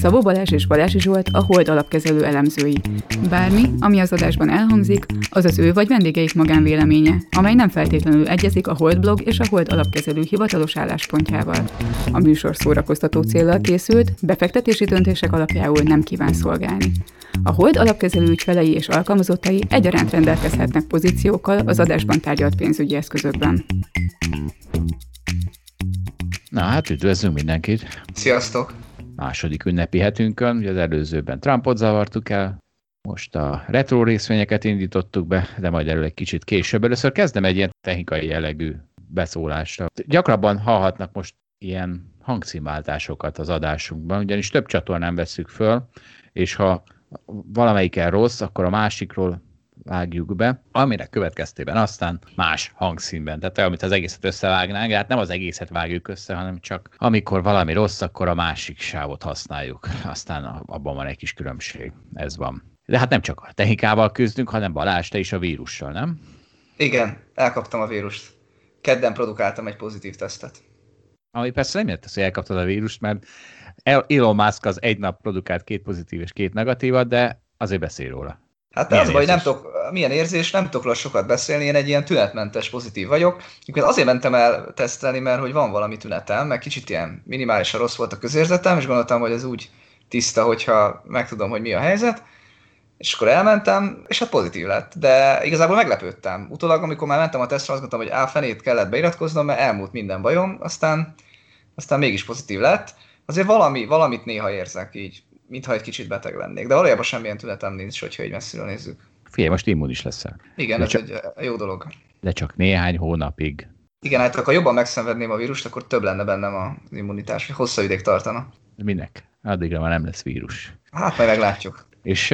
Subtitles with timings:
[0.00, 2.76] Szabó Balázs és Balási Zsolt a Hold alapkezelő elemzői.
[3.28, 8.66] Bármi, ami az adásban elhangzik, az az ő vagy vendégeik magánvéleménye, amely nem feltétlenül egyezik
[8.66, 11.64] a Hold blog és a Hold alapkezelő hivatalos álláspontjával.
[12.12, 16.92] A műsor szórakoztató célral készült, befektetési döntések alapjául nem kíván szolgálni.
[17.42, 23.64] A Hold alapkezelő ügyfelei és alkalmazottai egyaránt rendelkezhetnek pozíciókkal az adásban tárgyalt pénzügyi eszközökben.
[26.50, 28.04] Na hát üdvözlünk mindenkit!
[28.14, 28.72] Sziasztok!
[29.16, 32.64] Második ünnepi hetünkön, ugye az előzőben Trumpot zavartuk el,
[33.08, 36.84] most a retro részvényeket indítottuk be, de majd erről egy kicsit később.
[36.84, 38.74] Először kezdem egy ilyen technikai jellegű
[39.08, 39.86] beszólásra.
[40.06, 45.88] Gyakrabban hallhatnak most ilyen hangcímváltásokat az adásunkban, ugyanis több csatornán veszük föl,
[46.32, 46.82] és ha
[47.52, 49.42] valamelyiken rossz, akkor a másikról
[49.86, 53.40] vágjuk be, amire következtében aztán más hangszínben.
[53.40, 57.42] Tehát olyan, mint az egészet összevágnánk, hát nem az egészet vágjuk össze, hanem csak amikor
[57.42, 59.88] valami rossz, akkor a másik sávot használjuk.
[60.04, 61.92] Aztán abban van egy kis különbség.
[62.14, 62.74] Ez van.
[62.86, 66.20] De hát nem csak a technikával küzdünk, hanem Balázs, te is a vírussal, nem?
[66.76, 68.34] Igen, elkaptam a vírust.
[68.80, 70.64] Kedden produkáltam egy pozitív tesztet.
[71.30, 73.26] Ami persze nem jött hogy elkaptad a vírust, mert
[73.82, 78.45] Elon Musk az egy nap produkált két pozitív és két negatívat, de azért beszél róla.
[78.76, 81.88] Hát milyen az baj, nem tudok, milyen érzés, nem tudok róla sokat beszélni, én egy
[81.88, 83.42] ilyen tünetmentes pozitív vagyok.
[83.60, 87.96] Egyébként azért mentem el tesztelni, mert hogy van valami tünetem, meg kicsit ilyen minimálisan rossz
[87.96, 89.70] volt a közérzetem, és gondoltam, hogy ez úgy
[90.08, 92.22] tiszta, hogyha megtudom, hogy mi a helyzet.
[92.98, 96.46] És akkor elmentem, és hát pozitív lett, de igazából meglepődtem.
[96.50, 99.92] Utólag, amikor már mentem a tesztre, azt gondoltam, hogy á, fenét kellett beiratkoznom, mert elmúlt
[99.92, 101.14] minden bajom, aztán,
[101.74, 102.94] aztán mégis pozitív lett.
[103.26, 106.66] Azért valami, valamit néha érzek így mintha egy kicsit beteg lennék.
[106.66, 109.00] De valójában semmilyen tünetem nincs, hogyha egy messziről nézzük.
[109.24, 110.40] Figyelj, most immunis leszel.
[110.56, 111.86] Igen, de ez csak, egy eh, jó dolog.
[112.20, 113.68] De csak néhány hónapig.
[114.00, 117.84] Igen, hát ha jobban megszenvedném a vírust, akkor több lenne bennem az immunitás, hogy hosszabb
[117.84, 118.48] ideig tartana.
[118.76, 119.24] Minek?
[119.42, 120.72] Addigra már nem lesz vírus.
[120.90, 121.88] Hát majd meglátjuk.
[122.02, 122.32] És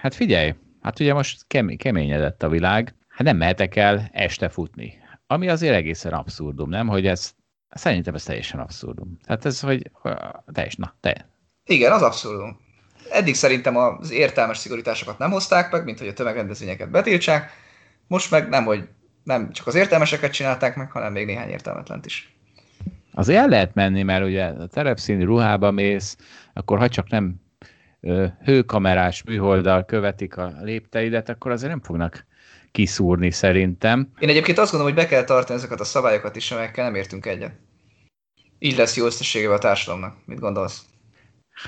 [0.00, 4.98] hát figyelj, hát ugye most kem- keményedett a világ, hát nem mehetek el este futni.
[5.26, 6.88] Ami azért egészen abszurdum, nem?
[6.88, 7.34] Hogy ez,
[7.70, 9.18] szerintem ez teljesen abszurdum.
[9.24, 9.90] Tehát ez, hogy
[10.52, 11.28] teljes, na, te,
[11.70, 12.60] igen, az abszurdum.
[13.10, 17.50] Eddig szerintem az értelmes szigorításokat nem hozták meg, mint hogy a tömegrendezvényeket betiltsák.
[18.06, 18.88] Most meg nem, hogy
[19.22, 22.34] nem csak az értelmeseket csinálták meg, hanem még néhány értelmetlent is.
[23.12, 26.16] Azért el lehet menni, mert ugye a terepszíni ruhába mész,
[26.52, 27.34] akkor ha csak nem
[28.00, 32.26] ö, hőkamerás műholddal követik a lépteidet, akkor azért nem fognak
[32.72, 34.12] kiszúrni szerintem.
[34.18, 37.26] Én egyébként azt gondolom, hogy be kell tartani ezeket a szabályokat is, amelyekkel nem értünk
[37.26, 37.52] egyet.
[38.58, 40.16] Így lesz jó összességében a társadalomnak.
[40.24, 40.89] Mit gondolsz?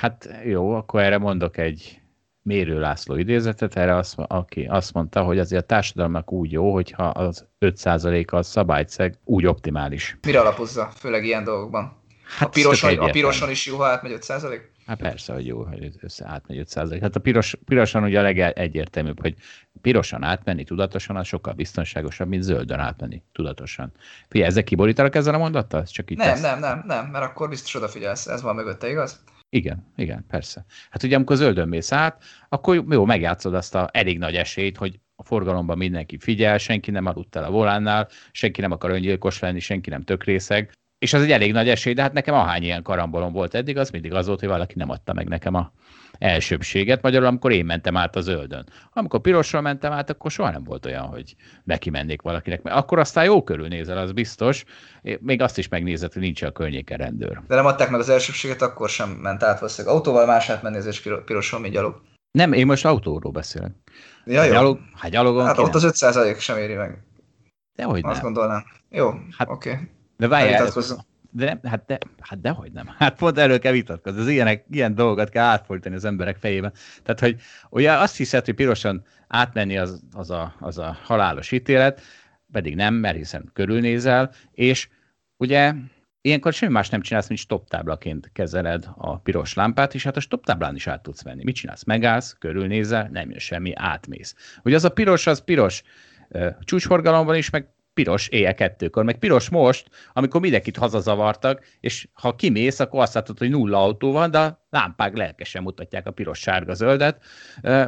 [0.01, 2.01] Hát jó, akkor erre mondok egy
[2.43, 7.05] Mérő László idézetet, erre azt, aki azt mondta, hogy azért a társadalomnak úgy jó, hogyha
[7.05, 10.19] az 5%-a a szabályceg úgy optimális.
[10.23, 11.97] Mire alapozza, főleg ilyen dolgokban?
[12.39, 14.61] Hát a, piroson, a piroson is jó, ha átmegy 5%?
[14.87, 16.99] Hát persze, hogy jó, hogy össze átmegy 5%.
[17.01, 19.35] Hát a piros, pirosan ugye a legegyértelműbb, hogy
[19.81, 23.93] pirosan átmenni tudatosan, az sokkal biztonságosabb, mint zöldön átmenni tudatosan.
[24.29, 25.87] Figyelj, ezek kiborítanak ezzel a mondattal?
[25.87, 26.41] Csak itt nem, tesz.
[26.41, 29.23] nem, nem, nem, mert akkor biztos odafigyelsz, ez van mögötte, igaz?
[29.55, 30.65] Igen, igen, persze.
[30.91, 35.01] Hát ugye amikor zöldön mész át, akkor jó, megjátszod azt a elég nagy esélyt, hogy
[35.17, 39.61] a forgalomban mindenki figyel, senki nem aludt el a volánnál, senki nem akar öngyilkos lenni,
[39.61, 43.33] senki nem tökrészeg, és az egy elég nagy esély, de hát nekem ahány ilyen karambolom
[43.33, 45.73] volt eddig, az mindig az volt, hogy valaki nem adta meg nekem a
[46.23, 48.69] elsőbséget, magyarul amikor én mentem át a zöldön.
[48.93, 51.35] Amikor pirosra mentem át, akkor soha nem volt olyan, hogy
[51.65, 54.65] neki mennék valakinek, mert akkor aztán jó körülnézel, az biztos,
[55.21, 57.43] még azt is megnézed, hogy nincs a környéken rendőr.
[57.47, 59.97] De nem adták meg az elsőbséget, akkor sem ment át valószínűleg.
[59.97, 62.01] Autóval más átmenni, és piroson, mi gyalog.
[62.31, 63.73] Nem, én most autóról beszélek.
[64.25, 64.53] Ja, jó.
[64.53, 67.03] Gyalog, hát gyalogon hát ott az 5% sem éri meg.
[67.77, 68.33] Dehogy Azt nem.
[68.33, 68.65] gondolnám.
[68.91, 69.71] Jó, hát, oké.
[69.71, 69.89] Okay.
[70.17, 70.73] De várjál,
[71.35, 72.95] de nem, hát, de, hát dehogy nem.
[72.99, 74.21] Hát pont erről kell vitatkozni.
[74.21, 76.73] Az ilyenek, ilyen dolgokat kell átfordítani az emberek fejében.
[77.03, 77.37] Tehát, hogy
[77.71, 82.01] ugye azt hiszed, hogy pirosan átmenni az, az, a, az a halálos ítélet,
[82.53, 84.89] pedig nem, mert hiszen körülnézel, és
[85.37, 85.75] ugye
[86.21, 90.21] ilyenkor semmi más nem csinálsz, mint stop táblaként kezeled a piros lámpát, és hát a
[90.21, 91.45] stop táblán is át tudsz venni.
[91.45, 91.85] Mit csinálsz?
[91.85, 94.35] Megállsz, körülnézel, nem jön semmi, átmész.
[94.65, 95.83] Ugye az a piros, az piros
[96.61, 102.81] csúcsforgalomban is, meg piros éjjel kettőkor, meg piros most, amikor mindenkit hazazavartak, és ha kimész,
[102.81, 107.23] akkor azt látod, hogy nulla autó van, de a lámpák lelkesen mutatják a piros-sárga-zöldet,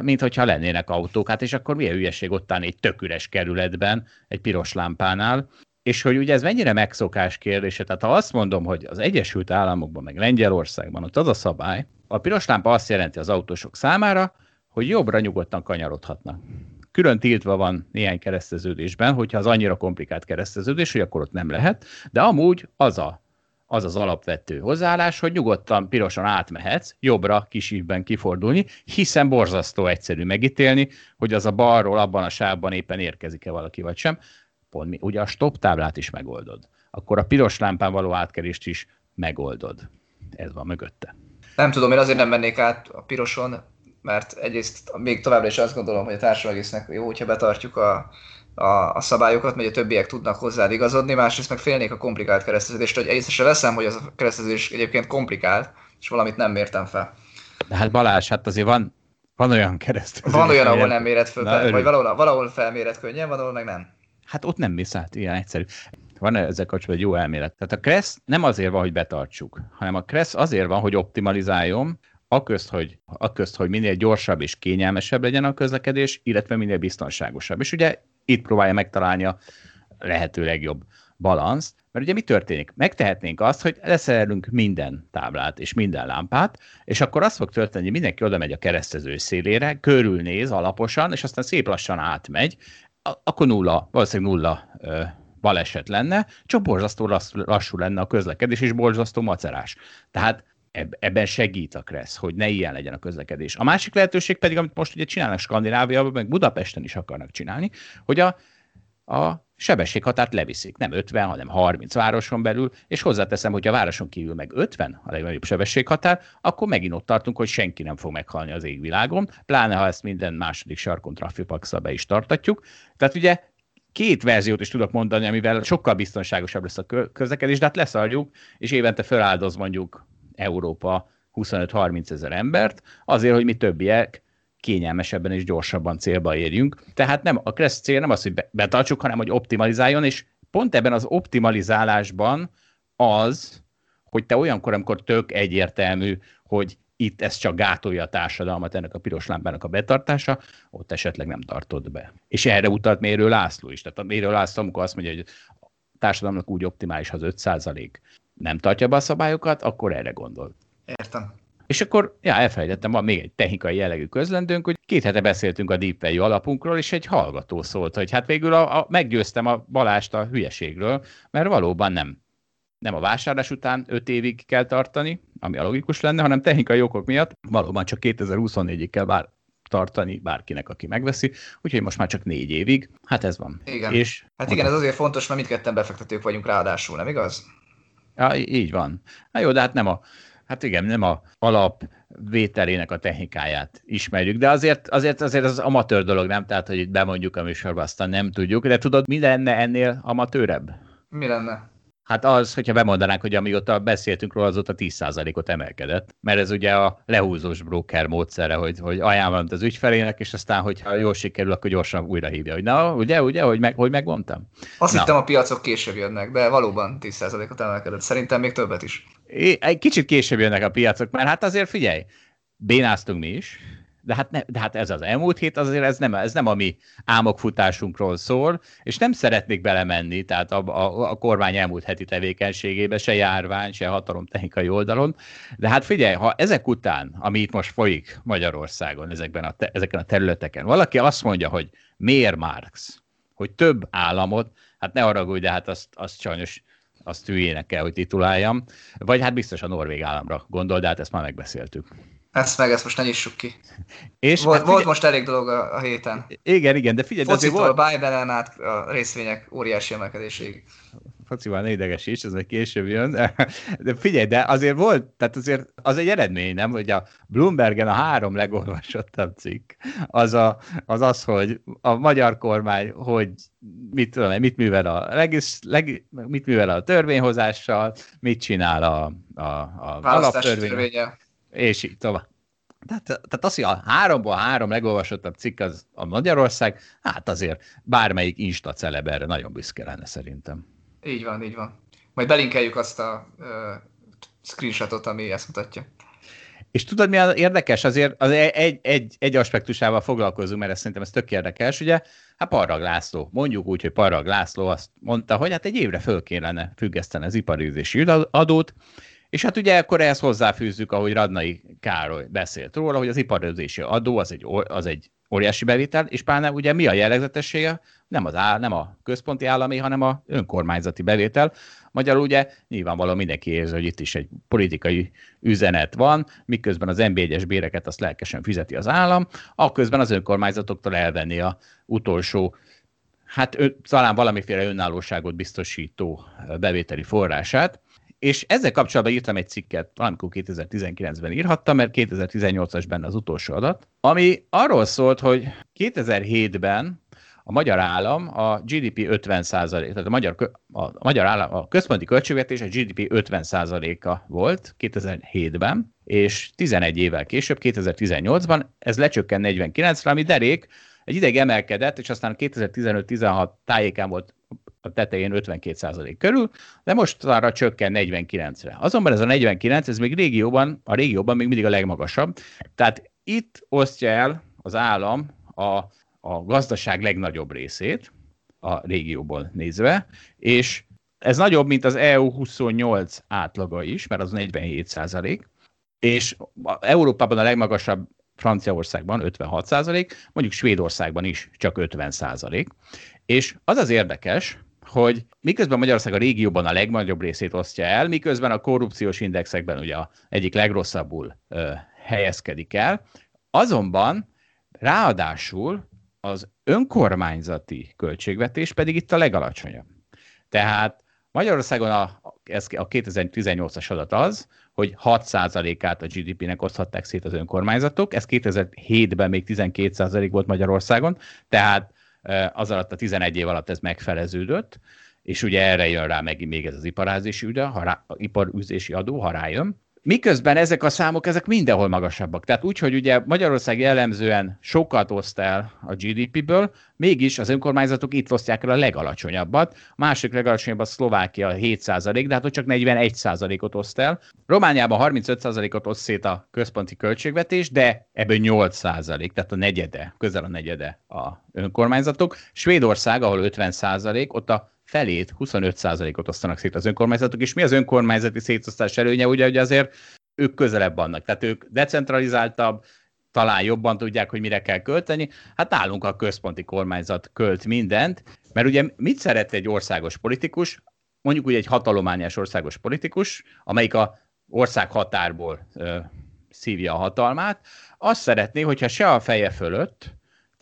[0.01, 1.29] mint hogyha lennének autók.
[1.29, 5.49] Hát és akkor milyen hülyeség ott állni egy tök üres kerületben, egy piros lámpánál,
[5.83, 10.03] és hogy ugye ez mennyire megszokás kérdése, tehát ha azt mondom, hogy az Egyesült Államokban,
[10.03, 14.35] meg Lengyelországban ott az a szabály, a piros lámpa azt jelenti az autósok számára,
[14.69, 16.39] hogy jobbra nyugodtan kanyarodhatnak.
[16.95, 21.85] Külön tiltva van néhány kereszteződésben, hogyha az annyira komplikált kereszteződés, hogy akkor ott nem lehet,
[22.11, 23.23] de amúgy az a
[23.65, 30.89] az az alapvető hozzáállás, hogy nyugodtan pirosan átmehetsz, jobbra kisívben kifordulni, hiszen borzasztó egyszerű megítélni,
[31.17, 34.19] hogy az a balról abban a sávban éppen érkezik-e valaki vagy sem.
[34.69, 36.69] Pont mi, ugye a stop táblát is megoldod.
[36.91, 39.89] Akkor a piros lámpán való átkerést is megoldod.
[40.35, 41.15] Ez van mögötte.
[41.55, 43.55] Nem tudom, én azért nem mennék át a piroson,
[44.05, 48.09] mert egyrészt még továbbra is azt gondolom, hogy a társadalmi jó, hogyha betartjuk a
[48.55, 52.95] a, a szabályokat, mert a többiek tudnak hozzád igazodni, másrészt meg félnék a komplikált kereszteződést,
[52.95, 55.69] hogy észre veszem, hogy az a kereszteződés egyébként komplikált,
[55.99, 57.13] és valamit nem mértem fel.
[57.67, 58.95] De hát Balázs, hát azért van,
[59.35, 60.33] van olyan kereszteződés.
[60.39, 63.63] Van olyan, ahol nem méret föl, Na, vagy valahol, valahol felméret könnyen, van, ahol meg
[63.63, 63.87] nem.
[64.25, 65.63] Hát ott nem mész át, ilyen egyszerű.
[66.19, 67.53] Van ezzel kapcsolatban egy jó elmélet.
[67.53, 71.99] Tehát a Kressz nem azért van, hogy betartsuk, hanem a Kressz azért van, hogy optimalizáljon,
[72.35, 77.59] aközt, hogy, aközt, hogy minél gyorsabb és kényelmesebb legyen a közlekedés, illetve minél biztonságosabb.
[77.59, 79.37] És ugye itt próbálja megtalálni a
[79.99, 80.83] lehető legjobb
[81.17, 82.71] balanszt, mert ugye mi történik?
[82.75, 87.93] Megtehetnénk azt, hogy leszerelünk minden táblát és minden lámpát, és akkor az fog történni, hogy
[87.93, 92.57] mindenki oda megy a keresztező szélére, körülnéz alaposan, és aztán szép lassan átmegy,
[93.23, 95.03] akkor nulla, valószínűleg nulla ö,
[95.41, 99.75] baleset lenne, csak borzasztó lassú lenne a közlekedés, és borzasztó macerás.
[100.11, 100.43] Tehát
[100.99, 103.55] ebben segít a Kressz, hogy ne ilyen legyen a közlekedés.
[103.55, 107.69] A másik lehetőség pedig, amit most ugye csinálnak Skandináviában, meg Budapesten is akarnak csinálni,
[108.05, 108.35] hogy a,
[109.05, 110.77] a sebességhatárt leviszik.
[110.77, 115.11] Nem 50, hanem 30 városon belül, és hozzáteszem, hogy a városon kívül meg 50 a
[115.11, 119.85] legnagyobb sebességhatár, akkor megint ott tartunk, hogy senki nem fog meghalni az égvilágon, pláne ha
[119.85, 122.61] ezt minden második sarkon trafipaxa be is tartatjuk.
[122.97, 123.39] Tehát ugye
[123.91, 128.71] két verziót is tudok mondani, amivel sokkal biztonságosabb lesz a közlekedés, de hát leszarjuk, és
[128.71, 134.23] évente feláldoz mondjuk Európa 25-30 ezer embert, azért, hogy mi többiek
[134.59, 136.83] kényelmesebben és gyorsabban célba érjünk.
[136.93, 140.93] Tehát nem, a Kressz cél nem az, hogy betartsuk, hanem hogy optimalizáljon, és pont ebben
[140.93, 142.49] az optimalizálásban
[142.95, 143.63] az,
[144.03, 148.99] hogy te olyankor, amikor tök egyértelmű, hogy itt ez csak gátolja a társadalmat, ennek a
[148.99, 150.39] piros lámpának a betartása,
[150.69, 152.13] ott esetleg nem tartod be.
[152.27, 153.81] És erre utalt Mérő László is.
[153.81, 155.25] Tehát a Mérő László, amikor azt mondja, hogy
[155.61, 155.67] a
[155.99, 157.37] társadalomnak úgy optimális az 5
[158.35, 160.55] nem tartja be a szabályokat, akkor erre gondol.
[160.85, 161.33] Értem.
[161.67, 165.77] És akkor, ja, elfelejtettem, van még egy technikai jellegű közlendőnk, hogy két hete beszéltünk a
[165.77, 170.13] Deep Value alapunkról, és egy hallgató szólt, hogy hát végül a, a, meggyőztem a Balást
[170.13, 172.17] a hülyeségről, mert valóban nem,
[172.77, 177.05] nem a vásárlás után 5 évig kell tartani, ami a logikus lenne, hanem technikai okok
[177.05, 179.29] miatt valóban csak 2024-ig kell bár
[179.69, 182.89] tartani bárkinek, aki megveszi, úgyhogy most már csak négy évig.
[183.05, 183.61] Hát ez van.
[183.65, 183.93] Igen.
[183.93, 187.45] És hát igen, ez azért fontos, mert mindketten befektetők vagyunk ráadásul, nem igaz?
[188.15, 189.01] Ja, így van.
[189.31, 189.99] Na jó, de hát nem a,
[190.45, 191.83] hát igen, nem a alap
[192.29, 196.45] vételének a technikáját ismerjük, de azért, azért, azért az amatőr dolog, nem?
[196.45, 198.67] Tehát, hogy itt bemondjuk a műsorba, aztán nem tudjuk.
[198.67, 200.71] De tudod, mi lenne ennél amatőrebb?
[201.09, 201.73] Mi lenne?
[202.05, 206.15] Hát az, hogyha bemondanánk, hogy amióta beszéltünk róla, azóta 10%-ot emelkedett.
[206.21, 210.95] Mert ez ugye a lehúzós broker módszere, hogy, hogy ajánlom az ügyfelének, és aztán, hogyha
[210.95, 214.49] jól sikerül, akkor gyorsan újra hívja, hogy na, ugye, ugye, hogy, meg, hogy megmondtam?
[214.77, 214.99] Azt na.
[214.99, 218.01] hittem a piacok később jönnek, de valóban 10%-ot emelkedett.
[218.01, 219.07] Szerintem még többet is.
[219.27, 222.05] É, egy kicsit később jönnek a piacok, mert hát azért figyelj,
[222.55, 223.59] bénáztunk mi is,
[224.05, 226.53] de hát, ne, de hát ez az elmúlt hét, azért ez nem, ez nem a
[226.53, 232.97] mi álmokfutásunkról szól, és nem szeretnék belemenni, tehát a, a, a kormány elmúlt heti tevékenységébe,
[232.97, 235.15] se járvány, se hatalomtechnikai oldalon,
[235.57, 239.99] de hát figyelj, ha ezek után, ami itt most folyik Magyarországon, ezekben a te, ezeken
[239.99, 243.01] a területeken, valaki azt mondja, hogy miért Marx,
[243.33, 246.63] hogy több államot, hát ne arra de hát azt, azt sajnos
[247.03, 248.63] azt hülyének kell, hogy tituláljam,
[248.97, 251.87] vagy hát biztos a norvég államra gondol, de hát ezt már megbeszéltük.
[252.35, 253.55] Ezt meg, ezt most ne nyissuk ki.
[254.19, 256.25] És volt, hát volt most elég dolog a, a héten.
[256.43, 257.75] Igen, igen, de figyelj, azért volt...
[257.75, 260.63] Biden-en át a részvények óriási emelkedéséig.
[261.25, 263.11] Focival ne idegesíts, ez egy később jön.
[263.79, 266.71] De figyelj, de azért volt, tehát azért az egy eredmény, nem?
[266.71, 269.71] Hogy a Bloombergen a három legolvasottabb cikk
[270.07, 273.29] az, a, az az, hogy a magyar kormány, hogy
[273.91, 279.49] mit, tudom, mit művel a legis, leg, mit művel a törvényhozással, mit csinál a, a,
[279.61, 280.91] a alaptörvény
[281.55, 282.27] és így tovább.
[282.87, 288.37] Tehát, tehát az, hogy a háromból három legolvasottabb cikk az a Magyarország, hát azért bármelyik
[288.37, 290.65] Insta celeb erre nagyon büszke lenne szerintem.
[291.03, 291.79] Így van, így van.
[292.13, 293.45] Majd belinkeljük azt a uh,
[294.41, 295.85] screenshotot, ami ezt mutatja.
[296.71, 297.83] És tudod, mi az érdekes?
[297.83, 301.81] Azért az egy, egy, egy aspektusával foglalkozunk, mert ez szerintem ez tök érdekes.
[301.81, 302.01] Ugye,
[302.37, 306.23] hát Parrag László, mondjuk úgy, hogy Parrag László azt mondta, hogy hát egy évre föl
[306.23, 308.73] kellene függeszteni az iparűzési adót,
[309.35, 314.17] És hát ugye akkor ehhez hozzáfűzzük, ahogy Radnai Károly beszélt róla, hogy az iparőzési adó
[314.17, 317.81] az egy, az egy óriási bevétel, és pláne ugye mi a jellegzetessége?
[318.07, 321.53] Nem, az áll, nem a központi állami, hanem a önkormányzati bevétel.
[321.91, 327.43] Magyarul ugye nyilvánvalóan mindenki érzi, hogy itt is egy politikai üzenet van, miközben az NB1-es
[327.47, 332.55] béreket azt lelkesen fizeti az állam, akközben az önkormányzatoktól elvenni a utolsó
[333.25, 336.25] hát ő, talán valamiféle önállóságot biztosító
[336.59, 337.79] bevételi forrását.
[338.25, 343.87] És ezzel kapcsolatban írtam egy cikket, valamikor 2019-ben írhattam, mert 2018-as benne az utolsó adat,
[343.99, 345.47] ami arról szólt, hogy
[345.79, 347.01] 2007-ben
[347.43, 350.35] a magyar állam a GDP 50%, tehát a magyar,
[350.71, 357.57] a magyar állam, a központi költségvetés a GDP 50%-a volt 2007-ben, és 11 évvel később,
[357.61, 360.67] 2018-ban ez lecsökken 49-re, ami derék,
[361.03, 364.33] egy ideig emelkedett, és aztán 2015-16 tájékán volt
[364.85, 366.49] a tetején 52% körül,
[366.83, 368.77] de most arra csökken 49-re.
[368.79, 372.37] Azonban ez a 49, ez még régióban, a régióban még mindig a legmagasabb.
[372.75, 375.77] Tehát itt osztja el az állam a,
[376.19, 378.11] a gazdaság legnagyobb részét
[378.59, 380.83] a régióból nézve, és
[381.17, 385.49] ez nagyobb, mint az EU 28 átlaga is, mert az 47 százalék,
[385.99, 386.35] és
[386.79, 392.67] Európában a legmagasabb Franciaországban 56 százalék, mondjuk Svédországban is csak 50 százalék.
[393.25, 398.51] És az az érdekes, hogy miközben Magyarország a régióban a legnagyobb részét osztja el, miközben
[398.51, 401.71] a korrupciós indexekben ugye a egyik legrosszabbul ö,
[402.03, 403.05] helyezkedik el,
[403.49, 404.33] azonban
[404.71, 405.87] ráadásul
[406.19, 409.85] az önkormányzati költségvetés pedig itt a legalacsonyabb.
[410.49, 418.13] Tehát Magyarországon a, a 2018-as adat az, hogy 6%-át a GDP-nek oszthatták szét az önkormányzatok,
[418.13, 421.17] ez 2007-ben még 12% volt Magyarországon,
[421.49, 421.93] tehát
[422.53, 424.79] az alatt a 11 év alatt ez megfeleződött,
[425.21, 429.19] és ugye erre jön rá meg még ez az iparázési üde, ha rá, iparűzési adó,
[429.19, 429.84] ha rájön.
[430.07, 432.45] Miközben ezek a számok, ezek mindenhol magasabbak.
[432.45, 438.31] Tehát úgy, hogy ugye Magyarország jellemzően sokat oszt el a GDP-ből, mégis az önkormányzatok itt
[438.31, 439.73] osztják el a legalacsonyabbat.
[439.89, 444.19] A másik legalacsonyabb a Szlovákia 7% de hát ott csak 41% ot oszt el.
[444.47, 450.43] Romániában 35% ot oszt szét a központi költségvetés, de ebből 8% tehát a negyede, közel
[450.43, 452.37] a negyede a önkormányzatok.
[452.53, 458.39] Svédország, ahol 50% ott a felét, 25%-ot osztanak szét az önkormányzatok, és mi az önkormányzati
[458.39, 459.95] szétosztás előnye, ugye, hogy azért
[460.35, 462.83] ők közelebb vannak, tehát ők decentralizáltabb,
[463.31, 465.29] talán jobban tudják, hogy mire kell költeni.
[465.55, 468.23] Hát nálunk a központi kormányzat költ mindent,
[468.53, 470.83] mert ugye mit szeret egy országos politikus,
[471.21, 474.17] mondjuk úgy egy hatalományos országos politikus, amelyik a
[474.49, 475.97] ország határból ö,
[476.49, 477.65] szívja a hatalmát,
[477.97, 480.13] azt szeretné, hogyha se a feje fölött,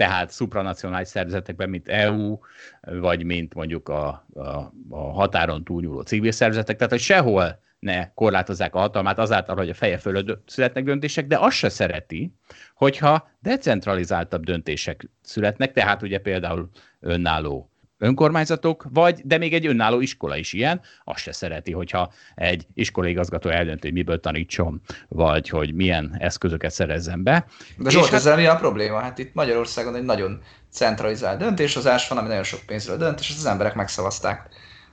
[0.04, 2.38] tehát supranacionális szervezetekben, mint EU,
[2.82, 8.76] vagy mint mondjuk a, a, a határon túlnyúló civil szervezetek, tehát hogy sehol ne korlátozzák
[8.76, 12.34] a hatalmát azáltal, hogy a feje fölött születnek döntések, de azt se szereti,
[12.76, 16.70] hogyha decentralizáltabb döntések születnek, tehát ugye például
[17.00, 17.73] önálló
[18.04, 23.50] önkormányzatok, vagy, de még egy önálló iskola is ilyen, azt se szereti, hogyha egy igazgató
[23.50, 27.46] eldönti, hogy miből tanítson, vagy hogy milyen eszközöket szerezzen be.
[27.78, 28.14] De Zsolt, hát...
[28.14, 29.00] ezzel mi a probléma?
[29.00, 33.46] Hát itt Magyarországon egy nagyon centralizált döntéshozás van, ami nagyon sok pénzről dönt, és az
[33.46, 34.50] emberek megszavazták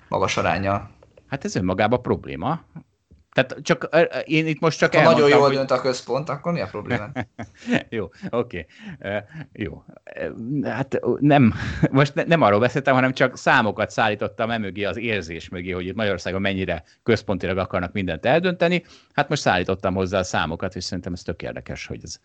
[0.08, 0.90] magas aránya.
[1.28, 2.64] Hát ez önmagában probléma.
[3.42, 3.88] Tehát csak
[4.24, 5.54] én itt most csak Ha nagyon jól hogy...
[5.54, 7.08] dönt a központ, akkor mi a probléma?
[7.88, 8.66] jó, oké.
[9.00, 9.12] Okay.
[9.12, 9.84] Uh, jó.
[10.62, 11.54] Hát nem,
[11.90, 15.94] most ne, nem arról beszéltem, hanem csak számokat szállítottam emögé az érzés mögé, hogy itt
[15.94, 18.84] Magyarországon mennyire központilag akarnak mindent eldönteni.
[19.12, 22.16] Hát most szállítottam hozzá a számokat, és szerintem ez tök érdekes, hogy ez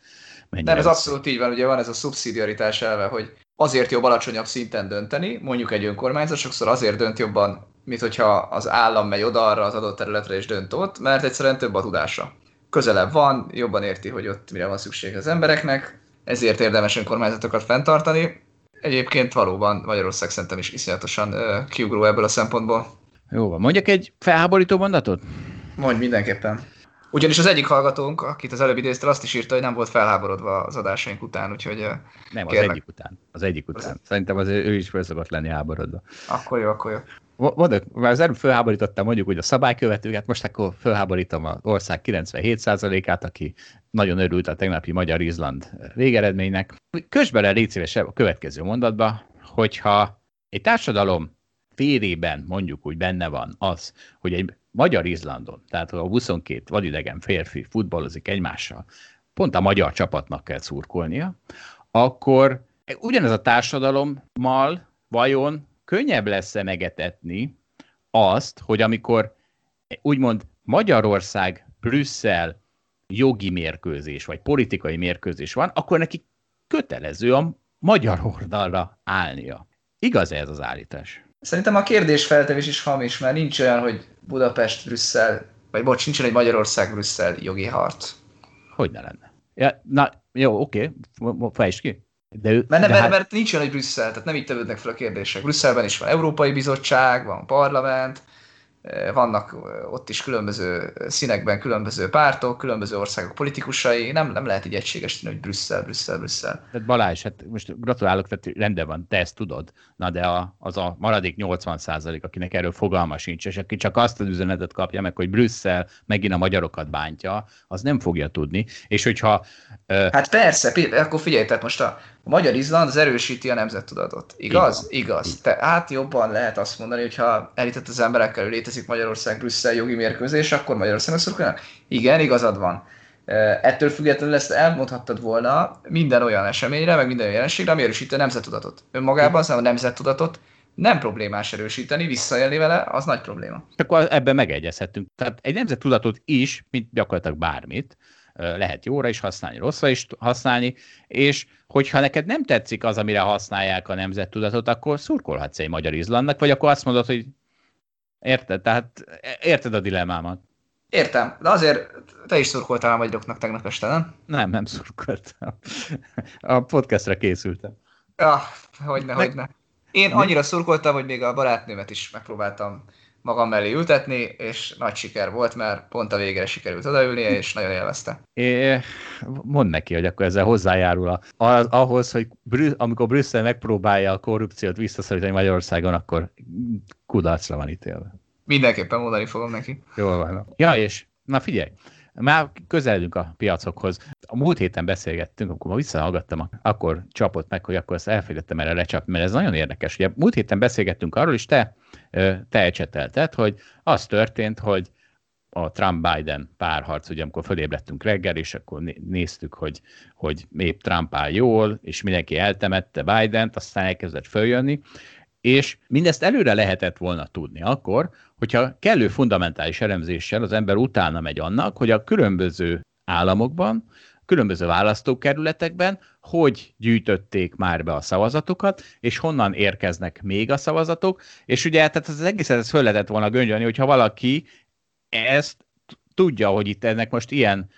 [0.49, 0.71] mennyire...
[0.71, 4.45] Nem, ez abszolút így van, ugye van ez a szubszidiaritás elve, hogy azért jobb alacsonyabb
[4.45, 9.47] szinten dönteni, mondjuk egy önkormányzat sokszor azért dönt jobban mint hogyha az állam megy oda
[9.47, 12.31] arra az adott területre és dönt ott, mert egyszerűen több a tudása.
[12.69, 18.43] Közelebb van, jobban érti, hogy ott mire van szükség az embereknek, ezért érdemes önkormányzatokat fenntartani.
[18.81, 21.35] Egyébként valóban Magyarország szerintem is iszonyatosan
[21.69, 22.87] kiugró ebből a szempontból.
[23.29, 25.21] Jó van, mondjak egy felháborító mondatot?
[25.75, 26.59] Mondj mindenképpen.
[27.11, 30.63] Ugyanis az egyik hallgatónk, akit az előbb idéztél, azt is írta, hogy nem volt felháborodva
[30.63, 31.87] az adásaink után, úgyhogy
[32.31, 32.69] Nem, kérlek.
[32.69, 33.19] az egyik után.
[33.31, 33.99] Az egyik után.
[34.03, 36.01] Szerintem az ő is fel szokott lenni háborodva.
[36.27, 36.97] Akkor jó, akkor jó.
[37.37, 43.23] Mondok, már az előbb felháborítottam mondjuk úgy a szabálykövetőket, most akkor felháborítom az ország 97%-át,
[43.23, 43.53] aki
[43.89, 46.73] nagyon örült a tegnapi Magyar-Izland végeredménynek.
[47.09, 51.37] Kös bele légy szívesebb a következő mondatba, hogyha egy társadalom
[51.75, 58.27] férében mondjuk úgy benne van az, hogy egy Magyar-Izlandon, tehát a 22 vadidegen férfi futballozik
[58.27, 58.85] egymással,
[59.33, 61.39] pont a magyar csapatnak kell szurkolnia,
[61.91, 62.65] akkor
[62.99, 67.59] ugyanez a társadalommal vajon könnyebb lesz-e megetetni
[68.11, 69.35] azt, hogy amikor
[70.01, 72.61] úgymond Magyarország, Brüsszel
[73.07, 76.25] jogi mérkőzés, vagy politikai mérkőzés van, akkor neki
[76.67, 79.67] kötelező a magyar oldalra állnia.
[79.99, 81.23] Igaz ez az állítás?
[81.39, 86.31] Szerintem a kérdésfeltevés is hamis, mert nincs olyan, hogy Budapest, Brüsszel, vagy bocs, nincs egy
[86.31, 88.15] Magyarország-Brüsszel jogi harc.
[88.75, 89.33] Hogy ne lenne?
[89.53, 90.91] Ja, na, jó, oké,
[91.51, 92.04] fejtsd ki.
[92.41, 93.09] De, ő, mert, de mert, hát...
[93.09, 95.41] mert nincs olyan, hogy Brüsszel, tehát nem így tevődnek fel a kérdések.
[95.41, 98.21] Brüsszelben is van Európai Bizottság, van parlament,
[99.13, 99.55] vannak
[99.91, 105.41] ott is különböző színekben különböző pártok, különböző országok politikusai, nem, nem lehet így egységesíteni, hogy
[105.41, 106.67] Brüsszel, Brüsszel, Brüsszel.
[106.71, 110.77] Tehát Balázs, hát most gratulálok, tehát rendben van, te ezt tudod, na de a, az
[110.77, 115.01] a maradék 80 százalék, akinek erről fogalma sincs, és aki csak azt az üzenetet kapja
[115.01, 118.65] meg, hogy Brüsszel megint a magyarokat bántja, az nem fogja tudni.
[118.87, 119.45] És hogyha...
[119.87, 120.11] Uh...
[120.11, 124.33] Hát persze, akkor figyelj, tehát most a, a magyar Izland az erősíti a nemzettudatot.
[124.37, 124.85] Igaz?
[124.89, 125.03] Igen.
[125.03, 125.39] Igaz.
[125.41, 130.51] Te, hát jobban lehet azt mondani, hogy ha elített az emberekkel, létezik Magyarország-Brüsszel jogi mérkőzés,
[130.51, 131.61] akkor Magyarországon szurkolnak?
[131.87, 132.83] Igen, igazad van.
[133.61, 138.17] Ettől függetlenül ezt elmondhattad volna minden olyan eseményre, meg minden olyan jelenségre, ami erősíti a
[138.17, 138.83] nemzettudatot.
[138.91, 140.39] Önmagában az a nemzettudatot
[140.75, 143.67] nem problémás erősíteni, visszaélni vele, az nagy probléma.
[143.75, 145.07] Akkor ebben megegyezhetünk.
[145.15, 147.97] Tehát egy nemzettudatot is, mint gyakorlatilag bármit,
[148.33, 150.75] lehet jóra is használni, rosszra is használni,
[151.07, 156.39] és hogyha neked nem tetszik az, amire használják a nemzettudatot, akkor szurkolhatsz egy magyar Izlandnak,
[156.39, 157.25] vagy akkor azt mondod, hogy
[158.19, 158.61] érted?
[158.61, 159.03] Tehát
[159.41, 160.39] érted a dilemmámat?
[160.89, 161.91] Értem, de azért
[162.27, 164.15] te is szurkoltál a magyaroknak tegnap este, nem?
[164.25, 165.57] Nem, nem szurkoltam.
[166.39, 167.77] A podcastra készültem.
[168.17, 168.41] Ja,
[168.85, 169.49] hogyne, hogyne.
[169.95, 172.83] Én annyira szurkoltam, hogy még a barátnőmet is megpróbáltam
[173.21, 177.71] magam mellé ültetni, és nagy siker volt, mert pont a végére sikerült odaülnie, és nagyon
[177.71, 178.21] élvezte.
[178.33, 178.79] É,
[179.41, 184.17] mondd neki, hogy akkor ezzel hozzájárul a, az, ahhoz, hogy Brü- amikor Brüsszel megpróbálja a
[184.17, 186.31] korrupciót visszaszorítani Magyarországon, akkor
[187.05, 188.15] kudarcra van ítélve.
[188.43, 189.83] Mindenképpen mondani fogom neki.
[189.95, 190.53] Jól van.
[190.55, 191.69] Ja, és na figyelj,
[192.15, 193.99] már közeledünk a piacokhoz.
[194.27, 198.73] A múlt héten beszélgettünk, akkor ma visszahallgattam, akkor csapott meg, hogy akkor ezt elfelejtettem erre
[198.73, 199.95] lecsapni, mert ez nagyon érdekes.
[199.95, 201.75] Ugye múlt héten beszélgettünk arról, és te,
[202.49, 204.91] te ecsetelted, hogy az történt, hogy
[205.57, 209.81] a Trump-Biden párharc, ugye amikor fölébredtünk reggel, és akkor néztük, hogy,
[210.15, 214.81] hogy épp Trump áll jól, és mindenki eltemette Biden-t, aztán elkezdett följönni,
[215.45, 221.39] és mindezt előre lehetett volna tudni akkor, hogyha kellő fundamentális elemzéssel az ember utána megy
[221.39, 223.89] annak, hogy a különböző államokban,
[224.25, 231.65] különböző választókerületekben hogy gyűjtötték már be a szavazatokat, és honnan érkeznek még a szavazatok, és
[231.65, 234.45] ugye tehát az egészet ezt föl lehetett volna göngyölni, hogyha valaki
[235.09, 235.65] ezt
[236.13, 237.69] tudja, hogy itt ennek most ilyen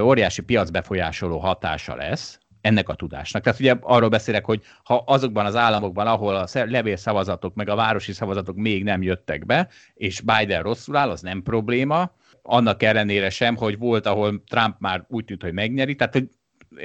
[0.00, 3.42] óriási piacbefolyásoló hatása lesz, ennek a tudásnak.
[3.42, 8.12] Tehát ugye arról beszélek, hogy ha azokban az államokban, ahol a levélszavazatok meg a városi
[8.12, 13.56] szavazatok még nem jöttek be, és Biden rosszul áll, az nem probléma, annak ellenére sem,
[13.56, 16.28] hogy volt, ahol Trump már úgy tűnt, hogy megnyeri, tehát hogy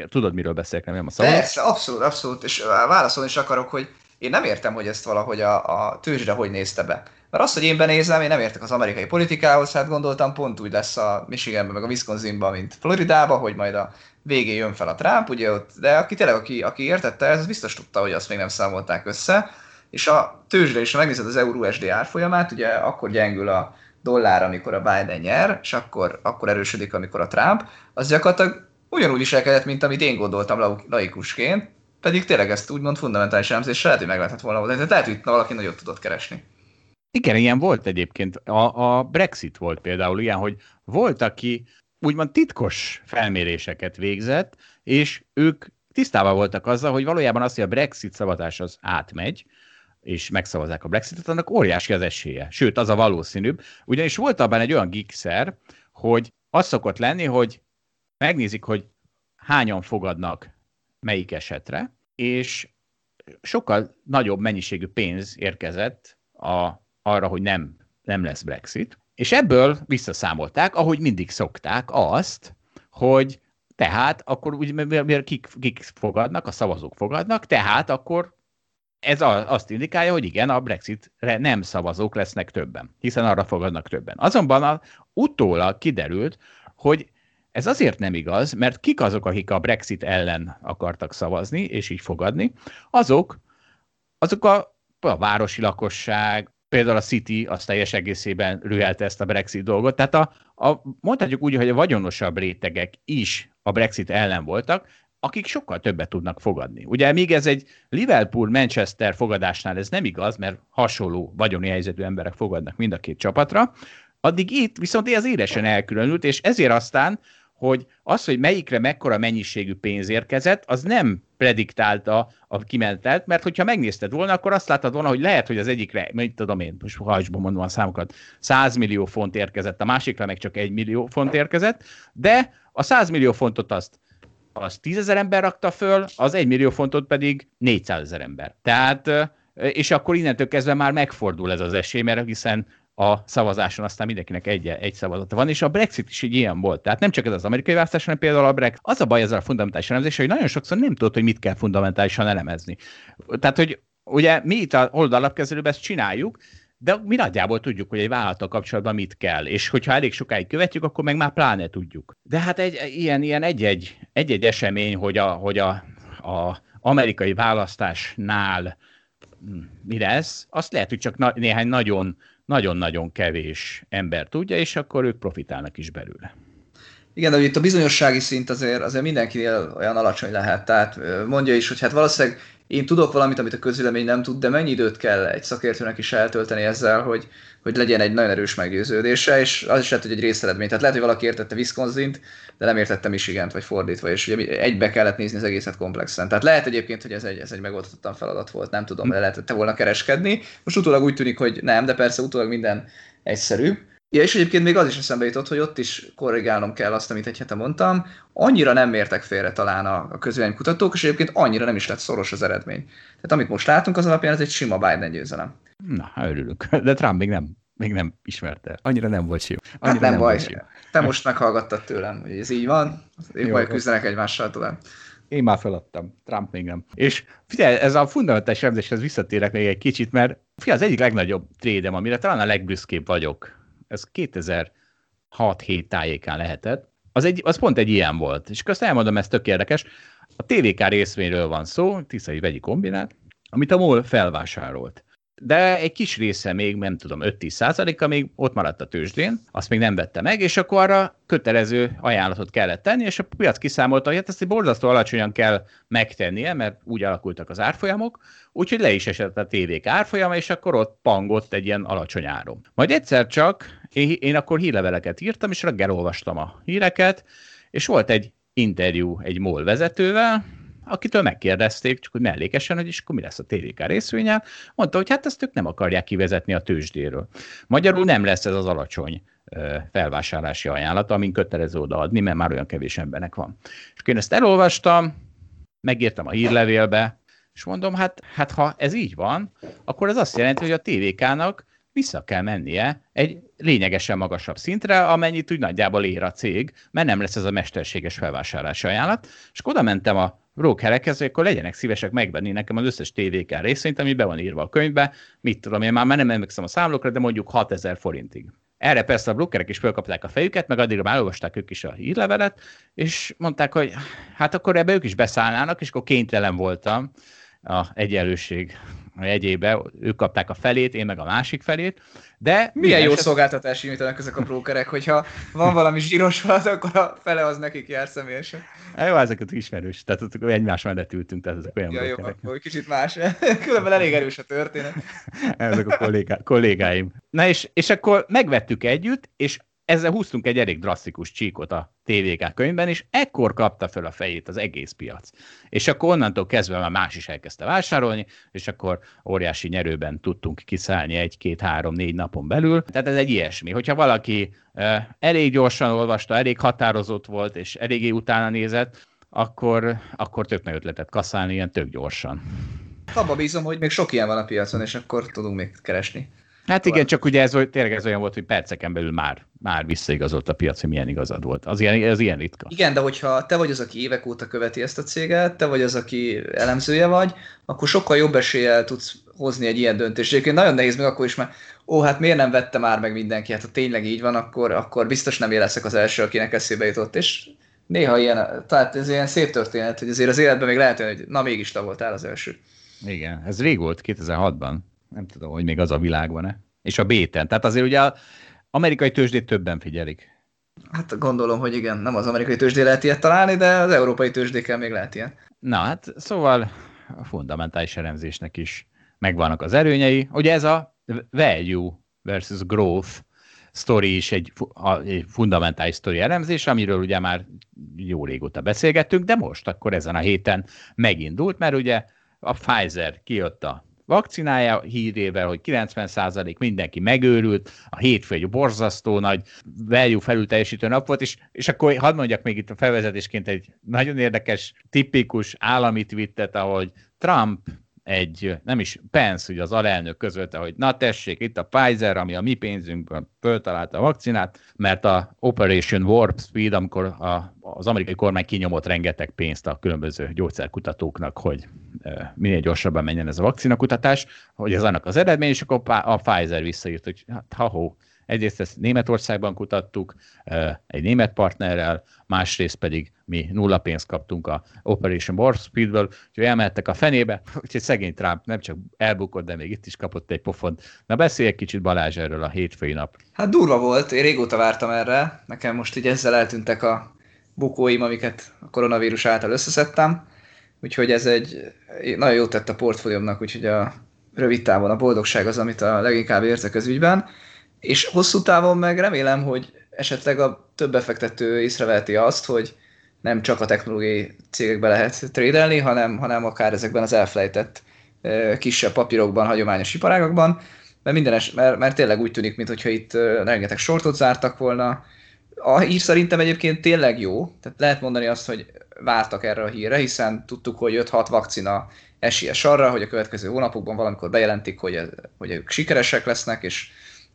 [0.10, 1.40] tudod, miről beszélek, nem a szavazat?
[1.40, 5.88] Persze, abszolút, abszolút, és válaszolni is akarok, hogy én nem értem, hogy ezt valahogy a,
[5.88, 7.04] a tőzsde hogy nézte be.
[7.30, 10.72] Mert azt, hogy én benézem, én nem értek az amerikai politikához, hát gondoltam pont úgy
[10.72, 14.96] lesz a Michiganben, meg a Wisconsinban, mint Floridában, hogy majd a végén jön fel a
[14.96, 18.38] Trump, ugye ott, de aki tényleg, aki, aki értette, ez biztos tudta, hogy azt még
[18.38, 19.50] nem számolták össze,
[19.90, 24.74] és a tőzsde is, ha megnézed az euró-USD árfolyamát, ugye akkor gyengül a dollár, amikor
[24.74, 29.84] a Biden nyer, és akkor, akkor erősödik, amikor a Trump, az gyakorlatilag ugyanúgy viselkedett, mint
[29.84, 31.70] amit én gondoltam laikusként,
[32.02, 34.74] pedig tényleg ezt úgymond fundamentális elemzés lehet, hogy meg lehetett volna volna.
[34.74, 36.44] Tehát lehet, hogy valaki nagyot tudott keresni.
[37.12, 38.36] Igen, ilyen volt egyébként.
[38.36, 41.66] A, a Brexit volt például ilyen, hogy volt, aki
[42.00, 48.14] úgymond titkos felméréseket végzett, és ők tisztában voltak azzal, hogy valójában az, hogy a Brexit
[48.14, 49.46] szavazás az átmegy,
[50.02, 52.48] és megszavazzák a Brexitet, annak óriási az esélye.
[52.50, 53.62] Sőt, az a valószínűbb.
[53.86, 55.58] Ugyanis volt abban egy olyan gigszer,
[55.92, 57.62] hogy az szokott lenni, hogy
[58.18, 58.88] megnézik, hogy
[59.36, 60.59] hányan fogadnak
[61.00, 62.70] melyik esetre, és
[63.42, 70.76] sokkal nagyobb mennyiségű pénz érkezett a, arra, hogy nem, nem lesz Brexit, és ebből visszaszámolták,
[70.76, 72.56] ahogy mindig szokták azt,
[72.90, 73.40] hogy
[73.76, 78.38] tehát akkor úgy, mert kik, kik fogadnak, a szavazók fogadnak, tehát akkor
[79.00, 84.16] ez azt indikálja, hogy igen, a Brexitre nem szavazók lesznek többen, hiszen arra fogadnak többen.
[84.20, 84.82] Azonban a,
[85.14, 86.38] utólag kiderült,
[86.76, 87.12] hogy
[87.60, 92.02] ez azért nem igaz, mert kik azok, akik a Brexit ellen akartak szavazni, és így
[92.02, 92.52] fogadni,
[92.90, 93.40] azok,
[94.18, 99.64] azok a, a városi lakosság, például a City az teljes egészében rühelte ezt a Brexit
[99.64, 99.96] dolgot.
[99.96, 100.32] Tehát a,
[100.68, 104.88] a, mondhatjuk úgy, hogy a vagyonosabb rétegek is a Brexit ellen voltak,
[105.20, 106.86] akik sokkal többet tudnak fogadni.
[106.86, 112.78] Ugye még ez egy Liverpool-Manchester fogadásnál ez nem igaz, mert hasonló vagyoni helyzetű emberek fogadnak
[112.78, 113.74] mind a két csapatra,
[114.22, 117.20] Addig itt viszont ez élesen elkülönült, és ezért aztán
[117.60, 123.64] hogy az, hogy melyikre mekkora mennyiségű pénz érkezett, az nem prediktálta a kimentelt, mert hogyha
[123.64, 126.98] megnézted volna, akkor azt láttad volna, hogy lehet, hogy az egyikre, mit tudom én, most
[126.98, 131.34] hajtsban mondom a számokat, 100 millió font érkezett, a másikra meg csak 1 millió font
[131.34, 134.00] érkezett, de a 100 millió fontot azt
[134.54, 138.56] az 10 ezer ember rakta föl, az 1 millió fontot pedig 400 ezer ember.
[138.62, 142.68] Tehát, és akkor innentől kezdve már megfordul ez az esély, mert hiszen
[143.00, 146.82] a szavazáson aztán mindenkinek egy, egy szavazata van, és a Brexit is egy ilyen volt.
[146.82, 148.80] Tehát nem csak ez az amerikai választás, hanem például a Brexit.
[148.84, 151.56] Az a baj ezzel a fundamentális elemzéssel, hogy nagyon sokszor nem tudod, hogy mit kell
[151.56, 152.78] fundamentálisan elemezni.
[153.40, 156.38] Tehát, hogy ugye mi itt a oldalapkezelőben ezt csináljuk,
[156.78, 160.84] de mi nagyjából tudjuk, hogy egy vállalattal kapcsolatban mit kell, és hogyha elég sokáig követjük,
[160.84, 162.18] akkor meg már pláne tudjuk.
[162.24, 165.70] De hát egy, ilyen, ilyen egy-egy, egy-egy esemény, hogy a, hogy a,
[166.22, 168.78] a amerikai választásnál
[169.46, 172.18] hm, mi lesz, azt lehet, hogy csak na, néhány nagyon
[172.50, 176.34] nagyon-nagyon kevés ember tudja, és akkor ők profitálnak is belőle.
[177.14, 180.66] Igen, de itt a bizonyossági szint azért, azért mindenkinél olyan alacsony lehet.
[180.66, 184.50] Tehát mondja is, hogy hát valószínűleg én tudok valamit, amit a közülemény nem tud, de
[184.50, 187.28] mennyi időt kell egy szakértőnek is eltölteni ezzel, hogy,
[187.64, 190.68] hogy legyen egy nagyon erős meggyőződése, és az is lehet, hogy egy részeredmény.
[190.68, 192.16] Tehát lehet, hogy valaki értette wisconsin
[192.60, 196.28] de nem értette Michigant, vagy fordítva, és ugye egybe kellett nézni az egészet komplexen.
[196.28, 199.54] Tehát lehet egyébként, hogy ez egy, ez egy megoldhatatlan feladat volt, nem tudom, de lehetette
[199.54, 200.42] volna kereskedni.
[200.64, 202.88] Most utólag úgy tűnik, hogy nem, de persze utólag minden
[203.24, 203.78] egyszerű.
[204.12, 207.28] Ja, és egyébként még az is eszembe jutott, hogy ott is korrigálnom kell azt, amit
[207.28, 208.06] egy hete mondtam.
[208.34, 212.32] Annyira nem mértek félre talán a, a kutatók, és egyébként annyira nem is lett szoros
[212.32, 212.86] az eredmény.
[212.86, 215.54] Tehát amit most látunk, az alapján ez egy sima Biden győzelem.
[215.88, 216.66] Na, örülök.
[216.86, 218.80] De Trump még nem, még nem ismerte.
[218.82, 219.56] Annyira nem volt jó.
[219.64, 220.66] Hát annyira hát nem, nem baj.
[220.92, 223.04] Te most meghallgattad tőlem, hogy ez így van.
[223.34, 224.78] Én majd küzdenek egymással tovább.
[225.28, 226.86] Én már feladtam, Trump még nem.
[226.94, 231.48] És figyelj, ez a fundamentális elemzéshez visszatérek még egy kicsit, mert figyelj, az egyik legnagyobb
[231.60, 233.59] trédem, amire talán a legbüszkébb vagyok,
[233.90, 238.50] ez 2006-7 tájékán lehetett, az, egy, az pont egy ilyen volt.
[238.50, 239.86] És azt elmondom, ez tök érdekes.
[240.36, 243.16] A TVK részvényről van szó, Tiszai vegyi kombinát,
[243.50, 245.04] amit a MOL felvásárolt
[245.42, 249.70] de egy kis része még, nem tudom, 5-10 százaléka még ott maradt a tőzsdén, azt
[249.70, 254.08] még nem vette meg, és akkor arra kötelező ajánlatot kellett tenni, és a piac kiszámolta,
[254.08, 258.20] hogy hát ezt egy borzasztó alacsonyan kell megtennie, mert úgy alakultak az árfolyamok,
[258.52, 262.66] úgyhogy le is esett a tévék árfolyama, és akkor ott pangott egy ilyen alacsony áron.
[262.74, 267.24] Majd egyszer csak én, én akkor hírleveleket írtam, és reggel olvastam a híreket,
[267.72, 270.46] és volt egy interjú egy MOL vezetővel,
[270.86, 274.44] akitől megkérdezték, csak hogy mellékesen, hogy is akkor mi lesz a TVK részvényel,
[274.76, 277.28] mondta, hogy hát ezt ők nem akarják kivezetni a tőzsdéről.
[277.68, 279.22] Magyarul nem lesz ez az alacsony
[279.92, 283.58] felvásárlási ajánlat, amin kötelező odaadni, mert már olyan kevés embernek van.
[283.96, 285.28] És én ezt elolvastam,
[285.82, 287.20] megírtam a hírlevélbe,
[287.54, 289.52] és mondom, hát, hát ha ez így van,
[289.84, 295.52] akkor ez azt jelenti, hogy a TVK-nak vissza kell mennie egy lényegesen magasabb szintre, amennyit
[295.52, 299.28] úgy nagyjából ér a cég, mert nem lesz ez a mesterséges felvásárlási ajánlat.
[299.54, 304.00] És oda mentem a brokerekhez, hogy akkor legyenek szívesek megvenni nekem az összes TVK részvényt,
[304.00, 307.20] ami be van írva a könyvbe, mit tudom én, már nem emlékszem a számlokra, de
[307.20, 308.46] mondjuk 6000 forintig.
[308.78, 311.94] Erre persze a brokerek is felkapták a fejüket, meg addigra már olvasták ők is a
[311.94, 312.60] hírlevelet,
[312.94, 313.94] és mondták, hogy
[314.36, 317.12] hát akkor ebbe ők is beszállnának, és akkor kénytelen voltam
[317.64, 318.78] a egyenlőség
[319.28, 322.02] egyébe, ők kapták a felét, én meg a másik felét,
[322.38, 322.72] de...
[322.74, 323.24] Milyen jó eset...
[323.24, 327.88] szolgáltatási nyújtanak ezek a brókerek, hogyha van valami zsíros falat, akkor a fele az nekik
[327.88, 328.64] jár személyesen.
[328.98, 332.36] Jó, ezeket ismerős, tehát ott egymás mellett ültünk, tehát ezek olyan ja, brókerek.
[332.42, 333.18] Jó, akkor kicsit más,
[333.66, 334.94] különben elég erős a történet.
[335.58, 337.12] ezek a kollégá, kollégáim.
[337.30, 342.54] Na és, és akkor megvettük együtt, és ezzel húztunk egy elég drasztikus csíkot a TVK
[342.54, 345.30] könyvben, és ekkor kapta fel a fejét az egész piac.
[345.70, 351.16] És akkor onnantól kezdve már más is elkezdte vásárolni, és akkor óriási nyerőben tudtunk kiszállni
[351.16, 352.84] egy-két-három-négy napon belül.
[352.84, 353.72] Tehát ez egy ilyesmi.
[353.72, 360.46] Hogyha valaki uh, elég gyorsan olvasta, elég határozott volt, és eléggé utána nézett, akkor, akkor
[360.46, 362.42] tök nagy ötletet kaszálni ilyen tök gyorsan.
[363.14, 366.30] Abba bízom, hogy még sok ilyen van a piacon, és akkor tudunk még keresni.
[366.70, 370.50] Hát igen, csak ugye ez, tényleg ez olyan volt, hogy perceken belül már, már visszaigazolt
[370.50, 371.66] a piac, hogy milyen igazad volt.
[371.66, 372.68] Az ilyen, az ilyen ritka.
[372.70, 375.82] Igen, de hogyha te vagy az, aki évek óta követi ezt a céget, te vagy
[375.82, 377.34] az, aki elemzője vagy,
[377.66, 380.32] akkor sokkal jobb eséllyel tudsz hozni egy ilyen döntést.
[380.32, 381.54] Egyébként nagyon nehéz meg akkor is, mert
[381.88, 383.52] ó, hát miért nem vette már meg mindenki?
[383.52, 386.86] Hát ha tényleg így van, akkor, akkor biztos nem én leszek az első, akinek eszébe
[386.86, 387.16] jutott.
[387.16, 387.50] És
[387.86, 391.42] néha ilyen, tehát ez ilyen szép történet, hogy azért az életben még lehet, hogy na
[391.42, 392.58] mégis te voltál az első.
[393.06, 394.76] Igen, ez rég volt, 2006-ban
[395.10, 396.60] nem tudom, hogy még az a világ van-e.
[396.82, 397.48] És a béten.
[397.48, 398.14] Tehát azért ugye az
[398.70, 400.28] amerikai tőzsdét többen figyelik.
[400.92, 404.78] Hát gondolom, hogy igen, nem az amerikai tőzsdé lehet ilyet találni, de az európai tőzsdékkel
[404.78, 405.34] még lehet ilyen.
[405.60, 406.72] Na hát, szóval
[407.18, 410.30] a fundamentális elemzésnek is megvannak az erőnyei.
[410.32, 410.96] Ugye ez a
[411.30, 411.92] value
[412.22, 413.10] versus growth
[413.72, 414.54] sztori is egy,
[415.06, 417.46] egy fundamentális sztori elemzés, amiről ugye már
[417.96, 422.06] jó régóta beszélgettünk, de most akkor ezen a héten megindult, mert ugye
[422.40, 429.42] a Pfizer kijött a vakcinája hírével, hogy 90% mindenki megőrült, a hétfő egy borzasztó nagy
[429.86, 433.66] value felül teljesítő nap volt, és, és akkor hadd mondjak még itt a felvezetésként egy
[433.86, 437.60] nagyon érdekes, tipikus állami twittet, ahogy Trump
[438.10, 442.36] egy, nem is Pence, ugye az alelnök közölte, hogy na tessék, itt a Pfizer, ami
[442.36, 448.16] a mi pénzünkből föltalálta a vakcinát, mert a Operation Warp Speed, amikor a, az amerikai
[448.16, 451.68] kormány kinyomott rengeteg pénzt a különböző gyógyszerkutatóknak, hogy
[452.36, 456.64] minél gyorsabban menjen ez a vakcinakutatás, hogy ez annak az eredmény, és akkor a Pfizer
[456.64, 457.96] visszaírt, hogy hát ha
[458.30, 460.14] Egyrészt ezt Németországban kutattuk,
[460.88, 466.88] egy német partnerrel, másrészt pedig mi nulla pénzt kaptunk a Operation Warp Speedből, úgyhogy elmehettek
[466.88, 470.82] a fenébe, úgyhogy szegény Trump nem csak elbukott, de még itt is kapott egy pofont.
[471.06, 473.18] Na beszélj egy kicsit Balázs erről a hétfői nap.
[473.32, 477.16] Hát durva volt, én régóta vártam erre, nekem most így ezzel eltűntek a
[477.54, 480.28] bukóim, amiket a koronavírus által összeszedtem,
[480.82, 481.74] úgyhogy ez egy
[482.18, 483.94] nagyon jót tett a portfóliómnak, úgyhogy a
[484.34, 487.26] rövid távon a boldogság az, amit a leginkább érzek az ügyben.
[487.80, 492.76] És hosszú távon meg remélem, hogy esetleg a több befektető észreveheti azt, hogy
[493.22, 497.82] nem csak a technológiai cégekbe lehet trédelni, hanem, hanem akár ezekben az elfelejtett
[498.58, 500.62] kisebb papírokban, hagyományos iparágakban,
[501.04, 503.14] mert, minden mert, mert tényleg úgy tűnik, mintha itt
[503.44, 505.04] rengeteg sortot zártak volna.
[505.56, 508.66] A hír szerintem egyébként tényleg jó, tehát lehet mondani azt, hogy
[509.00, 511.88] vártak erre a hírre, hiszen tudtuk, hogy 5-6 vakcina
[512.20, 515.02] esélyes arra, hogy a következő hónapokban valamikor bejelentik, hogy,
[515.38, 516.88] hogy ők sikeresek lesznek, és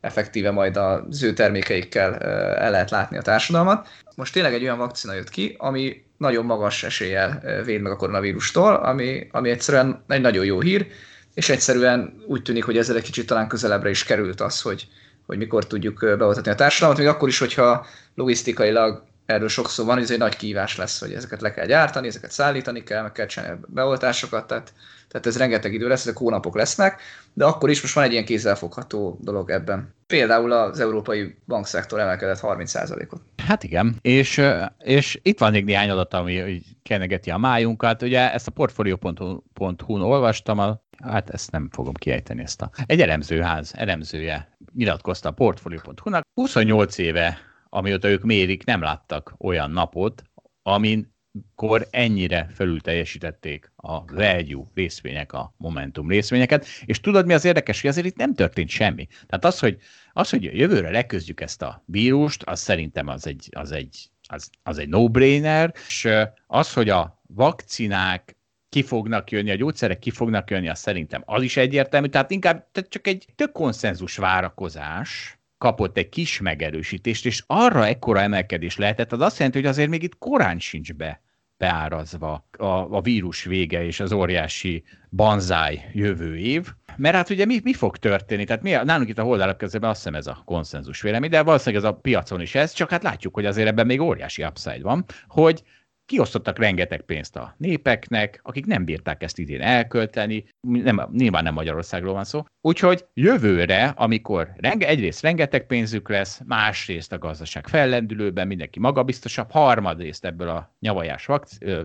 [0.04, 2.14] effektíve majd az ő termékeikkel
[2.54, 3.88] el lehet látni a társadalmat.
[4.16, 8.74] Most tényleg egy olyan vakcina jött ki, ami nagyon magas eséllyel véd meg a koronavírustól,
[8.74, 10.86] ami, ami egyszerűen egy nagyon jó hír,
[11.34, 14.88] és egyszerűen úgy tűnik, hogy ezzel egy kicsit talán közelebbre is került az, hogy,
[15.26, 20.02] hogy mikor tudjuk beoltatni a társadalmat, még akkor is, hogyha logisztikailag erről sokszor van, hogy
[20.02, 23.26] ez egy nagy kívás lesz, hogy ezeket le kell gyártani, ezeket szállítani kell, meg kell
[23.26, 24.72] csinálni a beoltásokat, tehát
[25.14, 27.00] tehát ez rengeteg idő lesz, ezek hónapok lesznek,
[27.32, 29.94] de akkor is most van egy ilyen kézzelfogható dolog ebben.
[30.06, 33.20] Például az európai bankszektor emelkedett 30%-ot.
[33.46, 34.42] Hát igen, és,
[34.78, 38.02] és itt van még néhány adat, ami kenegeti a májunkat.
[38.02, 42.70] Ugye ezt a portfolio.hu-n olvastam, a, hát ezt nem fogom kiejteni ezt a...
[42.86, 46.24] Egy elemzőház elemzője nyilatkozta a portfolio.hu-nak.
[46.34, 50.22] 28 éve, amióta ők mérik, nem láttak olyan napot,
[50.62, 51.13] amin
[51.54, 57.80] kor ennyire felül teljesítették a value részvények, a momentum részvényeket, és tudod, mi az érdekes,
[57.80, 59.06] hogy azért itt nem történt semmi.
[59.26, 59.78] Tehát az, hogy,
[60.12, 64.78] az, hogy jövőre leküzdjük ezt a vírust, az szerintem az egy, az egy, az, az
[64.78, 66.08] egy no-brainer, és
[66.46, 68.36] az, hogy a vakcinák
[68.68, 72.66] ki fognak jönni, a gyógyszerek ki fognak jönni, az szerintem az is egyértelmű, tehát inkább
[72.72, 79.12] tehát csak egy tök konszenzus várakozás, kapott egy kis megerősítést, és arra ekkora emelkedés lehetett,
[79.12, 81.22] az azt jelenti, hogy azért még itt korán sincs be
[81.56, 86.72] beárazva a, a vírus vége és az óriási banzáj jövő év.
[86.96, 88.44] Mert hát ugye mi, mi fog történni?
[88.44, 91.84] Tehát mi, nálunk itt a holdalap közben azt hiszem ez a konszenzus vélemény, de valószínűleg
[91.84, 95.04] ez a piacon is ez, csak hát látjuk, hogy azért ebben még óriási upside van,
[95.26, 95.62] hogy
[96.06, 102.12] kiosztottak rengeteg pénzt a népeknek, akik nem bírták ezt idén elkölteni, nem, nyilván nem Magyarországról
[102.12, 102.44] van szó.
[102.60, 110.24] Úgyhogy jövőre, amikor renge, egyrészt rengeteg pénzük lesz, másrészt a gazdaság fellendülőben, mindenki magabiztosabb, harmadrészt
[110.24, 111.28] ebből a nyavajás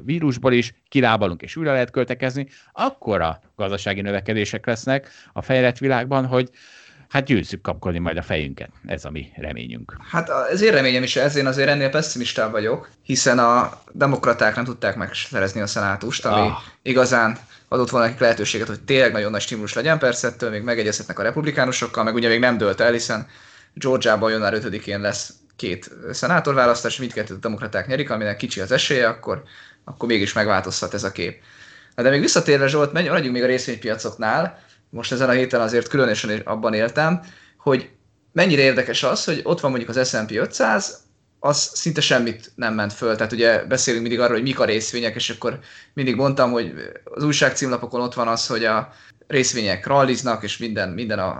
[0.03, 6.25] vírusból is kilábalunk és újra lehet költekezni, akkor a gazdasági növekedések lesznek a fejlett világban,
[6.25, 6.49] hogy
[7.09, 8.69] hát győzzük kapkodni majd a fejünket.
[8.85, 9.97] Ez a mi reményünk.
[10.09, 14.63] Hát ez én reményem is ez, én azért ennél pessimistább vagyok, hiszen a demokraták nem
[14.63, 16.57] tudták megszerezni a szenátust, ami ah.
[16.81, 21.19] igazán adott volna nekik lehetőséget, hogy tényleg nagyon nagy stimulus legyen, persze ettől még megegyezhetnek
[21.19, 23.27] a republikánusokkal, meg ugye még nem dölt el, hiszen
[23.73, 29.43] Georgiában január 5-én lesz két szenátorválasztás, mindkettőt a demokraták nyerik, aminek kicsi az esélye, akkor,
[29.83, 31.41] akkor mégis megváltozhat ez a kép.
[31.95, 36.73] De még visszatérve Zsolt, maradjunk még a részvénypiacoknál, most ezen a héten azért különösen abban
[36.73, 37.21] éltem,
[37.57, 37.89] hogy
[38.31, 41.07] mennyire érdekes az, hogy ott van mondjuk az S&P 500,
[41.39, 43.15] az szinte semmit nem ment föl.
[43.15, 45.59] Tehát ugye beszélünk mindig arról, hogy mik a részvények, és akkor
[45.93, 46.73] mindig mondtam, hogy
[47.03, 48.93] az újságcímlapokon ott van az, hogy a
[49.27, 51.31] részvények ralliznak, és minden, minden a,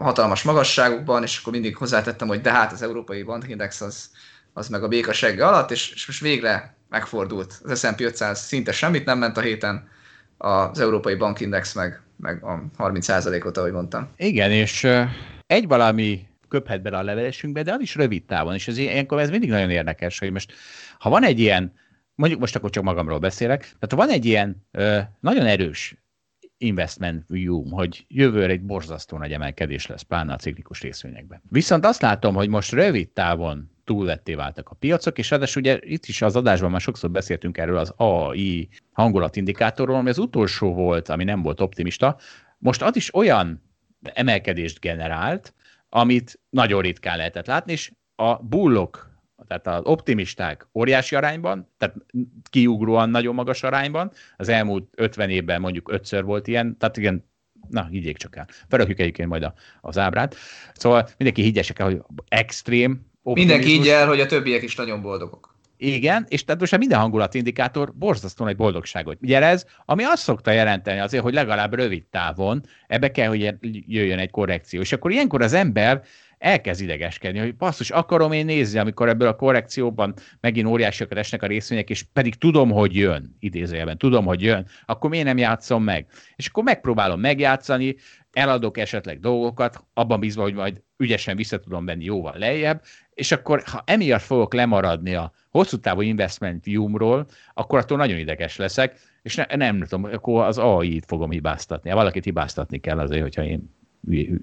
[0.00, 4.10] hatalmas magasságukban, és akkor mindig hozzátettem, hogy de hát az európai bankindex az,
[4.52, 7.60] az meg a béka segge alatt, és, és most végre megfordult.
[7.64, 9.88] Az S&P 500 szinte semmit nem ment a héten,
[10.38, 14.08] az európai bankindex meg meg a 30%-ot, ahogy mondtam.
[14.16, 14.86] Igen, és
[15.46, 19.30] egy valami köphet bele a levelésünkbe, de az is rövid távon, és ez, ilyenkor ez
[19.30, 20.52] mindig nagyon érdekes, hogy most,
[20.98, 21.72] ha van egy ilyen,
[22.14, 24.66] mondjuk most akkor csak magamról beszélek, tehát ha van egy ilyen
[25.20, 25.96] nagyon erős
[26.58, 31.42] investment view, hogy jövőre egy borzasztó nagy emelkedés lesz, pláne a ciklikus részvényekben.
[31.50, 36.06] Viszont azt látom, hogy most rövid távon túlletté váltak a piacok, és ráadásul ugye itt
[36.06, 41.24] is az adásban már sokszor beszéltünk erről az AI hangulatindikátorról, ami az utolsó volt, ami
[41.24, 42.16] nem volt optimista,
[42.58, 43.62] most az is olyan
[44.02, 45.54] emelkedést generált,
[45.88, 49.10] amit nagyon ritkán lehetett látni, és a bullok,
[49.46, 51.94] tehát az optimisták óriási arányban, tehát
[52.50, 57.24] kiugróan nagyon magas arányban, az elmúlt 50 évben mondjuk ötször volt ilyen, tehát igen,
[57.68, 58.46] na, higgyék csak el.
[58.68, 60.36] Felrakjuk egyébként majd a, az ábrát.
[60.74, 65.54] Szóval mindenki higgyesek el, hogy extrém Mindenki így el, hogy a többiek is nagyon boldogok.
[65.76, 71.22] Igen, és tehát most minden hangulatindikátor borzasztó nagy boldogságot jelez, ami azt szokta jelenteni azért,
[71.22, 73.54] hogy legalább rövid távon ebbe kell, hogy
[73.86, 74.80] jöjjön egy korrekció.
[74.80, 76.02] És akkor ilyenkor az ember
[76.38, 81.46] elkezd idegeskedni, hogy basszus, akarom én nézni, amikor ebből a korrekcióban megint óriásiakat esnek a
[81.46, 86.06] részvények, és pedig tudom, hogy jön, idézőjelben, tudom, hogy jön, akkor miért nem játszom meg?
[86.36, 87.96] És akkor megpróbálom megjátszani,
[88.32, 92.82] eladok esetleg dolgokat, abban bízva, hogy majd ügyesen vissza tudom venni jóval lejjebb,
[93.16, 98.56] és akkor ha emiatt fogok lemaradni a hosszú távú investment view-ról, akkor attól nagyon ideges
[98.56, 101.92] leszek, és ne, nem tudom, akkor az AI-t fogom hibáztatni.
[101.92, 103.74] Valakit hibáztatni kell azért, hogyha én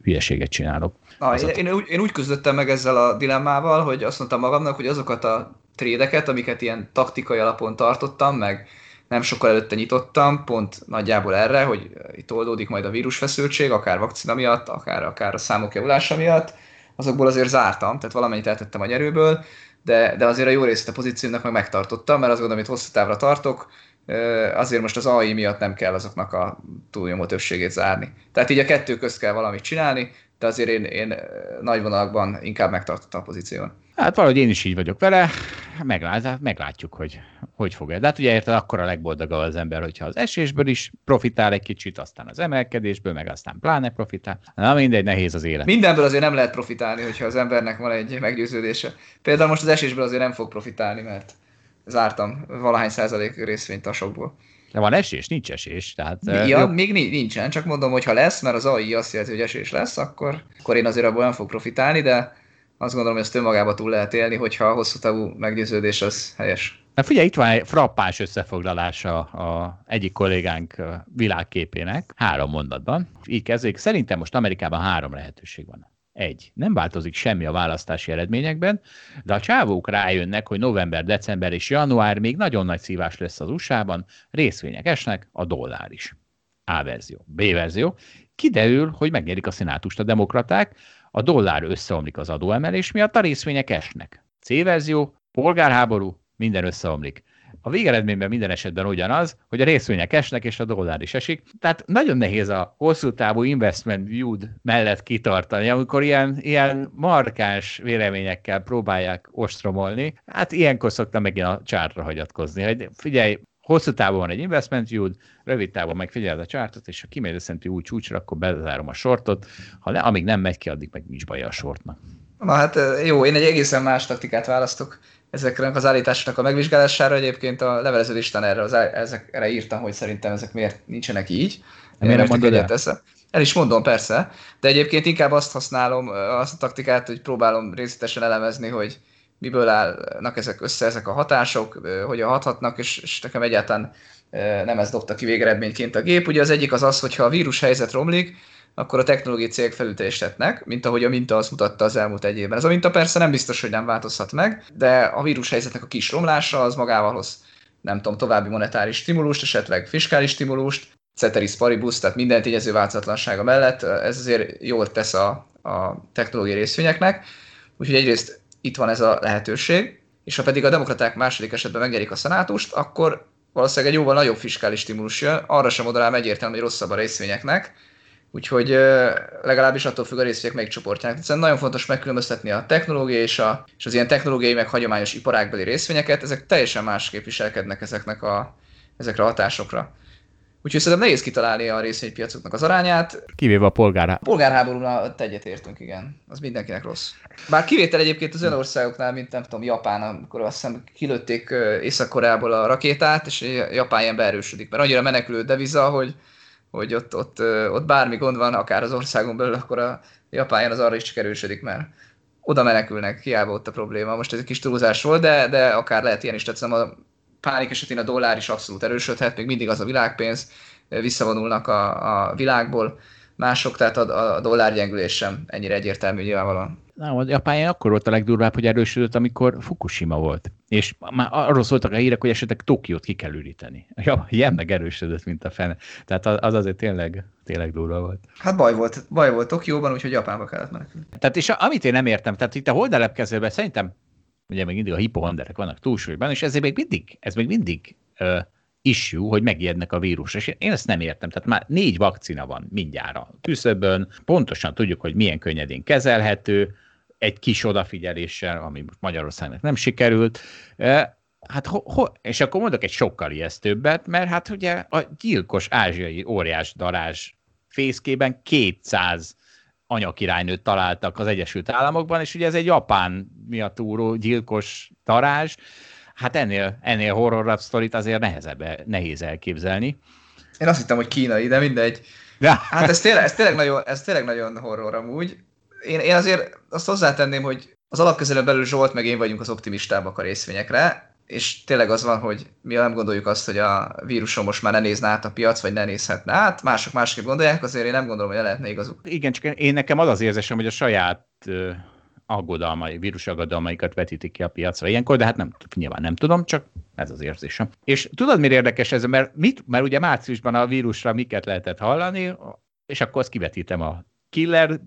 [0.04, 0.96] hülyeséget csinálok.
[1.20, 4.76] Na, én, én, úgy, én úgy küzdöttem meg ezzel a dilemmával, hogy azt mondtam magamnak,
[4.76, 8.68] hogy azokat a trédeket, amiket ilyen taktikai alapon tartottam, meg
[9.08, 14.34] nem sokkal előtte nyitottam, pont nagyjából erre, hogy itt oldódik majd a vírusfeszültség, akár vakcina
[14.34, 16.54] miatt, akár, akár a számok javulása miatt,
[16.96, 19.44] azokból azért zártam, tehát valamennyit eltettem a nyerőből,
[19.84, 22.92] de, de azért a jó részét a pozíciónak meg megtartottam, mert azt gondolom, hogy hosszú
[22.92, 23.72] távra tartok,
[24.54, 26.60] azért most az AI miatt nem kell azoknak a
[26.92, 28.14] túlnyomó többségét zárni.
[28.32, 31.16] Tehát így a kettő közt kell valamit csinálni, de azért én, én
[31.62, 33.74] nagy vonalakban inkább megtartottam a pozíción.
[33.96, 35.30] Hát valahogy én is így vagyok vele,
[35.84, 37.20] meglát, meglátjuk, hogy
[37.56, 40.92] hogy fog De hát ugye érted, akkor a legboldogabb az ember, hogyha az esésből is
[41.06, 44.40] profitál egy kicsit, aztán az emelkedésből, meg aztán pláne profitál.
[44.56, 45.66] Na mindegy, nehéz az élet.
[45.66, 48.94] Mindenből azért nem lehet profitálni, hogyha az embernek van egy meggyőződése.
[49.22, 51.34] Például most az esésből azért nem fog profitálni, mert
[51.86, 54.36] zártam valahány százalék részvényt a sokból.
[54.72, 55.28] De van esés?
[55.28, 55.94] Nincs esés.
[55.94, 56.74] Tehát, ja, jobb.
[56.74, 59.98] még nincsen, csak mondom, hogy ha lesz, mert az AI azt jelenti, hogy esés lesz,
[59.98, 62.42] akkor, akkor én azért abból nem fog profitálni, de
[62.84, 66.84] azt gondolom, hogy ezt önmagába túl lehet élni, hogyha a hosszú távú meggyőződés az helyes.
[66.96, 70.76] Na figyelj, itt van egy frappás összefoglalása a egyik kollégánk
[71.16, 73.08] világképének, három mondatban.
[73.26, 73.78] Így kezdődik.
[73.78, 75.92] Szerintem most Amerikában három lehetőség van.
[76.14, 78.82] Egy, nem változik semmi a választási eredményekben,
[79.24, 83.50] de a csávók rájönnek, hogy november, december és január még nagyon nagy szívás lesz az
[83.50, 86.16] USA-ban, részvények esnek, a dollár is.
[86.64, 87.26] A verzió.
[87.26, 87.96] B verzió.
[88.36, 90.76] Kiderül, hogy megnyerik a szenátust a demokraták,
[91.16, 94.26] a dollár összeomlik az adóemelés miatt, a részvények esnek.
[94.42, 97.24] C verzió, polgárháború, minden összeomlik.
[97.62, 101.44] A végeredményben minden esetben ugyanaz, hogy a részvények esnek, és a dollár is esik.
[101.60, 108.60] Tehát nagyon nehéz a hosszú távú investment view mellett kitartani, amikor ilyen, ilyen markáns véleményekkel
[108.60, 110.14] próbálják ostromolni.
[110.26, 115.16] Hát ilyenkor szoktam megint a csártra hagyatkozni, hogy figyelj, hosszú távon van egy investment yield,
[115.44, 118.94] rövid távon meg figyeld a csártot, és ha kimegy a új csúcsra, akkor bezárom a
[118.94, 119.46] sortot,
[119.80, 122.00] ha ne, amíg nem megy ki, addig meg nincs baj a sortnak.
[122.40, 125.00] Na hát jó, én egy egészen más taktikát választok
[125.30, 127.16] ezeknek az állításoknak a megvizsgálására.
[127.16, 131.64] Egyébként a levelező listán erre, az, ezekre írtam, hogy szerintem ezek miért nincsenek így.
[132.00, 133.02] Miért nem mondod el?
[133.32, 136.08] El is mondom, persze, de egyébként inkább azt használom,
[136.40, 139.00] azt a taktikát, hogy próbálom részletesen elemezni, hogy
[139.44, 143.92] miből állnak ezek össze, ezek a hatások, hogyan hathatnak, és, és nekem egyáltalán
[144.66, 146.28] nem ez dobta ki végeredményként a gép.
[146.28, 148.36] Ugye az egyik az az, hogyha a vírus helyzet romlik,
[148.74, 152.58] akkor a technológiai cégek felülteljesíthetnek, mint ahogy a minta azt mutatta az elmúlt egy évben.
[152.58, 155.88] Ez a minta persze nem biztos, hogy nem változhat meg, de a vírus helyzetnek a
[155.88, 157.44] kis romlása az magával hoz,
[157.82, 163.84] nem tudom, további monetáris stimulust, esetleg fiskális stimulust, ceteris paribus, tehát minden tényező változatlansága mellett,
[163.84, 165.28] ez azért jól tesz a,
[165.64, 167.26] a technológiai részvényeknek.
[167.78, 172.12] Úgyhogy egyrészt itt van ez a lehetőség, és ha pedig a demokraták második esetben megnyerik
[172.12, 176.64] a szenátust, akkor valószínűleg egy jóval nagyobb fiskális stimulus jön, arra sem mondanám egyértelmű, hogy
[176.64, 177.74] rosszabb a részvényeknek,
[178.36, 178.70] Úgyhogy
[179.42, 181.18] legalábbis attól függ a részvények melyik csoportjának.
[181.18, 185.64] Egyszerűen nagyon fontos megkülönböztetni a technológiai és, a, és az ilyen technológiai meg hagyományos iparágbeli
[185.64, 188.56] részvényeket, ezek teljesen másképp viselkednek ezeknek a,
[188.98, 189.96] ezekre a hatásokra.
[190.66, 193.24] Úgyhogy szerintem nehéz kitalálni a részvénypiacoknak az arányát.
[193.36, 194.20] Kivéve a polgárháború.
[194.22, 196.22] A polgárháborúnál egyet értünk, igen.
[196.28, 197.12] Az mindenkinek rossz.
[197.50, 202.52] Bár kivétel egyébként az olyan országoknál, mint nem tudom, Japán, amikor azt hiszem kilőtték Észak-Koreából
[202.52, 203.42] a rakétát, és
[203.72, 204.70] Japán ilyen beerősödik.
[204.70, 206.16] Mert annyira menekülő deviza, hogy
[206.72, 207.40] hogy ott, ott,
[207.72, 211.18] ott bármi gond van, akár az országon belül, akkor a Japán az arra is csak
[211.18, 211.88] erősödik, mert
[212.42, 214.16] oda menekülnek, hiába ott a probléma.
[214.16, 216.98] Most ez egy kis túlzás volt, de, de akár lehet ilyen is, tehát a
[217.44, 220.52] pánik esetén a dollár is abszolút erősödhet, még mindig az a világpénz,
[220.90, 223.00] visszavonulnak a, a világból
[223.36, 226.82] mások, tehát a, a dollár gyengülés sem ennyire egyértelmű nyilvánvalóan.
[226.94, 230.52] Na, a japán akkor volt a legdurvább, hogy erősödött, amikor Fukushima volt.
[230.68, 233.88] És már arról szóltak a hírek, hogy esetleg Tokiót ki kell üríteni.
[234.04, 235.78] Ja, ilyen meg erősödött, mint a fene.
[236.06, 238.20] Tehát az azért tényleg, tényleg durva volt.
[238.38, 241.08] Hát baj volt, baj volt Tokióban, úgyhogy Japánba kellett menekülni.
[241.20, 243.94] Tehát és amit én nem értem, tehát itt a holdelepkezőben szerintem
[244.54, 248.40] ugye még mindig a hipohonderek vannak túlsúlyban, és ezért még mindig, ez még mindig uh,
[248.82, 250.34] issue, hogy megijednek a vírus.
[250.34, 251.30] És én ezt nem értem.
[251.30, 256.76] Tehát már négy vakcina van mindjárt a küszöbön, pontosan tudjuk, hogy milyen könnyedén kezelhető,
[257.18, 260.40] egy kis odafigyeléssel, ami Magyarországnak nem sikerült.
[261.48, 266.24] Hát, ho, ho, és akkor mondok egy sokkal ijesztőbbet, mert hát ugye a gyilkos ázsiai
[266.24, 267.32] óriás darázs
[267.68, 269.36] fészkében 200
[269.94, 275.56] anyakirálynőt találtak az Egyesült Államokban, és ugye ez egy japán miatúró gyilkos darázs,
[276.14, 279.98] hát ennél, ennél horror sztorit azért nehezebb, nehéz elképzelni.
[280.58, 282.02] Én azt hittem, hogy kínai, de mindegy.
[282.40, 282.54] Ja.
[282.54, 285.38] Hát ez tényleg, ez tényleg, nagyon, ez tényleg nagyon horror amúgy.
[285.88, 290.18] Én, én azért azt hozzátenném, hogy az alapkezelő belül Zsolt meg én vagyunk az optimistábbak
[290.18, 294.62] a részvényekre, és tényleg az van, hogy mi nem gondoljuk azt, hogy a víruson most
[294.62, 297.92] már ne nézne át a piac, vagy ne nézhetne át, mások másképp gondolják, azért én
[297.92, 299.00] nem gondolom, hogy lehetne igazuk.
[299.04, 301.28] Igen, csak én nekem az az érzésem, hogy a saját
[302.26, 306.66] aggodalmai, vírus aggodalmaikat vetítik ki a piacra ilyenkor, de hát nem, nyilván nem tudom, csak
[306.96, 307.70] ez az érzésem.
[307.84, 309.04] És tudod, miért érdekes ez?
[309.04, 312.36] Mert, mit, mert ugye márciusban a vírusra miket lehetett hallani,
[312.86, 314.80] és akkor azt kivetítem a killer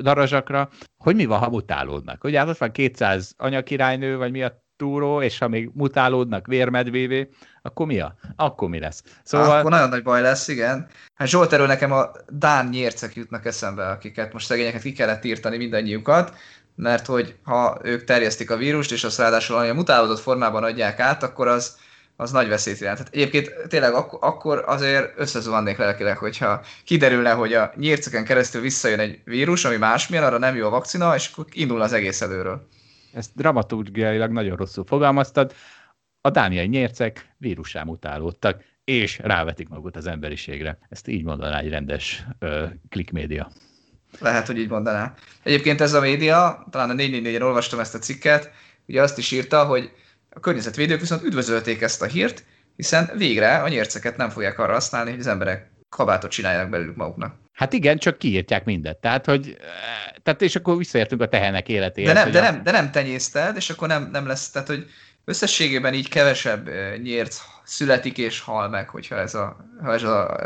[0.00, 2.24] darazsakra, hogy mi van, ha mutálódnak.
[2.24, 7.28] Ugye hát ott van 200 anyakirálynő, vagy mi a túró, és ha még mutálódnak vérmedvévé,
[7.62, 8.14] akkor mi a?
[8.36, 9.02] Akkor mi lesz?
[9.22, 9.58] Szóval...
[9.58, 10.86] Akkor nagyon nagy baj lesz, igen.
[11.14, 15.56] Hát Zsolt, erről nekem a Dán nyércek jutnak eszembe, akiket most szegényeket ki kellett írtani
[15.56, 16.34] mindannyiukat,
[16.74, 21.22] mert hogy ha ők terjesztik a vírust, és azt ráadásul a mutálódott formában adják át,
[21.22, 21.76] akkor az,
[22.16, 22.98] az nagy veszélyt jelent.
[22.98, 28.98] Hát egyébként tényleg ak- akkor azért összezuhannék lelkileg, hogyha kiderülne, hogy a nyírceken keresztül visszajön
[28.98, 32.66] egy vírus, ami másmilyen, arra nem jó a vakcina, és akkor indul az egész előről.
[33.14, 35.54] Ezt dramaturgiailag nagyon rosszul fogalmaztad.
[36.20, 40.78] A dániai nyércek vírusá mutálódtak, és rávetik magukat az emberiségre.
[40.88, 42.26] Ezt így mondaná egy rendes
[42.88, 43.50] klikmédia.
[44.18, 45.14] Lehet, hogy így mondaná.
[45.42, 48.50] Egyébként ez a média, talán a 444-en olvastam ezt a cikket,
[48.86, 49.92] ugye azt is írta, hogy
[50.30, 52.44] a környezetvédők viszont üdvözölték ezt a hírt,
[52.76, 57.34] hiszen végre a nyérceket nem fogják arra használni, hogy az emberek kabátot csináljanak belőlük maguknak.
[57.52, 58.96] Hát igen, csak kiírtják mindet.
[58.96, 59.56] Tehát, hogy,
[60.22, 62.12] tehát és akkor visszaértünk a tehenek életéhez.
[62.12, 62.42] De nem, de, a...
[62.42, 64.86] nem, de nem tenyészted, és akkor nem, nem lesz, tehát hogy
[65.24, 66.68] összességében így kevesebb
[67.02, 70.36] nyérc születik és hal meg, hogyha ez a, ha ez a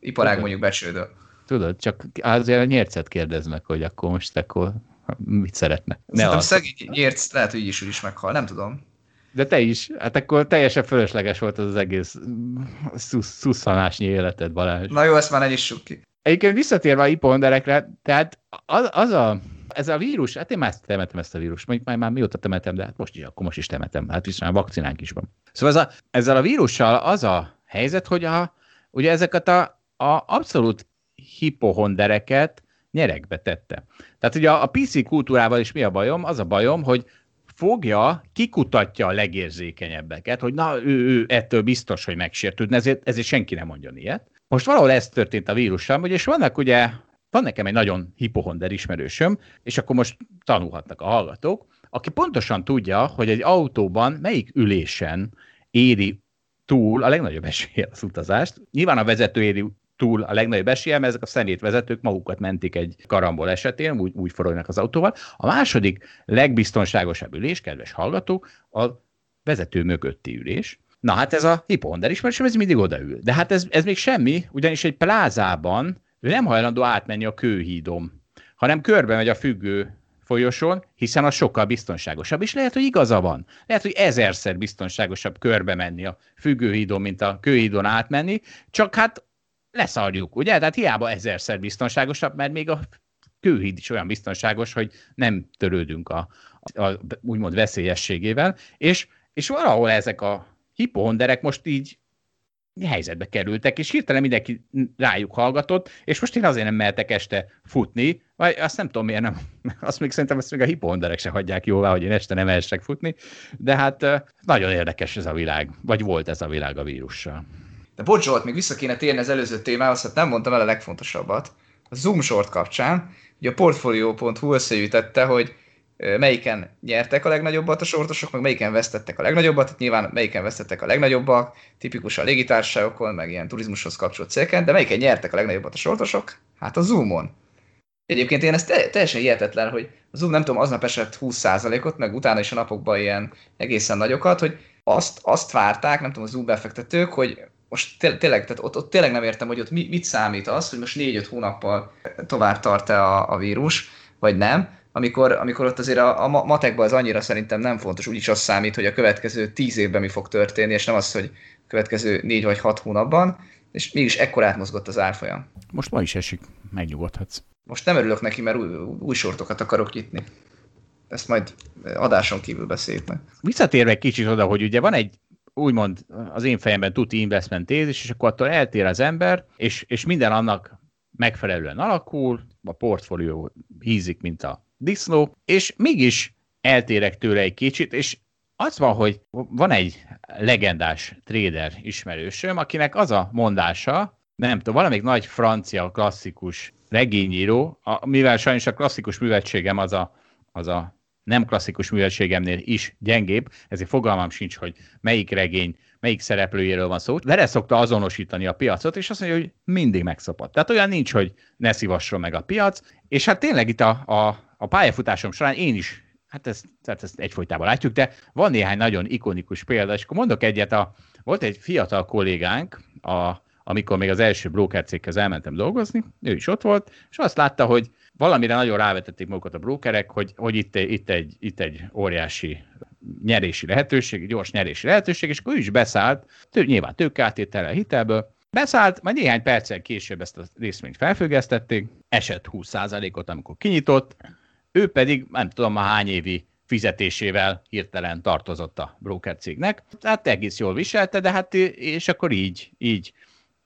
[0.00, 1.10] iparág mondjuk becsődöl.
[1.46, 4.72] Tudod, csak azért a nyércet kérdeznek, hogy akkor most akkor
[5.16, 6.00] mit szeretne.
[6.06, 6.46] Ne Szerintem az...
[6.46, 8.88] szegény nyérc lehet, hogy így is, is meghal, nem tudom.
[9.32, 9.90] De te is.
[9.98, 12.16] Hát akkor teljesen fölösleges volt az, az egész
[13.22, 14.88] szusszanásnyi életed, Balázs.
[14.88, 16.02] Na jó, ezt már ne nyissuk ki.
[16.22, 21.18] Egyébként visszatérve a hiponderekre, tehát az, az a, ez a vírus, hát én már temetem
[21.18, 23.66] ezt a vírus, mondjuk már, már mióta temetem, de hát most is, akkor most is
[23.66, 25.34] temetem, hát viszont a vakcinánk is van.
[25.52, 28.54] Szóval ez a, ezzel a vírussal az a helyzet, hogy a,
[28.90, 29.60] ugye ezeket a,
[29.96, 30.86] a abszolút
[31.38, 33.84] hipohondereket nyerekbe tette.
[34.18, 36.24] Tehát ugye a, a PC kultúrával is mi a bajom?
[36.24, 37.04] Az a bajom, hogy
[37.60, 43.54] fogja, kikutatja a legérzékenyebbeket, hogy na, ő, ő ettől biztos, hogy megsértődne, ezért, ezért senki
[43.54, 44.30] nem mondjon ilyet.
[44.48, 46.88] Most valahol ez történt a vírussal, és vannak ugye,
[47.30, 53.06] van nekem egy nagyon hipohonder ismerősöm, és akkor most tanulhatnak a hallgatók, aki pontosan tudja,
[53.06, 55.34] hogy egy autóban melyik ülésen
[55.70, 56.20] éri
[56.64, 58.60] túl a legnagyobb esélye az utazást.
[58.70, 59.64] Nyilván a vezető éri
[60.00, 64.12] túl a legnagyobb esélye, mert ezek a szemét vezetők magukat mentik egy karambol esetén, úgy,
[64.14, 65.14] úgy forognak az autóval.
[65.36, 68.86] A második legbiztonságosabb ülés, kedves hallgatók, a
[69.44, 70.80] vezető mögötti ülés.
[71.00, 73.18] Na hát ez a hipohonder ismerősöm, ez mindig odaül.
[73.22, 78.22] De hát ez, ez még semmi, ugyanis egy plázában ő nem hajlandó átmenni a kőhídom,
[78.54, 82.42] hanem körbe megy a függő folyosón, hiszen az sokkal biztonságosabb.
[82.42, 83.46] És lehet, hogy igaza van.
[83.66, 88.40] Lehet, hogy ezerszer biztonságosabb körbe menni a függőhídon, mint a kőhídon átmenni,
[88.70, 89.24] csak hát
[89.70, 90.58] leszarjuk, ugye?
[90.58, 92.80] Tehát hiába ezerszer biztonságosabb, mert még a
[93.40, 96.28] kőhíd is olyan biztonságos, hogy nem törődünk a,
[96.74, 96.90] a,
[97.20, 101.98] úgymond veszélyességével, és, és valahol ezek a hipohonderek most így
[102.86, 104.66] helyzetbe kerültek, és hirtelen mindenki
[104.96, 109.22] rájuk hallgatott, és most én azért nem mehetek este futni, vagy azt nem tudom miért
[109.22, 109.38] nem,
[109.80, 112.82] azt még szerintem ezt még a hipohonderek se hagyják jóvá, hogy én este nem mehessek
[112.82, 113.14] futni,
[113.56, 114.06] de hát
[114.40, 117.44] nagyon érdekes ez a világ, vagy volt ez a világ a vírussal.
[118.00, 120.64] De bocs Zsolt, még vissza kéne térni az előző témához, hát nem mondtam el a
[120.64, 121.52] legfontosabbat.
[121.88, 125.54] A Zoom short kapcsán, ugye a Portfolio.hu összegyűjtette, hogy
[125.96, 130.86] melyiken nyertek a legnagyobbat a sortosok, meg melyiken vesztettek a legnagyobbat, nyilván melyiken vesztettek a
[130.86, 135.78] legnagyobbak, tipikus a légitársaságokon, meg ilyen turizmushoz kapcsolt célken, de melyiken nyertek a legnagyobbat a
[135.78, 136.36] sortosok?
[136.58, 137.30] Hát a Zoomon.
[138.06, 142.40] Egyébként én ez teljesen hihetetlen, hogy a Zoom nem tudom, aznap esett 20%-ot, meg utána
[142.40, 147.12] is a napokban ilyen egészen nagyokat, hogy azt, azt várták, nem tudom, a Zoom befektetők,
[147.12, 150.78] hogy most tényleg, tehát ott, ott tényleg nem értem, hogy ott mit számít az, hogy
[150.78, 151.92] most 4-5 hónappal
[152.26, 156.92] tovább tart-e a, a vírus, vagy nem, amikor, amikor ott azért a, a matekban az
[156.92, 160.72] annyira szerintem nem fontos, úgyis az számít, hogy a következő 10 évben mi fog történni,
[160.72, 163.38] és nem az, hogy a következő 4 vagy 6 hónapban,
[163.72, 165.46] és mégis ekkorát mozgott az árfolyam.
[165.72, 166.40] Most ma is esik,
[166.70, 167.42] megnyugodhatsz.
[167.64, 168.68] Most nem örülök neki, mert új,
[168.98, 170.24] új sortokat akarok nyitni.
[171.08, 171.54] Ezt majd
[171.94, 173.18] adáson kívül beszéljük meg.
[173.40, 175.18] Visszatérve egy kicsit oda, hogy ugye van egy
[175.54, 175.98] úgymond
[176.32, 180.32] az én fejemben tuti investment tézis, és akkor attól eltér az ember, és, és minden
[180.32, 180.78] annak
[181.10, 188.18] megfelelően alakul, a portfólió hízik, mint a disznó, és mégis eltérek tőle egy kicsit, és
[188.56, 190.04] az van, hogy van egy
[190.38, 198.06] legendás trader ismerősöm, akinek az a mondása, nem tudom, valamelyik nagy francia klasszikus regényíró, a,
[198.06, 200.14] mivel sajnos a klasszikus művetségem az a,
[200.52, 206.88] az a nem klasszikus művetségemnél is gyengébb, ezért fogalmam sincs, hogy melyik regény, melyik szereplőjéről
[206.88, 207.16] van szó.
[207.22, 210.52] Vele szokta azonosítani a piacot, és azt mondja, hogy mindig megszopott.
[210.52, 214.38] Tehát olyan nincs, hogy ne szívasson meg a piac, és hát tényleg itt a, a,
[214.56, 219.06] a pályafutásom során én is hát ezt, tehát ezt egyfolytában látjuk, de van néhány nagyon
[219.06, 223.32] ikonikus példa, és akkor mondok egyet, a, volt egy fiatal kollégánk, a,
[223.64, 227.66] amikor még az első broker céghez elmentem dolgozni, ő is ott volt, és azt látta,
[227.66, 227.90] hogy
[228.20, 232.62] valamire nagyon rávetették magukat a brokerek, hogy, hogy itt, itt, egy, itt egy óriási
[233.24, 239.02] nyerési lehetőség, gyors nyerési lehetőség, és akkor ő is beszállt, tő, nyilván tőkeáttétele hitelből, Beszállt,
[239.02, 244.16] majd néhány perccel később ezt a részvényt felfüggesztették, esett 20%-ot, amikor kinyitott,
[244.72, 249.82] ő pedig nem tudom már hány évi fizetésével hirtelen tartozott a broker cégnek.
[250.00, 253.12] Tehát egész jól viselte, de hát és akkor így, így,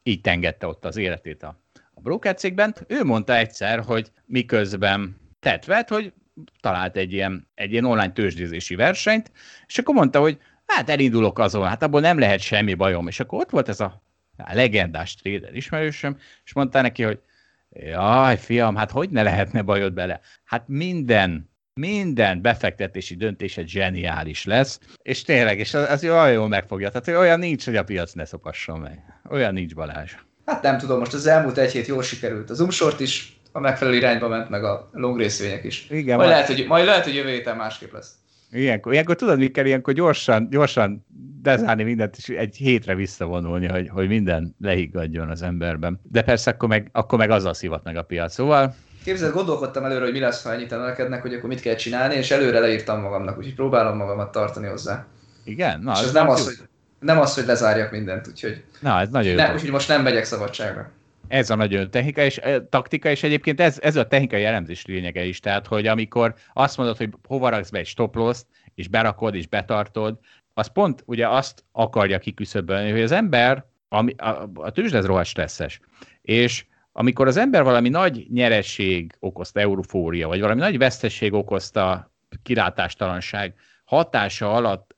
[0.02, 1.63] így tengette ott az életét a,
[2.04, 2.74] a broker cégben.
[2.86, 6.12] Ő mondta egyszer, hogy miközben tett hogy
[6.60, 9.32] talált egy ilyen, egy ilyen online tőzsdézési versenyt,
[9.66, 13.08] és akkor mondta, hogy hát elindulok azon, hát abból nem lehet semmi bajom.
[13.08, 14.02] És akkor ott volt ez a,
[14.36, 17.20] legendás trader ismerősöm, és mondta neki, hogy
[17.68, 20.20] Jaj, fiam, hát hogy ne lehetne bajod bele?
[20.44, 21.50] Hát minden,
[21.80, 26.90] minden befektetési döntésed zseniális lesz, és tényleg, és az, az olyan jól megfogja.
[26.90, 29.20] Tehát olyan nincs, hogy a piac ne szopasson meg.
[29.30, 30.14] Olyan nincs Balázs.
[30.46, 32.50] Hát nem tudom, most az elmúlt egy hét jól sikerült.
[32.50, 35.86] Az umsort is a megfelelő irányba ment, meg a long részvények is.
[35.90, 38.12] Igen, majd, lehet, hogy, majd lehet, hogy jövő héten másképp lesz.
[38.50, 39.64] Ilyenkor, ilyenkor tudod, mi kell?
[39.64, 41.06] Ilyenkor gyorsan, gyorsan
[41.42, 46.00] dezárni mindent, és egy hétre visszavonulni, hogy, hogy minden lehiggadjon az emberben.
[46.02, 48.32] De persze akkor meg, akkor meg azzal szívat meg a piac.
[48.32, 48.74] Szóval
[49.04, 52.30] Képzeld, gondolkodtam előre, hogy mi lesz, ha ennyit emelkednek, hogy akkor mit kell csinálni, és
[52.30, 55.06] előre leírtam magamnak, úgyhogy próbálom magamat tartani hozzá.
[55.44, 55.80] Igen?
[55.80, 56.68] Na, és ez nem az, hogy,
[57.04, 58.64] nem az, hogy lezárjak mindent, úgyhogy...
[58.80, 59.52] Na, ez nagyon jó.
[59.52, 60.90] úgyhogy most nem megyek szabadságra.
[61.28, 65.40] Ez a nagyon technika és taktika, és egyébként ez, ez a technikai elemzés lényege is.
[65.40, 68.42] Tehát, hogy amikor azt mondod, hogy hova raksz be egy stop loss
[68.74, 70.18] és berakod, és betartod,
[70.54, 75.26] az pont ugye azt akarja kiküszöbölni, hogy az ember, ami, a, a tőzsde ez rohadt
[75.26, 75.80] stresszes,
[76.22, 83.54] és amikor az ember valami nagy nyeresség okozta eurofória, vagy valami nagy vesztesség okozta kilátástalanság
[83.84, 84.93] hatása alatt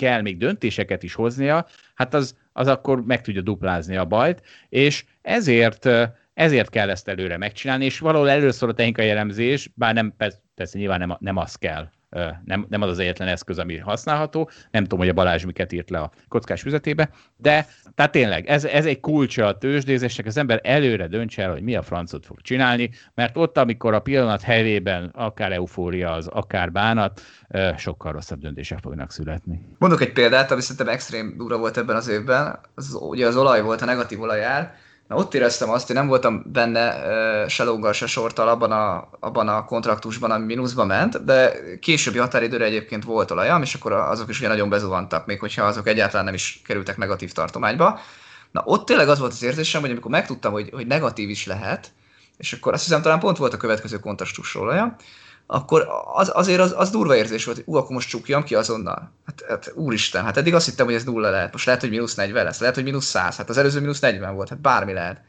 [0.00, 5.04] kell még döntéseket is hoznia, hát az, az akkor meg tudja duplázni a bajt, és
[5.22, 5.88] ezért
[6.34, 10.14] ezért kell ezt előre megcsinálni, és valahol először a technikai elemzés, bár nem,
[10.54, 11.88] persze nyilván nem, nem az kell,
[12.44, 14.50] nem, nem az az egyetlen eszköz, ami használható.
[14.70, 18.64] Nem tudom, hogy a Balázs miket írt le a kockás füzetébe, de tehát tényleg ez,
[18.64, 22.40] ez egy kulcsa a tőzsdézésnek, az ember előre döntse el, hogy mi a francot fog
[22.40, 27.20] csinálni, mert ott, amikor a pillanat helyében akár eufória az, akár bánat,
[27.76, 29.66] sokkal rosszabb döntések fognak születni.
[29.78, 32.58] Mondok egy példát, ami szerintem extrém durva volt ebben az évben.
[32.74, 34.74] Az, ugye az olaj volt, a negatív olajár,
[35.10, 36.94] Na, ott éreztem azt, hogy nem voltam benne
[37.48, 42.64] se lóggal, se sorttal abban a, abban a kontraktusban, ami mínuszba ment, de későbbi határidőre
[42.64, 46.34] egyébként volt olajam, és akkor azok is ugye nagyon bezuhantak, még hogyha azok egyáltalán nem
[46.34, 48.00] is kerültek negatív tartományba.
[48.50, 51.92] Na, ott tényleg az volt az érzésem, hogy amikor megtudtam, hogy, hogy negatív is lehet,
[52.36, 54.96] és akkor azt hiszem talán pont volt a következő kontraktus olajam,
[55.52, 59.12] akkor az, azért az, az durva érzés volt, hogy ú, akkor most csukjam ki azonnal.
[59.26, 61.52] Hát, hát úristen, hát eddig azt hittem, hogy ez nulla lehet.
[61.52, 64.34] Most lehet, hogy mínusz 40 lesz, lehet, hogy mínusz 100, hát az előző mínusz 40
[64.34, 65.20] volt, hát bármi lehet.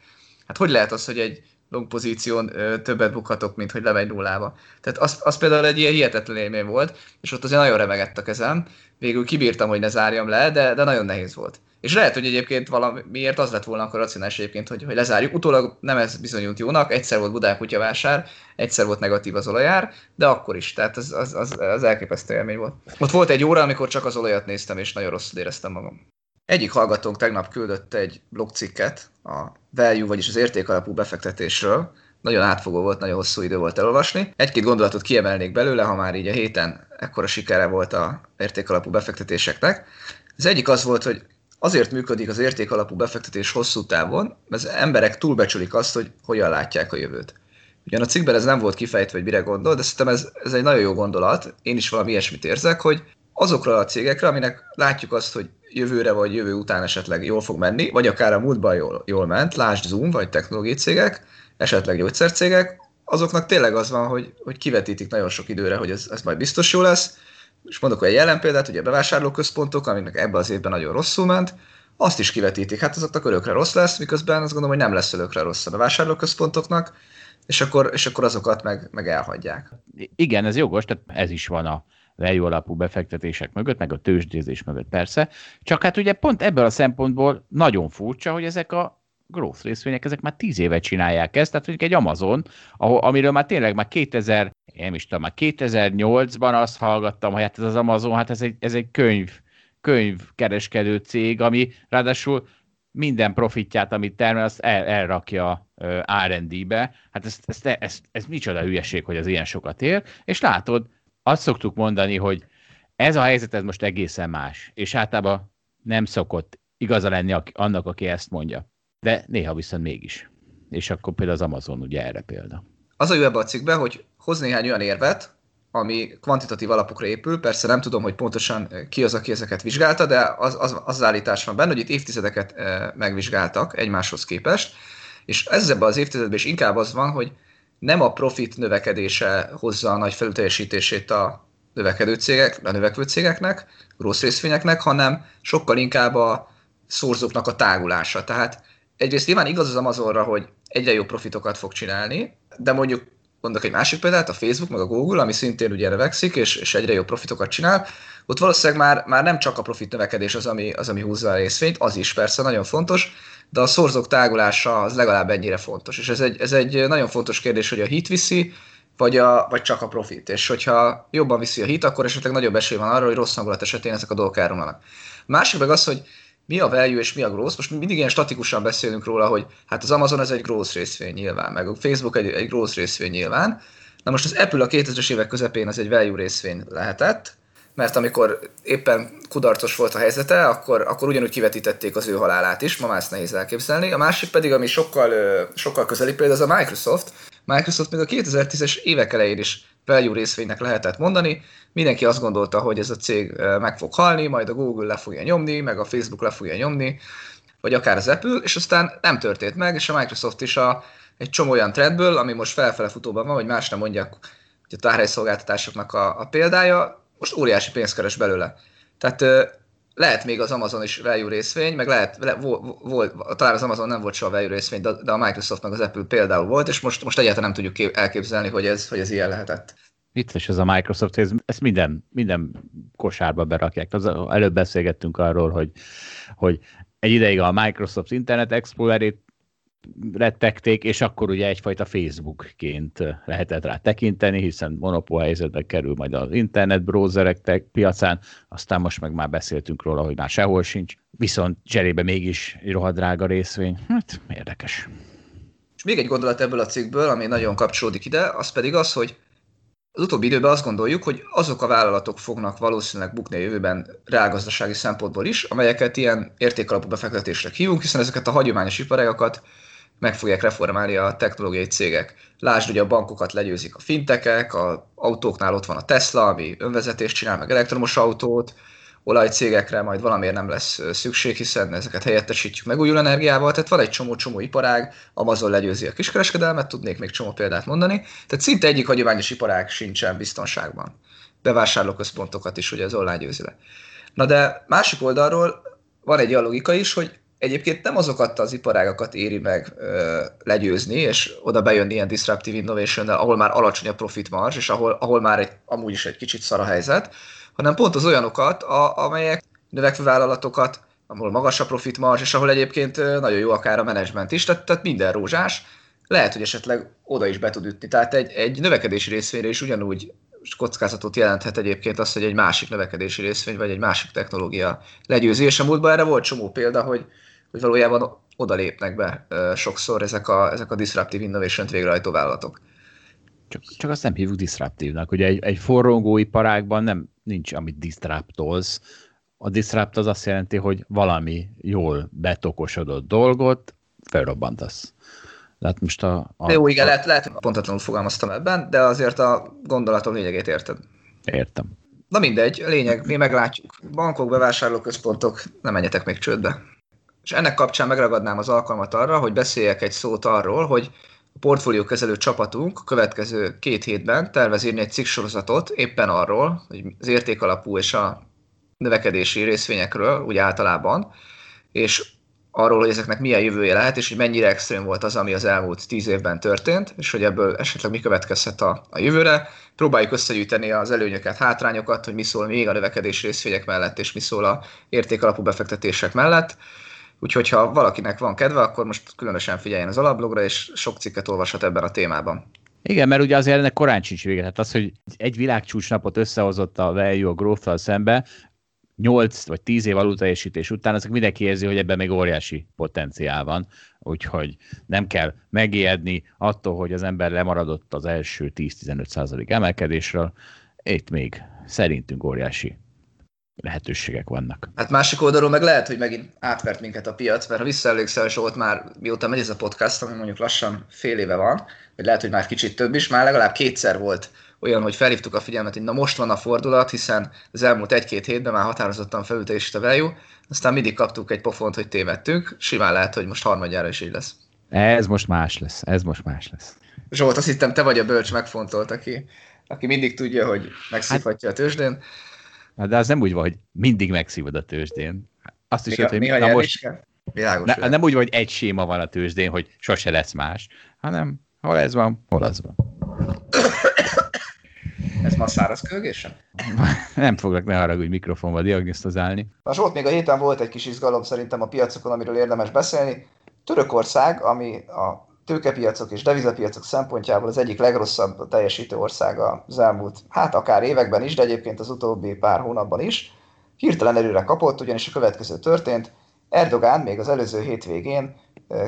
[0.48, 4.56] Hát hogy lehet az, hogy egy long pozíción ö, többet bukhatok, mint hogy lemegy nullába.
[4.82, 8.24] Tehát az, az például egy ilyen hihetetlen élmény volt, és ott azért nagyon remegett a
[8.24, 8.66] kezem.
[8.98, 11.60] Végül kibírtam, hogy ne zárjam le, de, de nagyon nehéz volt.
[11.82, 15.34] És lehet, hogy egyébként valamiért az lett volna akkor racionális egyébként, hogy, hogy lezárjuk.
[15.34, 20.28] Utólag nem ez bizonyult jónak, egyszer volt Budán kutyavásár, egyszer volt negatív az olajár, de
[20.28, 22.74] akkor is, tehát az, az, az, az elképesztő élmény volt.
[23.00, 26.08] Ott volt egy óra, amikor csak az olajat néztem, és nagyon rosszul éreztem magam.
[26.46, 33.00] Egyik hallgatónk tegnap küldött egy blogcikket a value, vagyis az értékalapú befektetésről, nagyon átfogó volt,
[33.00, 34.34] nagyon hosszú idő volt elolvasni.
[34.36, 39.86] Egy-két gondolatot kiemelnék belőle, ha már így a héten ekkora sikere volt a értékalapú befektetéseknek.
[40.38, 41.22] Az egyik az volt, hogy
[41.64, 46.94] azért működik az értékalapú befektetés hosszú távon, mert az emberek túlbecsülik azt, hogy hogyan látják
[46.94, 47.34] a jövőt.
[47.86, 50.64] Ugyan a cikkben ez nem volt kifejtve, hogy mire gondol, de szerintem ez, ez egy
[50.64, 51.54] nagyon jó gondolat.
[51.62, 53.04] Én is valami ilyesmit érzek, hogy
[53.34, 57.90] azokra a cégekre, aminek látjuk azt, hogy jövőre vagy jövő után esetleg jól fog menni,
[57.90, 61.26] vagy akár a múltban jól, jól ment, lásd Zoom, vagy technológiai cégek,
[61.58, 66.22] esetleg gyógyszercégek, azoknak tényleg az van, hogy, hogy kivetítik nagyon sok időre, hogy ez, ez
[66.22, 67.18] majd biztos jó lesz.
[67.64, 71.54] És mondok egy jelen példát, ugye a bevásárlóközpontok, amiknek ebben az évben nagyon rosszul ment,
[71.98, 72.80] azt is kivetítik.
[72.80, 76.94] Hát azoknak örökre rossz lesz, miközben azt gondolom, hogy nem lesz örökre rossz a bevásárlóközpontoknak,
[77.46, 79.74] és akkor, és akkor azokat meg, meg elhagyják.
[80.16, 81.86] Igen, ez jogos, tehát ez is van a
[82.16, 85.30] value alapú befektetések mögött, meg a tőzsdézés mögött persze.
[85.64, 89.01] Csak hát ugye pont ebből a szempontból nagyon furcsa, hogy ezek a
[89.32, 92.44] growth részvények, ezek már tíz éve csinálják ezt, tehát mondjuk egy Amazon,
[92.78, 97.42] ahol, amiről már tényleg már 2000, én nem is tudom, már 2008-ban azt hallgattam, hogy
[97.42, 99.40] hát ez az Amazon, hát ez egy, ez egy könyv,
[99.82, 102.48] könyvkereskedő cég, ami ráadásul
[102.92, 105.70] minden profitját, amit termel, azt el, elrakja
[106.28, 106.96] R&D-be.
[107.12, 110.04] Hát ez, ez, ez, ez micsoda hülyeség, hogy az ilyen sokat ér.
[110.24, 110.88] És látod,
[111.24, 112.46] azt szoktuk mondani, hogy
[112.96, 115.52] ez a helyzet ez most egészen más, és általában
[115.84, 118.70] nem szokott igaza lenni annak, aki ezt mondja
[119.02, 120.30] de néha viszont mégis.
[120.70, 122.64] És akkor például az Amazon ugye erre példa.
[122.98, 125.36] Az a jó ebbe a cikkben, hogy hoz néhány olyan érvet,
[125.72, 130.06] ami kvantitatív alapokra épül, persze nem tudom, hogy pontosan eh, ki az, aki ezeket vizsgálta,
[130.06, 134.74] de az, az, az, állítás van benne, hogy itt évtizedeket e, megvizsgáltak egymáshoz képest,
[135.26, 137.32] és ez ebben az évtizedben is inkább az van, hogy
[137.80, 143.66] nem a profit növekedése hozza a nagy felülteljesítését a növekedő cégek, a növekvő cégeknek,
[143.98, 146.52] rossz részvényeknek, hanem sokkal inkább a
[146.88, 148.24] szorzóknak a tágulása.
[148.24, 148.64] Tehát
[149.02, 153.04] egyrészt nyilván igaz az Amazonra, hogy egyre jobb profitokat fog csinálni, de mondjuk
[153.42, 156.76] mondok egy másik példát, a Facebook meg a Google, ami szintén ugye növekszik, és, és
[156.76, 157.88] egyre jobb profitokat csinál,
[158.26, 161.36] ott valószínűleg már, már nem csak a profit növekedés az ami, az, ami húzza a
[161.36, 163.12] részvényt, az is persze nagyon fontos,
[163.50, 165.98] de a szorzók tágulása az legalább ennyire fontos.
[165.98, 168.54] És ez egy, ez egy nagyon fontos kérdés, hogy a hit viszi,
[168.98, 170.30] vagy, a, vagy csak a profit.
[170.30, 173.62] És hogyha jobban viszi a hit, akkor esetleg nagyobb esély van arra, hogy rossz hangulat
[173.62, 174.84] esetén ezek a dolgok elromlanak.
[175.26, 176.02] Másik meg az, hogy
[176.46, 177.58] mi a value és mi a growth.
[177.58, 181.52] Most mindig ilyen statikusan beszélünk róla, hogy hát az Amazon ez egy growth részvény nyilván,
[181.52, 183.62] meg a Facebook egy, egy growth részvény nyilván.
[184.04, 187.34] Na most az Apple a 2000-es évek közepén az egy value részvény lehetett,
[187.76, 192.78] mert amikor éppen kudarcos volt a helyzete, akkor, akkor ugyanúgy kivetítették az ő halálát is,
[192.78, 193.92] ma már ezt nehéz elképzelni.
[193.92, 195.12] A másik pedig, ami sokkal,
[195.56, 197.14] sokkal közeli példa, az a Microsoft.
[197.46, 201.42] Microsoft még a 2010-es évek elején is value részvénynek lehetett mondani.
[201.74, 205.24] Mindenki azt gondolta, hogy ez a cég meg fog halni, majd a Google le fogja
[205.24, 207.00] nyomni, meg a Facebook le fogja nyomni,
[207.62, 210.84] vagy akár az Apple, és aztán nem történt meg, és a Microsoft is a,
[211.18, 214.82] egy csomó olyan trendből, ami most felfele futóban van, vagy más nem mondják, hogy a
[214.82, 218.56] tárhelyszolgáltatásoknak a, a példája, most óriási pénzt keres belőle.
[218.98, 219.24] Tehát
[219.94, 222.34] lehet még az Amazon is value részvény, meg lehet, le,
[222.82, 225.80] volt, talán az Amazon nem volt soha value részvény, de, de a Microsoft meg az
[225.80, 229.30] Apple például volt, és most, most egyáltalán nem tudjuk elképzelni, hogy ez, hogy ez ilyen
[229.30, 229.74] lehetett.
[230.14, 232.52] Vicces ez a Microsoft, ez, ezt minden, minden
[232.96, 233.94] kosárba berakják.
[233.94, 235.72] Az, előbb beszélgettünk arról, hogy,
[236.36, 236.60] hogy
[237.00, 239.31] egy ideig a Microsoft Internet Explorer-ét
[240.14, 246.32] rettegték, és akkor ugye egyfajta Facebookként lehetett rá tekinteni, hiszen monopól helyzetbe kerül majd az
[246.32, 248.20] internet browserek piacán,
[248.50, 253.78] aztán most meg már beszéltünk róla, hogy már sehol sincs, viszont cserébe mégis rohadrága részvény.
[253.88, 254.90] Hát érdekes.
[255.76, 259.18] És még egy gondolat ebből a cikkből, ami nagyon kapcsolódik ide, az pedig az, hogy
[259.94, 264.74] az utóbbi időben azt gondoljuk, hogy azok a vállalatok fognak valószínűleg bukni a jövőben reálgazdasági
[264.74, 269.42] szempontból is, amelyeket ilyen értékalapú befektetésre hívunk, hiszen ezeket a hagyományos iparágakat
[270.02, 272.14] meg fogják reformálni a technológiai cégek.
[272.40, 277.16] Lásd, hogy a bankokat legyőzik a fintekek, a autóknál ott van a Tesla, ami önvezetést
[277.16, 278.54] csinál, meg elektromos autót,
[279.04, 284.40] olajcégekre majd valamiért nem lesz szükség, hiszen ezeket helyettesítjük megújuló energiával, tehát van egy csomó-csomó
[284.40, 289.70] iparág, Amazon legyőzi a kiskereskedelmet, tudnék még csomó példát mondani, tehát szinte egyik hagyományos iparág
[289.70, 291.00] sincsen biztonságban.
[291.42, 293.58] Bevásárlóközpontokat is ugye az online győzi le.
[294.14, 295.62] Na de másik oldalról
[296.04, 300.96] van egy olyan logika is, hogy egyébként nem azokat az iparágakat éri meg ö, legyőzni,
[300.96, 305.22] és oda bejönni ilyen disruptive innovation ahol már alacsony a profit marge, és ahol, ahol
[305.22, 307.14] már egy, amúgy is egy kicsit szar a helyzet,
[307.54, 312.50] hanem pont az olyanokat, a, amelyek növekvő vállalatokat, ahol magas a profit marge, és ahol
[312.50, 315.64] egyébként nagyon jó akár a menedzsment is, tehát, tehát minden rózsás,
[316.08, 317.88] lehet, hogy esetleg oda is be tud ütni.
[317.88, 320.12] Tehát egy, egy növekedési részvényre is ugyanúgy
[320.58, 325.60] kockázatot jelenthet egyébként az, hogy egy másik növekedési részvény, vagy egy másik technológia legyőzi, és
[325.60, 327.06] a múltban erre volt csomó példa, hogy,
[327.52, 332.62] hogy valójában oda lépnek be sokszor ezek a, ezek a disruptive innovation-t végrehajtó vállalatok.
[333.48, 335.12] Csak, csak azt nem hívjuk disruptívnak.
[335.12, 338.82] Ugye egy, egy forrongó iparágban nem nincs, amit disruptolsz.
[339.38, 343.76] A disrupt az azt jelenti, hogy valami jól betokosodott dolgot
[344.10, 344.94] felrobbantasz.
[345.60, 346.90] Hát most a, a, Jó, igen, a...
[346.90, 350.78] lehet, lehet, pontatlanul fogalmaztam ebben, de azért a gondolatom lényegét érted.
[351.24, 351.66] Értem.
[352.08, 353.76] Na mindegy, lényeg, mi meglátjuk.
[353.92, 356.62] Bankok, bevásárlóközpontok, nem menjetek még csődbe.
[357.24, 360.92] És ennek kapcsán megragadnám az alkalmat arra, hogy beszéljek egy szót arról, hogy
[361.34, 366.84] a portfólió kezelő csapatunk a következő két hétben tervez írni egy cikksorozatot éppen arról, hogy
[367.00, 368.22] az értékalapú és a
[368.78, 371.14] növekedési részvényekről úgy általában,
[371.72, 372.12] és
[372.52, 375.88] arról, hogy ezeknek milyen jövője lehet, és hogy mennyire extrém volt az, ami az elmúlt
[375.88, 379.50] tíz évben történt, és hogy ebből esetleg mi következhet a, a jövőre.
[379.76, 384.20] Próbáljuk összegyűjteni az előnyöket, hátrányokat, hogy mi szól még a növekedés részvények mellett, és mi
[384.20, 386.58] szól a értékalapú befektetések mellett.
[387.24, 391.64] Úgyhogy ha valakinek van kedve, akkor most különösen figyeljen az alapblogra, és sok cikket olvashat
[391.64, 392.46] ebben a témában.
[392.82, 394.40] Igen, mert ugye azért ennek korán sincs vége.
[394.40, 398.26] Tehát az, hogy egy világcsúcsnapot összehozott a value a growth szembe,
[398.96, 403.68] 8 vagy 10 év alulteljesítés után, azok mindenki érzi, hogy ebben még óriási potenciál van,
[404.00, 404.56] úgyhogy
[404.86, 410.34] nem kell megijedni attól, hogy az ember lemaradott az első 10-15 százalék emelkedésről,
[410.84, 412.78] itt még szerintünk óriási
[413.62, 414.70] lehetőségek vannak.
[414.76, 418.56] Hát másik oldalról meg lehet, hogy megint átvert minket a piac, mert ha visszaemlékszel, volt
[418.56, 422.30] már mióta megy ez a podcast, ami mondjuk lassan fél éve van, vagy lehet, hogy
[422.30, 425.92] már kicsit több is, már legalább kétszer volt olyan, hogy felhívtuk a figyelmet, hogy na
[425.92, 430.18] most van a fordulat, hiszen az elmúlt egy-két hétben már határozottan felülteljesít a value,
[430.50, 434.36] aztán mindig kaptuk egy pofont, hogy tévedtünk, simán lehet, hogy most harmadjára is így lesz.
[434.70, 436.76] Ez most más lesz, ez most más lesz.
[437.12, 439.26] Zsolt, azt hittem, te vagy a bölcs megfontolt, aki,
[439.68, 442.04] aki mindig tudja, hogy megszívhatja hát, a tőzsdén.
[442.82, 445.30] Hát de az nem úgy van, hogy mindig megszívod a tőzsdén.
[445.68, 446.88] Azt is, hogy na most,
[447.34, 450.68] Világos ne, nem úgy van, hogy egy séma van a tőzsdén, hogy sose lesz más,
[450.98, 452.76] hanem hol ez van, hol az van.
[455.24, 456.32] Ez ma száraz kölgésem?
[457.16, 459.48] Nem foglak ne haragudj mikrofonba diagnosztizálni.
[459.64, 463.28] Na Zsolt, még a héten volt egy kis izgalom szerintem a piacokon, amiről érdemes beszélni.
[463.64, 470.56] Törökország, ami a tőkepiacok és devizapiacok szempontjából az egyik legrosszabb teljesítő ország az elmúlt, hát
[470.56, 473.34] akár években is, de egyébként az utóbbi pár hónapban is,
[473.78, 476.12] hirtelen erőre kapott, ugyanis a következő történt.
[476.50, 478.36] Erdogán még az előző hétvégén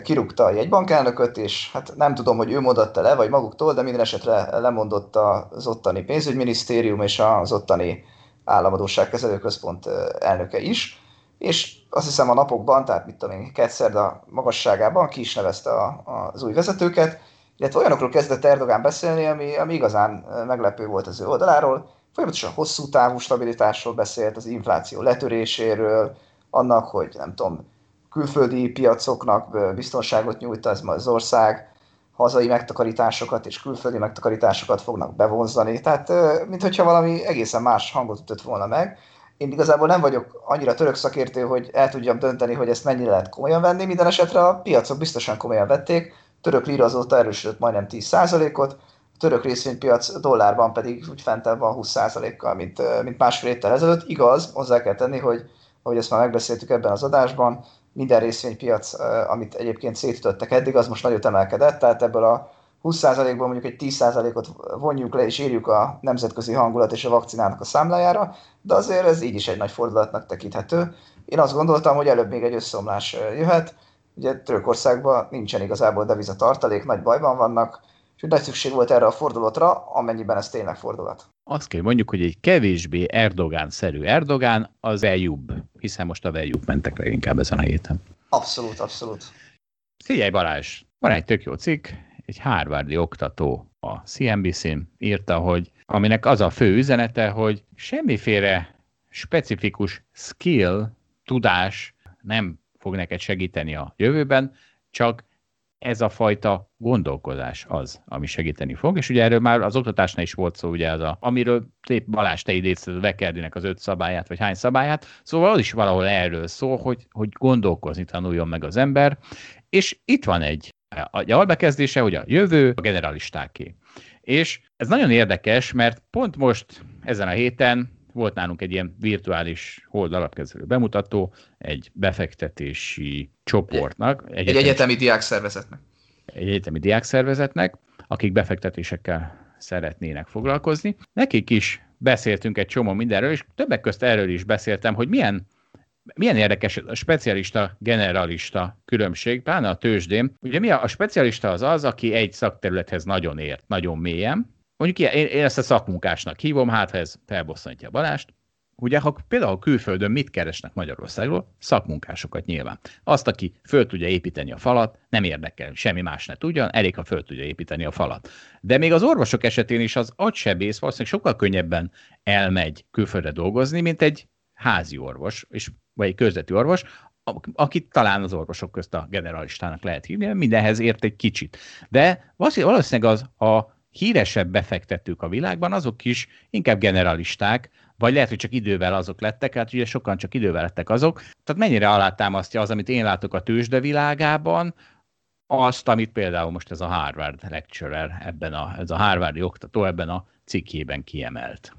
[0.04, 4.01] kirúgta a jegybankelnököt, és hát nem tudom, hogy ő mondatta le, vagy maguktól, de minden
[4.01, 8.04] esetre lemondott az ottani pénzügyminisztérium és az ottani
[8.45, 9.86] államadóságkezelő központ
[10.20, 11.03] elnöke is,
[11.44, 16.04] és azt hiszem a napokban, tehát mit tudom én, a magasságában ki is nevezte a,
[16.34, 17.20] az új vezetőket,
[17.58, 21.89] illetve olyanokról kezdett Erdogán beszélni, ami, ami igazán meglepő volt az ő oldaláról.
[22.14, 26.16] Folyamatosan hosszú távú stabilitásról beszélt, az infláció letöréséről,
[26.50, 27.68] annak, hogy nem tudom,
[28.12, 31.72] külföldi piacoknak biztonságot nyújt az, az ország,
[32.16, 35.82] hazai megtakarításokat és külföldi megtakarításokat fognak bevonzani.
[35.82, 36.12] Tehát,
[36.48, 38.98] mint hogyha valami egészen más hangot ütött volna meg.
[39.38, 43.29] Én igazából nem vagyok annyira török szakértő, hogy el tudjam dönteni, hogy ezt mennyire lehet
[43.29, 43.86] komolyan venni.
[43.86, 46.13] Minden esetre a piacok biztosan komolyan vették.
[46.41, 48.77] Török lira azóta erősödött majdnem 10%-ot,
[49.13, 54.07] a török részvénypiac dollárban pedig úgy fentebb van 20%-kal, mint, mint másfél héttel ezelőtt.
[54.07, 55.49] Igaz, hozzá kell tenni, hogy
[55.84, 58.93] ahogy ezt már megbeszéltük ebben az adásban, minden részvénypiac,
[59.29, 62.51] amit egyébként szétütöttek eddig, az most nagyot emelkedett, tehát ebből a
[62.84, 64.47] 20%-ból mondjuk egy 10%-ot
[64.79, 69.21] vonjuk le és írjuk a nemzetközi hangulat és a vakcinának a számlájára, de azért ez
[69.21, 70.95] így is egy nagy fordulatnak tekinthető.
[71.25, 73.75] Én azt gondoltam, hogy előbb még egy összeomlás jöhet,
[74.13, 77.81] ugye Törökországban nincsen igazából deviza tartalék, nagy bajban vannak,
[78.15, 81.25] és nagy szükség volt erre a fordulatra, amennyiben ez tényleg fordulat.
[81.49, 86.97] Azt kell mondjuk, hogy egy kevésbé Erdogán-szerű Erdogán az eljúbb, hiszen most a eljúbb mentek
[86.97, 88.01] leginkább ezen a héten.
[88.29, 89.23] Abszolút, abszolút.
[90.03, 91.88] Figyelj Balázs, van egy tök jó cikk,
[92.26, 98.76] egy Harvardi oktató a CNBC-n írta, hogy aminek az a fő üzenete, hogy semmiféle
[99.09, 100.89] specifikus skill,
[101.26, 104.53] tudás nem fog neked segíteni a jövőben,
[104.91, 105.24] csak
[105.84, 110.34] ez a fajta gondolkozás az, ami segíteni fog, és ugye erről már az oktatásnál is
[110.34, 114.28] volt szó, ugye az a, amiről szép Balázs te idézted a Vekerdinek az öt szabályát,
[114.28, 118.78] vagy hány szabályát, szóval az is valahol erről szól, hogy, hogy gondolkozni tanuljon meg az
[118.78, 119.17] ember,
[119.69, 120.72] és itt van egy,
[121.12, 123.76] egy albekezdése, hogy a jövő a generalistáké.
[124.22, 126.66] És ez nagyon érdekes, mert pont most
[127.04, 134.24] ezen a héten volt nálunk egy ilyen virtuális hold alapkezelő bemutató, egy befektetési csoportnak.
[134.32, 135.80] Egy, egy egyetemi diákszervezetnek.
[136.26, 137.76] Egy egyetemi diákszervezetnek,
[138.08, 140.96] akik befektetésekkel szeretnének foglalkozni.
[141.14, 145.48] Nekik is beszéltünk egy csomó mindenről, és többek közt erről is beszéltem, hogy milyen
[146.16, 150.36] milyen érdekes a specialista, generalista különbség, pláne a tőzsdén.
[150.39, 154.56] Ugye mi a, a specialista az az, aki egy szakterülethez nagyon ért, nagyon mélyen.
[154.78, 158.34] Mondjuk én, én ezt a szakmunkásnak hívom, hát ha ez felbosszantja Balást.
[158.76, 161.56] Ugye, ha például külföldön mit keresnek Magyarországról?
[161.60, 162.80] Szakmunkásokat nyilván.
[163.04, 167.04] Azt, aki föl tudja építeni a falat, nem érdekel, semmi más ne tudjon, elég, ha
[167.04, 168.30] föl tudja építeni a falat.
[168.62, 171.91] De még az orvosok esetén is az agysebész valószínűleg sokkal könnyebben
[172.24, 176.84] elmegy külföldre dolgozni, mint egy házi orvos, és, vagy egy közvető orvos,
[177.54, 181.58] akit talán az orvosok közt a generalistának lehet hívni, mindenhez ért egy kicsit.
[181.89, 188.38] De valószínűleg az a híresebb befektetők a világban, azok is inkább generalisták, vagy lehet, hogy
[188.38, 191.22] csak idővel azok lettek, hát ugye sokan csak idővel lettek azok.
[191.43, 194.74] Tehát mennyire alátámasztja az, amit én látok a tőzsde világában,
[195.47, 200.10] azt, amit például most ez a Harvard lecturer, ebben a, ez a Harvardi oktató ebben
[200.10, 201.76] a cikkében kiemelt.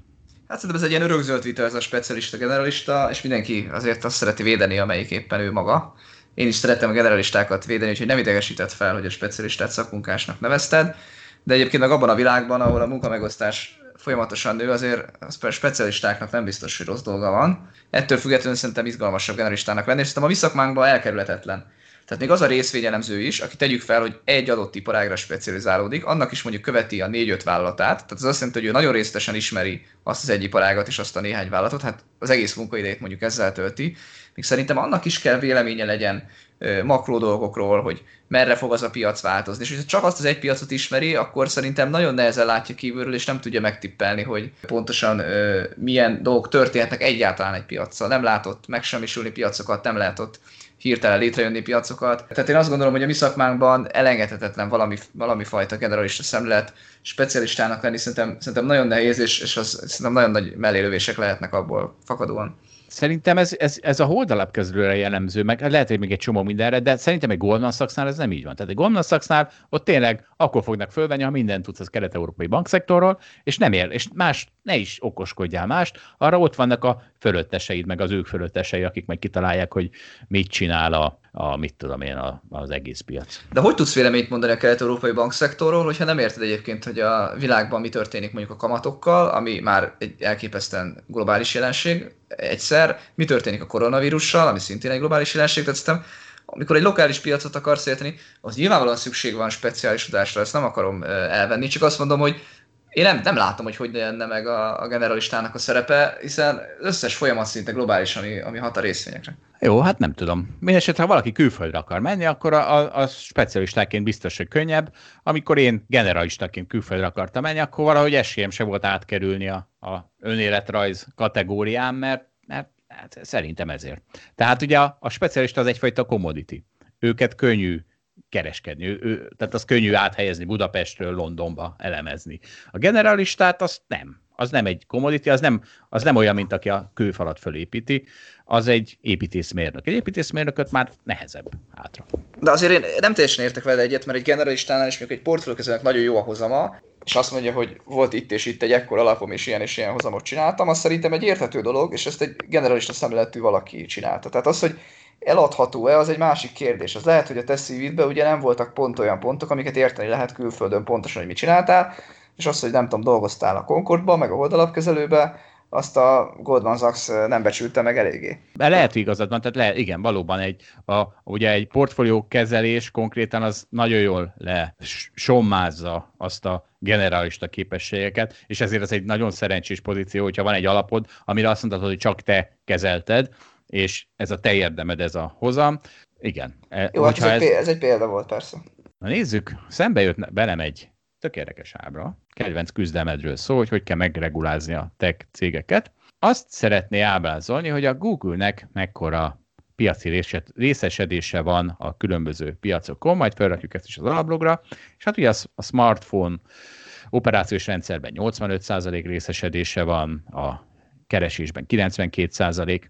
[0.47, 4.15] Hát szerintem ez egy ilyen örökzöld vita, ez a specialista, generalista, és mindenki azért azt
[4.15, 5.95] szereti védeni, amelyik éppen ő maga.
[6.33, 10.95] Én is szeretem a generalistákat védeni, úgyhogy nem idegesített fel, hogy a specialistát szakmunkásnak nevezted,
[11.43, 16.43] de egyébként meg abban a világban, ahol a munkamegosztás folyamatosan nő, azért a specialistáknak nem
[16.43, 17.69] biztos, hogy rossz dolga van.
[17.89, 21.65] Ettől függetlenül szerintem izgalmasabb generalistának lenni, és szerintem a mi elkerülhetetlen.
[22.07, 26.31] Tehát még az a részvényelemző is, aki tegyük fel, hogy egy adott iparágra specializálódik, annak
[26.31, 29.85] is mondjuk követi a négy-öt vállalatát, tehát az azt jelenti, hogy ő nagyon részletesen ismeri
[30.03, 33.51] azt az egy iparágat és azt a néhány vállalatot, hát az egész munkaidejét mondjuk ezzel
[33.51, 33.95] tölti.
[34.35, 36.29] Még szerintem annak is kell véleménye legyen
[36.83, 39.63] makró dolgokról, hogy merre fog az a piac változni.
[39.63, 43.25] És hogyha csak azt az egy piacot ismeri, akkor szerintem nagyon nehezen látja kívülről, és
[43.25, 48.07] nem tudja megtippelni, hogy pontosan ö, milyen dolgok történhetnek egyáltalán egy piacsal.
[48.07, 50.39] Nem látott megsemmisülni piacokat, nem látott
[50.85, 52.25] hirtelen létrejönni piacokat.
[52.27, 57.83] Tehát én azt gondolom, hogy a mi szakmánkban elengedhetetlen valami, valami fajta generalista szemlélet, specialistának
[57.83, 62.55] lenni szerintem, szerintem nagyon nehéz, és, és az, szerintem nagyon nagy mellélövések lehetnek abból fakadóan.
[62.95, 66.95] Szerintem ez, ez, ez a holdalapkezelőre jellemző, meg lehet, hogy még egy csomó mindenre, de
[66.95, 68.55] szerintem egy Goldman Sachsnál ez nem így van.
[68.55, 73.19] Tehát egy Goldman Sachsnál ott tényleg akkor fognak fölvenni, ha mindent tudsz az kelet-európai bankszektorról,
[73.43, 78.01] és nem ér, és más, ne is okoskodjál mást, arra ott vannak a fölötteseid, meg
[78.01, 79.89] az ők fölöttesei, akik meg kitalálják, hogy
[80.27, 83.39] mit csinál a, a mit tudom én, a, az egész piac.
[83.51, 87.81] De hogy tudsz véleményt mondani a kelet-európai bankszektorról, hogyha nem érted egyébként, hogy a világban
[87.81, 93.65] mi történik mondjuk a kamatokkal, ami már egy elképesztően globális jelenség egyszer, mi történik a
[93.65, 96.09] koronavírussal, ami szintén egy globális jelenség, tehát szerintem
[96.45, 101.03] amikor egy lokális piacot akarsz érteni, az nyilvánvalóan szükség van speciális tudásra, ezt nem akarom
[101.29, 102.41] elvenni, csak azt mondom, hogy
[102.95, 107.15] én nem, nem látom, hogy hogy lenne meg a, a generalistának a szerepe, hiszen összes
[107.15, 109.37] folyamat szinte globális, ami, ami hat a részvényekre.
[109.59, 110.55] Jó, hát nem tudom.
[110.59, 114.93] Mindenesetre, ha valaki külföldre akar menni, akkor a, a, a specialistáként biztos, hogy könnyebb.
[115.23, 121.07] Amikor én generalistaként külföldre akartam menni, akkor valahogy esélyem se volt átkerülni a, a önéletrajz
[121.15, 124.01] kategórián, mert, mert hát szerintem ezért.
[124.35, 126.65] Tehát ugye a, a specialista az egyfajta commodity.
[126.99, 127.79] Őket könnyű
[128.35, 128.85] kereskedni.
[128.85, 132.39] Ő, ő, tehát az könnyű áthelyezni Budapestről Londonba, elemezni.
[132.71, 134.23] A generalistát azt nem.
[134.35, 138.03] Az nem egy commodity, az nem, az nem olyan, mint aki a kőfalat fölépíti,
[138.45, 139.87] az egy építészmérnök.
[139.87, 142.05] Egy építészmérnököt már nehezebb hátra.
[142.39, 145.85] De azért én nem teljesen értek vele egyet, mert egy generalistánál is mondjuk egy portfóliókezelőnek
[145.85, 146.75] nagyon jó a hozama,
[147.05, 149.91] és azt mondja, hogy volt itt és itt egy ekkor alapom, és ilyen és ilyen
[149.91, 154.29] hozamot csináltam, az szerintem egy érthető dolog, és ezt egy generalista szemléletű valaki csinálta.
[154.29, 154.79] Tehát az, hogy
[155.19, 156.95] eladható-e, az egy másik kérdés.
[156.95, 160.33] Az lehet, hogy a te szívidbe ugye nem voltak pont olyan pontok, amiket érteni lehet
[160.33, 161.93] külföldön pontosan, hogy mit csináltál,
[162.35, 165.39] és az, hogy nem tudom, dolgoztál a Concordba, meg a oldalapkezelőbe,
[165.69, 168.39] azt a Goldman Sachs nem becsülte meg eléggé.
[168.53, 173.43] De lehet igazad van, tehát lehet, igen, valóban egy, a, ugye egy portfólió kezelés konkrétan
[173.43, 174.75] az nagyon jól le
[175.13, 180.65] sommázza azt a generalista képességeket, és ezért ez egy nagyon szerencsés pozíció, hogyha van egy
[180.65, 183.29] alapod, amire azt mondhatod, hogy csak te kezelted,
[183.65, 185.79] és ez a te érdemed, ez a hozam.
[186.19, 186.55] Igen.
[186.69, 187.41] E, Jó, hát ez, ez...
[187.41, 188.57] Egy, ez egy példa volt, persze.
[188.97, 190.89] Na nézzük, szembe jött velem egy
[191.19, 195.91] tök érdekes ábra, kedvenc küzdelmedről szól, hogy hogy kell megregulázni a tech cégeket.
[196.19, 199.39] Azt szeretné ábrázolni, hogy a Google-nek mekkora
[199.75, 200.21] piaci
[200.55, 204.61] részesedése van a különböző piacokon, majd felrakjuk ezt is az alablogra,
[204.97, 206.35] és hát ugye a smartphone
[207.09, 210.73] operációs rendszerben 85% részesedése van, a
[211.07, 212.81] keresésben 92%,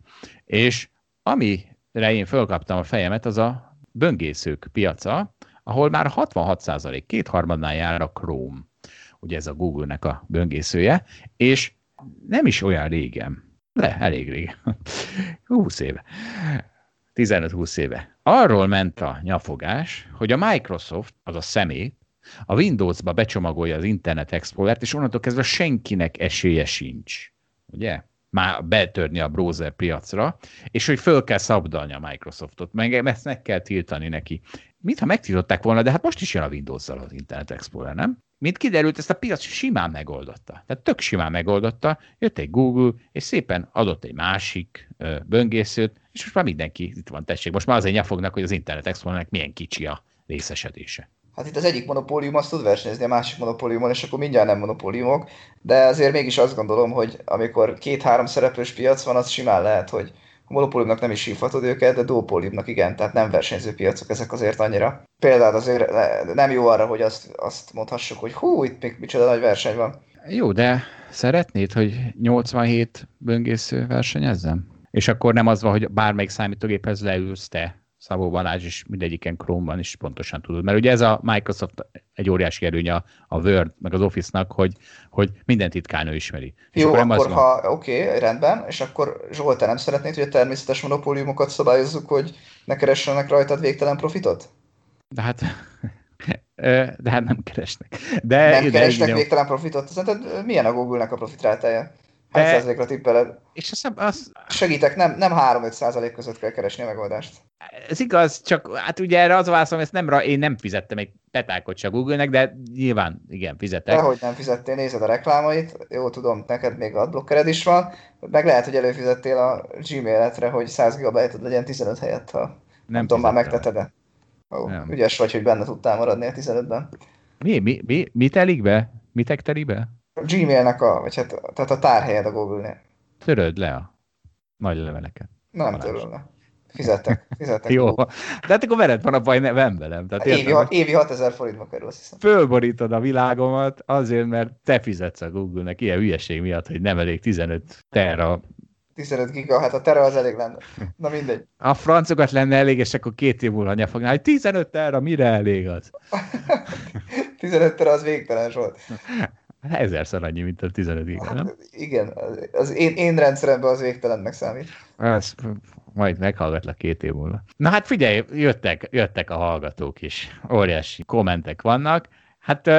[0.45, 0.89] és
[1.24, 8.11] amire én fölkaptam a fejemet, az a böngészők piaca, ahol már 66%, kétharmadnál jár a
[8.11, 8.59] Chrome,
[9.20, 11.03] ugye ez a Google-nek a böngészője,
[11.38, 11.74] és
[12.28, 14.78] nem is olyan régen, de elég régen,
[15.45, 16.03] 20 éve,
[17.13, 18.18] 15-20 éve.
[18.24, 21.93] Arról ment a nyafogás, hogy a Microsoft, az a személy,
[22.45, 27.34] a Windows-ba becsomagolja az Internet Explorer-t, és onnantól kezdve senkinek esélye sincs.
[27.66, 28.03] Ugye?
[28.30, 30.38] Már betörni a browser piacra,
[30.72, 34.41] és hogy föl kell szabdalni a Microsoftot, meg ezt meg kell tiltani neki.
[34.78, 38.24] Mintha megtiltották volna, de hát most is jön a Windows-zal az Internet Explorer, nem?
[38.38, 40.63] Mint kiderült, ezt a piac simán megoldotta.
[40.66, 46.22] Tehát tök simán megoldotta, jött egy Google, és szépen adott egy másik ö, böngészőt, és
[46.22, 47.53] most már mindenki itt van, tessék.
[47.53, 51.09] Most már azért nyafognak, hogy az Internet Explorernek milyen kicsi a részesedése.
[51.36, 54.60] Hát itt az egyik monopólium azt tud versenyezni a másik monopóliumon, és akkor mindjárt nem
[54.60, 55.30] monopóliumok,
[55.62, 60.12] de azért mégis azt gondolom, hogy amikor két-három szereplős piac van, az simán lehet, hogy
[60.48, 64.60] a monopóliumnak nem is hívhatod őket, de duopóliumnak igen, tehát nem versenyző piacok ezek azért
[64.60, 65.04] annyira.
[65.20, 65.92] Például azért
[66.34, 69.96] nem jó arra, hogy azt, azt mondhassuk, hogy hú, itt még micsoda nagy verseny van.
[70.28, 74.68] Jó, de szeretnéd, hogy 87 böngésző versenyezzen?
[74.92, 79.80] És akkor nem az van, hogy bármelyik számítógéphez leülsz te, Szabó Balázs is mindegyiken Chrome-ban
[79.80, 80.64] is pontosan tudod.
[80.64, 84.74] Mert ugye ez a Microsoft egy óriási előnye a, a Word, meg az Office-nak, hogy,
[85.10, 86.53] hogy minden titkán ő ismeri.
[86.72, 90.30] És Jó, akkor, akkor ha oké, okay, rendben, és akkor Zsolt, nem szeretnéd, hogy a
[90.30, 92.36] természetes monopóliumokat szabályozzuk, hogy
[92.66, 94.49] ne keressenek rajtad végtelen profitot?
[95.08, 95.41] De hát
[97.06, 97.97] de hát nem keresnek.
[98.24, 99.88] De, nem keresnek végtelen profitot?
[99.88, 101.91] Szerinted milyen a Google-nek a profitrátája?
[102.36, 103.40] Hány százalékra tippeled?
[103.54, 104.32] És azt az...
[104.48, 107.38] Segítek, nem, nem 3-5 százalék között kell keresni a megoldást.
[107.90, 111.12] Ez igaz, csak hát ugye erre az a válaszom, ezt nem, én nem fizettem egy
[111.32, 113.96] petákot se Google-nek, de nyilván igen, fizetek.
[113.96, 118.66] Dehogy nem fizettél, nézed a reklámait, jó tudom, neked még adblockered is van, meg lehet,
[118.66, 122.58] hogy előfizettél a Gmail-etre, hogy 100 GB legyen 15 helyett, ha nem,
[122.88, 123.94] nem tudom, már megteted-e.
[124.56, 126.90] Ó, ügyes vagy, hogy benne tudtál maradni a 15-ben.
[127.38, 128.92] Mi, mi, mi, mi telik be?
[129.12, 129.88] Mi telik be?
[130.22, 132.78] Gmailnek a, vagy hát, tehát a tárhelyed a Google-nél.
[133.26, 133.95] Töröd le a
[134.57, 135.30] nagy leveleket.
[135.51, 136.34] Nem töröd le.
[136.68, 137.72] Fizettek, fizettek.
[137.78, 138.05] Jó, de
[138.47, 140.07] hát akkor veled van a baj, nem velem.
[140.07, 142.20] Tehát évi, értem, évi 6000 forintba kerül, azt hiszem.
[142.20, 147.22] Fölborítod a világomat azért, mert te fizetsz a Google-nek ilyen hülyeség miatt, hogy nem elég
[147.22, 148.41] 15 terra
[148.95, 150.57] 15 giga, hát a tere az elég lenne.
[150.97, 151.45] Na mindegy.
[151.57, 155.68] A francokat lenne elég, és akkor két év múlva nyafogná, hogy 15 terra mire elég
[155.68, 155.91] az?
[157.39, 158.80] 15 terra az végtelen volt.
[159.70, 161.45] Ezerszer annyi, mint a 15 giga, nem?
[161.45, 162.13] Hát, igen,
[162.51, 164.68] az én, én rendszeremben az végtelennek számít.
[164.97, 165.34] Ez,
[165.93, 167.43] majd meghallgatlak két év múlva.
[167.57, 170.39] Na hát figyelj, jöttek, jöttek a hallgatók is.
[170.53, 172.07] Óriási kommentek vannak.
[172.39, 172.70] Hát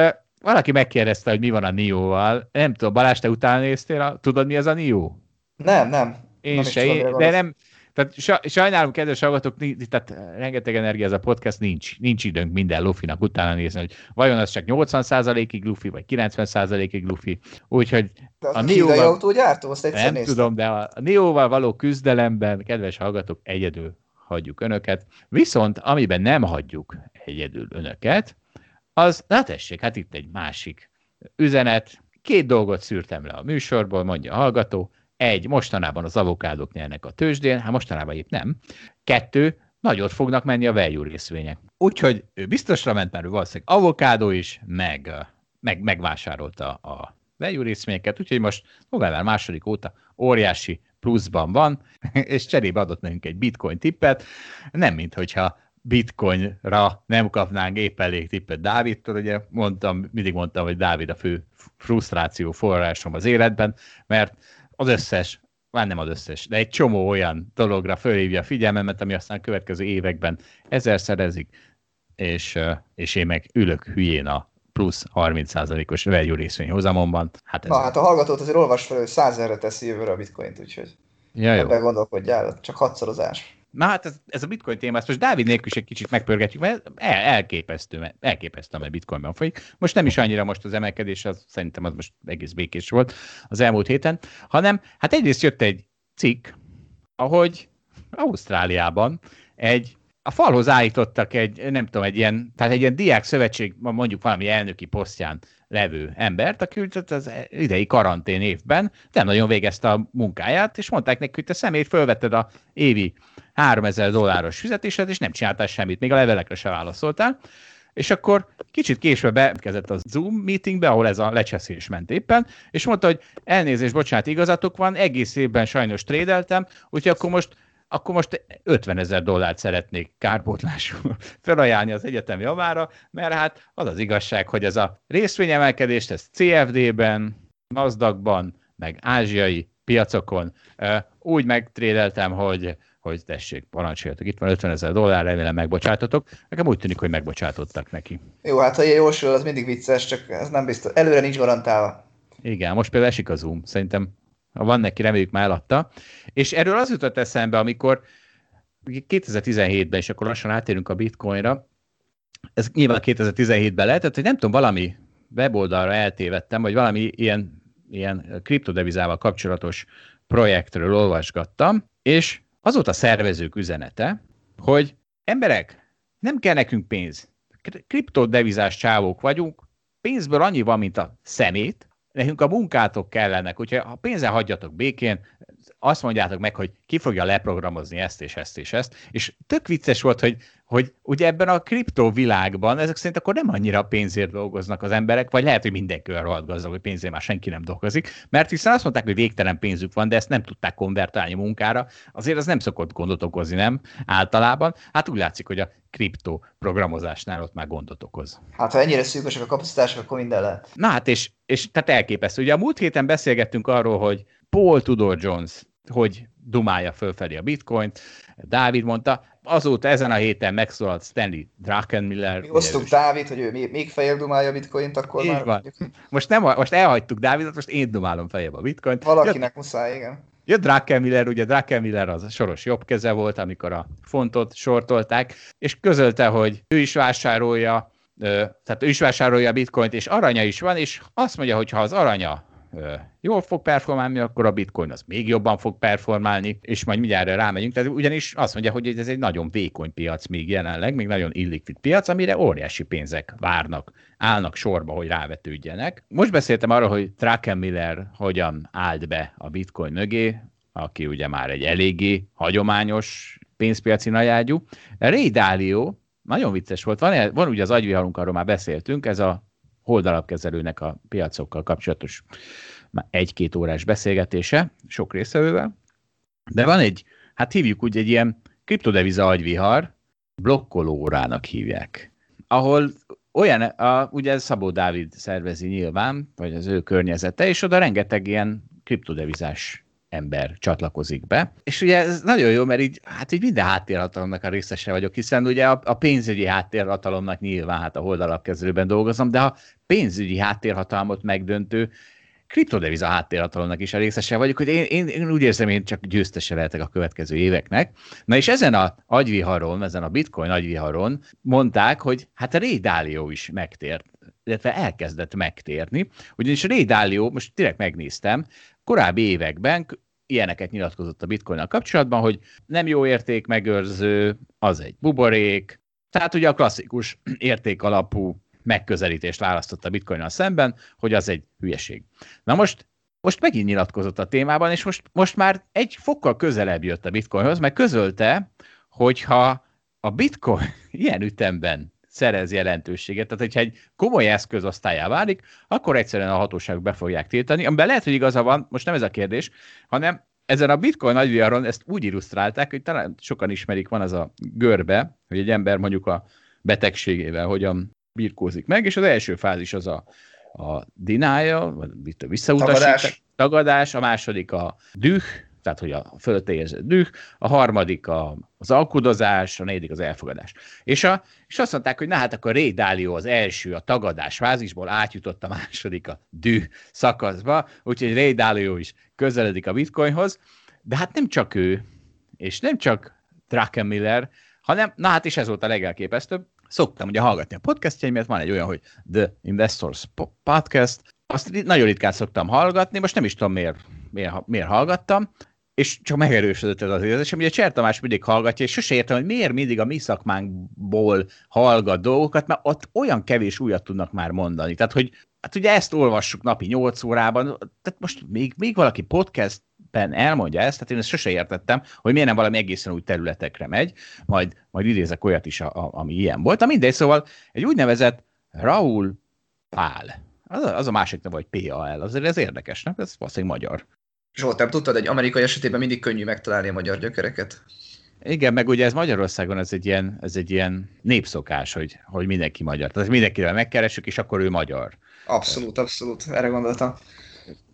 [0.41, 2.49] valaki megkérdezte, hogy mi van a Nio-val.
[2.51, 4.19] Nem tudom, Balázs, te utána néztél?
[4.21, 5.11] Tudod, mi az a Nio?
[5.55, 6.15] Nem, nem.
[6.41, 7.55] Én nem se, de nem,
[7.97, 9.55] tehát sajnálom, kedves hallgatók,
[9.89, 14.37] tehát rengeteg energia ez a podcast, nincs, nincs időnk minden lufinak utána nézni, hogy vajon
[14.37, 17.39] az csak 80%-ig lufi, vagy 90%-ig lufi.
[17.67, 18.99] Úgyhogy de a Neo-val...
[18.99, 20.35] autógyártó, azt Nem néztem.
[20.35, 25.05] tudom, de a Neo-val való küzdelemben, kedves hallgatók, egyedül hagyjuk önöket.
[25.29, 28.35] Viszont amiben nem hagyjuk egyedül önöket,
[28.93, 30.89] az, na tessék, hát itt egy másik
[31.35, 32.03] üzenet.
[32.21, 34.91] Két dolgot szűrtem le a műsorból, mondja a hallgató.
[35.17, 38.55] Egy, mostanában az avokádok nyernek a tőzsdén, hát mostanában épp nem.
[39.03, 41.57] Kettő, nagyot fognak menni a value részvények.
[41.77, 45.11] Úgyhogy ő biztosra ment, mert ő valószínűleg avokádó is, meg,
[45.59, 51.81] meg megvásárolta a value részvényeket, úgyhogy most november második óta óriási pluszban van,
[52.13, 54.23] és cserébe adott nekünk egy bitcoin tippet,
[54.71, 60.77] nem mint hogyha bitcoinra nem kapnánk épp elég tippet Dávidtól, ugye mondtam, mindig mondtam, hogy
[60.77, 61.45] Dávid a fő
[61.77, 63.75] frusztráció forrásom az életben,
[64.07, 64.33] mert
[64.79, 69.13] az összes, már nem az összes, de egy csomó olyan dologra fölhívja a figyelmemet, ami
[69.13, 71.49] aztán a következő években ezer szerezik,
[72.15, 72.59] és,
[72.95, 77.31] és én meg ülök hülyén a plusz 30%-os value részvény hozamomban.
[77.43, 80.59] Hát ez Na, hát a hallgatót azért olvas fel, hogy 100 teszi jövőre a bitcoint,
[80.59, 80.97] úgyhogy
[81.33, 81.59] ja, jó.
[81.59, 83.56] ebben gondolkodjál, csak hatszorozás.
[83.77, 86.61] Na hát ez, ez a bitcoin téma, ezt most Dávid nélkül is egy kicsit megpörgetjük,
[86.61, 89.75] mert el, elképesztő, elképesztő, mert bitcoinban folyik.
[89.77, 93.13] Most nem is annyira most az emelkedés, az, szerintem az most egész békés volt
[93.47, 94.19] az elmúlt héten,
[94.49, 96.47] hanem hát egyrészt jött egy cikk,
[97.15, 97.69] ahogy
[98.11, 99.19] Ausztráliában
[99.55, 104.21] egy a falhoz állítottak egy, nem tudom, egy ilyen, tehát egy ilyen diák szövetség, mondjuk
[104.21, 110.77] valami elnöki posztján levő embert, aki az idei karantén évben nem nagyon végezte a munkáját,
[110.77, 113.13] és mondták neki, hogy te személyt fölvetted a évi
[113.53, 117.39] 3000 dolláros fizetésed, és nem csináltál semmit, még a levelekre se válaszoltál.
[117.93, 122.85] És akkor kicsit később bekezett a Zoom meetingbe, ahol ez a lecseszés ment éppen, és
[122.85, 127.55] mondta, hogy elnézést, bocsánat, igazatok van, egész évben sajnos trédeltem, úgyhogy akkor most
[127.87, 133.97] akkor most 50 ezer dollárt szeretnék kárpótlásul felajánlni az egyetem javára, mert hát az az
[133.97, 137.35] igazság, hogy ez a részvényemelkedést, ez CFD-ben,
[137.67, 140.53] NASDAQ-ban, meg ázsiai piacokon.
[141.19, 146.27] Úgy megtrédeltem, hogy hogy tessék, parancsoljatok, itt van 50 ezer dollár, remélem megbocsátotok.
[146.49, 148.19] Nekem úgy tűnik, hogy megbocsátottak neki.
[148.41, 150.91] Jó, hát ha ilyen jósul, az mindig vicces, csak ez nem biztos.
[150.95, 152.03] Előre nincs garantálva.
[152.41, 153.61] Igen, most például esik a Zoom.
[153.63, 154.09] Szerintem
[154.65, 155.89] van neki, reméljük már eladta.
[156.33, 158.01] És erről az jutott eszembe, amikor
[158.85, 161.67] 2017-ben, és akkor lassan átérünk a bitcoinra,
[162.53, 164.95] ez nyilván 2017-ben lehetett, hogy nem tudom, valami
[165.35, 169.85] weboldalra eltévedtem, vagy valami ilyen, ilyen kriptodevizával kapcsolatos
[170.27, 174.23] projektről olvasgattam, és az volt a szervezők üzenete,
[174.57, 177.29] hogy emberek, nem kell nekünk pénz.
[177.87, 179.67] Kriptodevizás csávók vagyunk,
[180.01, 185.19] pénzből annyi van, mint a szemét, nekünk a munkátok kellenek, úgyhogy ha pénzen hagyjatok békén,
[185.79, 190.01] azt mondjátok meg, hogy ki fogja leprogramozni ezt és ezt és ezt, és tök vicces
[190.01, 190.37] volt, hogy,
[190.67, 195.43] hogy ugye ebben a kriptovilágban ezek szerint akkor nem annyira pénzért dolgoznak az emberek, vagy
[195.43, 198.83] lehet, hogy mindenki olyan rohadt gazdag, hogy pénzért már senki nem dolgozik, mert hiszen azt
[198.83, 202.93] mondták, hogy végtelen pénzük van, de ezt nem tudták konvertálni munkára, azért az nem szokott
[202.93, 203.79] gondot okozni, nem?
[204.05, 204.73] Általában.
[204.93, 208.41] Hát úgy látszik, hogy a kripto programozásnál ott már gondot okoz.
[208.51, 210.69] Hát ha ennyire szűkösek a kapacitások, akkor minden lehet.
[210.73, 212.41] Na hát, és, és tehát elképesztő.
[212.41, 217.99] Ugye a múlt héten beszélgettünk arról, hogy Paul Tudor Jones hogy dumálja fölfelé a bitcoint.
[218.43, 222.41] Dávid mondta, azóta ezen a héten megszólalt Stanley Druckenmiller.
[222.41, 225.43] Mi osztuk Dávid, hogy ő még fejjel dumálja a bitcoint, akkor Így már...
[225.43, 225.73] Van.
[226.09, 229.03] Most, nem, most elhagytuk Dávidot, most én dumálom fejebb a bitcoint.
[229.03, 230.19] Valakinek jött, muszáj, igen.
[230.45, 235.79] Jött Druckenmiller, ugye Druckenmiller az a soros jobb keze volt, amikor a fontot sortolták, és
[235.79, 237.91] közölte, hogy ő is vásárolja,
[238.63, 241.79] tehát ő is vásárolja a bitcoint, és aranya is van, és azt mondja, hogy ha
[241.79, 242.43] az aranya
[243.21, 247.73] jól fog performálni, akkor a bitcoin az még jobban fog performálni, és majd mindjárt rámegyünk.
[247.73, 251.77] Tehát ugyanis azt mondja, hogy ez egy nagyon vékony piac még jelenleg, még nagyon illikvid
[251.79, 256.03] piac, amire óriási pénzek várnak, állnak sorba, hogy rávetődjenek.
[256.07, 260.39] Most beszéltem arról, hogy Druckenmiller hogyan állt be a bitcoin mögé,
[260.71, 264.63] aki ugye már egy eléggé hagyományos pénzpiaci nagyágyú.
[264.97, 269.46] Ray Dalio, nagyon vicces volt, van, van ugye az agyviharunk, arról már beszéltünk, ez a
[269.87, 272.23] holdalapkezelőnek a piacokkal kapcsolatos
[273.09, 275.77] egy-két órás beszélgetése, sok részevővel.
[276.51, 279.93] De van egy, hát hívjuk úgy egy ilyen kriptodeviza agyvihar,
[280.41, 282.11] blokkoló órának hívják,
[282.47, 282.91] ahol
[283.31, 288.63] olyan, a, ugye Szabó Dávid szervezi nyilván, vagy az ő környezete, és oda rengeteg ilyen
[288.83, 291.53] kriptodevizás ember csatlakozik be.
[291.63, 295.45] És ugye ez nagyon jó, mert így, hát így minden háttérhatalomnak a részese vagyok, hiszen
[295.45, 299.55] ugye a, a pénzügyi háttérhatalomnak nyilván hát a holdalapkezelőben dolgozom, de a
[299.85, 301.89] pénzügyi háttérhatalmat megdöntő
[302.47, 306.55] kriptodeviza háttérhatalomnak is a részese vagyok, hogy én, én, én úgy érzem, én csak győztese
[306.55, 307.91] lehetek a következő éveknek.
[308.25, 313.29] Na és ezen a agyviharon, ezen a bitcoin agyviharon mondták, hogy hát a Ray Dalio
[313.29, 314.05] is megtért,
[314.43, 318.45] illetve elkezdett megtérni, ugyanis Ray Dalio, most direkt megnéztem,
[318.87, 319.85] korábbi években
[320.25, 325.79] ilyeneket nyilatkozott a bitcoin kapcsolatban, hogy nem jó érték megőrző, az egy buborék,
[326.09, 332.03] tehát ugye a klasszikus értékalapú megközelítést választott a bitcoin szemben, hogy az egy hülyeség.
[332.43, 332.87] Na most
[333.21, 337.59] most megint nyilatkozott a témában, és most, most már egy fokkal közelebb jött a bitcoinhoz,
[337.59, 338.51] mert közölte,
[338.89, 339.65] hogyha
[339.99, 343.27] a bitcoin ilyen ütemben szerez jelentőséget.
[343.27, 348.03] Tehát, hogyha egy komoly eszközosztályá válik, akkor egyszerűen a hatóságok be fogják tiltani, amiben lehet,
[348.03, 349.49] hogy igaza van, most nem ez a kérdés,
[349.87, 354.33] hanem ezen a bitcoin nagyviaron ezt úgy illusztrálták, hogy talán sokan ismerik, van az a
[354.37, 356.25] görbe, hogy egy ember mondjuk a
[356.61, 360.03] betegségével hogyan birkózik meg, és az első fázis az a,
[360.53, 361.89] a denial, vagy
[362.19, 363.23] a visszautasítás, tagadás.
[363.35, 365.23] tagadás, a második a düh,
[365.67, 367.07] tehát hogy a fölötte érzett düh,
[367.37, 370.53] a harmadik a, az alkudozás, a negyedik az elfogadás.
[370.83, 374.37] És, a, és azt mondták, hogy na hát akkor Ray Dalio az első a tagadás
[374.37, 380.39] fázisból átjutott a második a düh szakaszba, úgyhogy Ray Dalio is közeledik a bitcoinhoz,
[380.81, 381.83] de hát nem csak ő,
[382.37, 383.15] és nem csak
[383.47, 384.29] Druckenmiller,
[384.61, 388.51] hanem, na hát is ez volt a legelképesztőbb, szoktam ugye hallgatni a podcastjaimet, van egy
[388.51, 388.81] olyan, hogy
[389.11, 390.05] The Investors
[390.43, 393.77] Podcast, azt nagyon ritkán szoktam hallgatni, most nem is tudom miért,
[394.11, 395.29] miért, miért hallgattam,
[395.77, 397.39] és csak megerősödött ez az érzésem.
[397.39, 402.01] Ugye Cser Tamás mindig hallgatja, és sose értem, hogy miért mindig a mi szakmánkból hallgat
[402.01, 404.75] dolgokat, mert ott olyan kevés újat tudnak már mondani.
[404.75, 407.45] Tehát, hogy hát ugye ezt olvassuk napi 8 órában,
[407.81, 412.27] tehát most még, még valaki podcastben elmondja ezt, tehát én ezt sose értettem, hogy miért
[412.27, 413.93] nem valami egészen új területekre megy,
[414.25, 416.61] majd, majd idézek olyat is, a, a, ami ilyen volt.
[416.61, 419.13] A mindegy, szóval egy úgynevezett Raúl
[419.69, 420.25] Pál.
[420.47, 422.93] Az a, az a másik neve, hogy PAL, azért ez érdekes, nem?
[422.97, 423.85] Ez valószínűleg magyar.
[424.37, 427.63] Zsolt, nem tudtad, egy amerikai esetében mindig könnyű megtalálni a magyar gyökereket?
[428.23, 432.63] Igen, meg ugye ez Magyarországon ez egy ilyen, ez egy ilyen népszokás, hogy, hogy mindenki
[432.63, 432.91] magyar.
[432.91, 434.97] Tehát mindenkivel megkeresünk, és akkor ő magyar.
[435.25, 436.93] Abszolút, abszolút, erre gondoltam.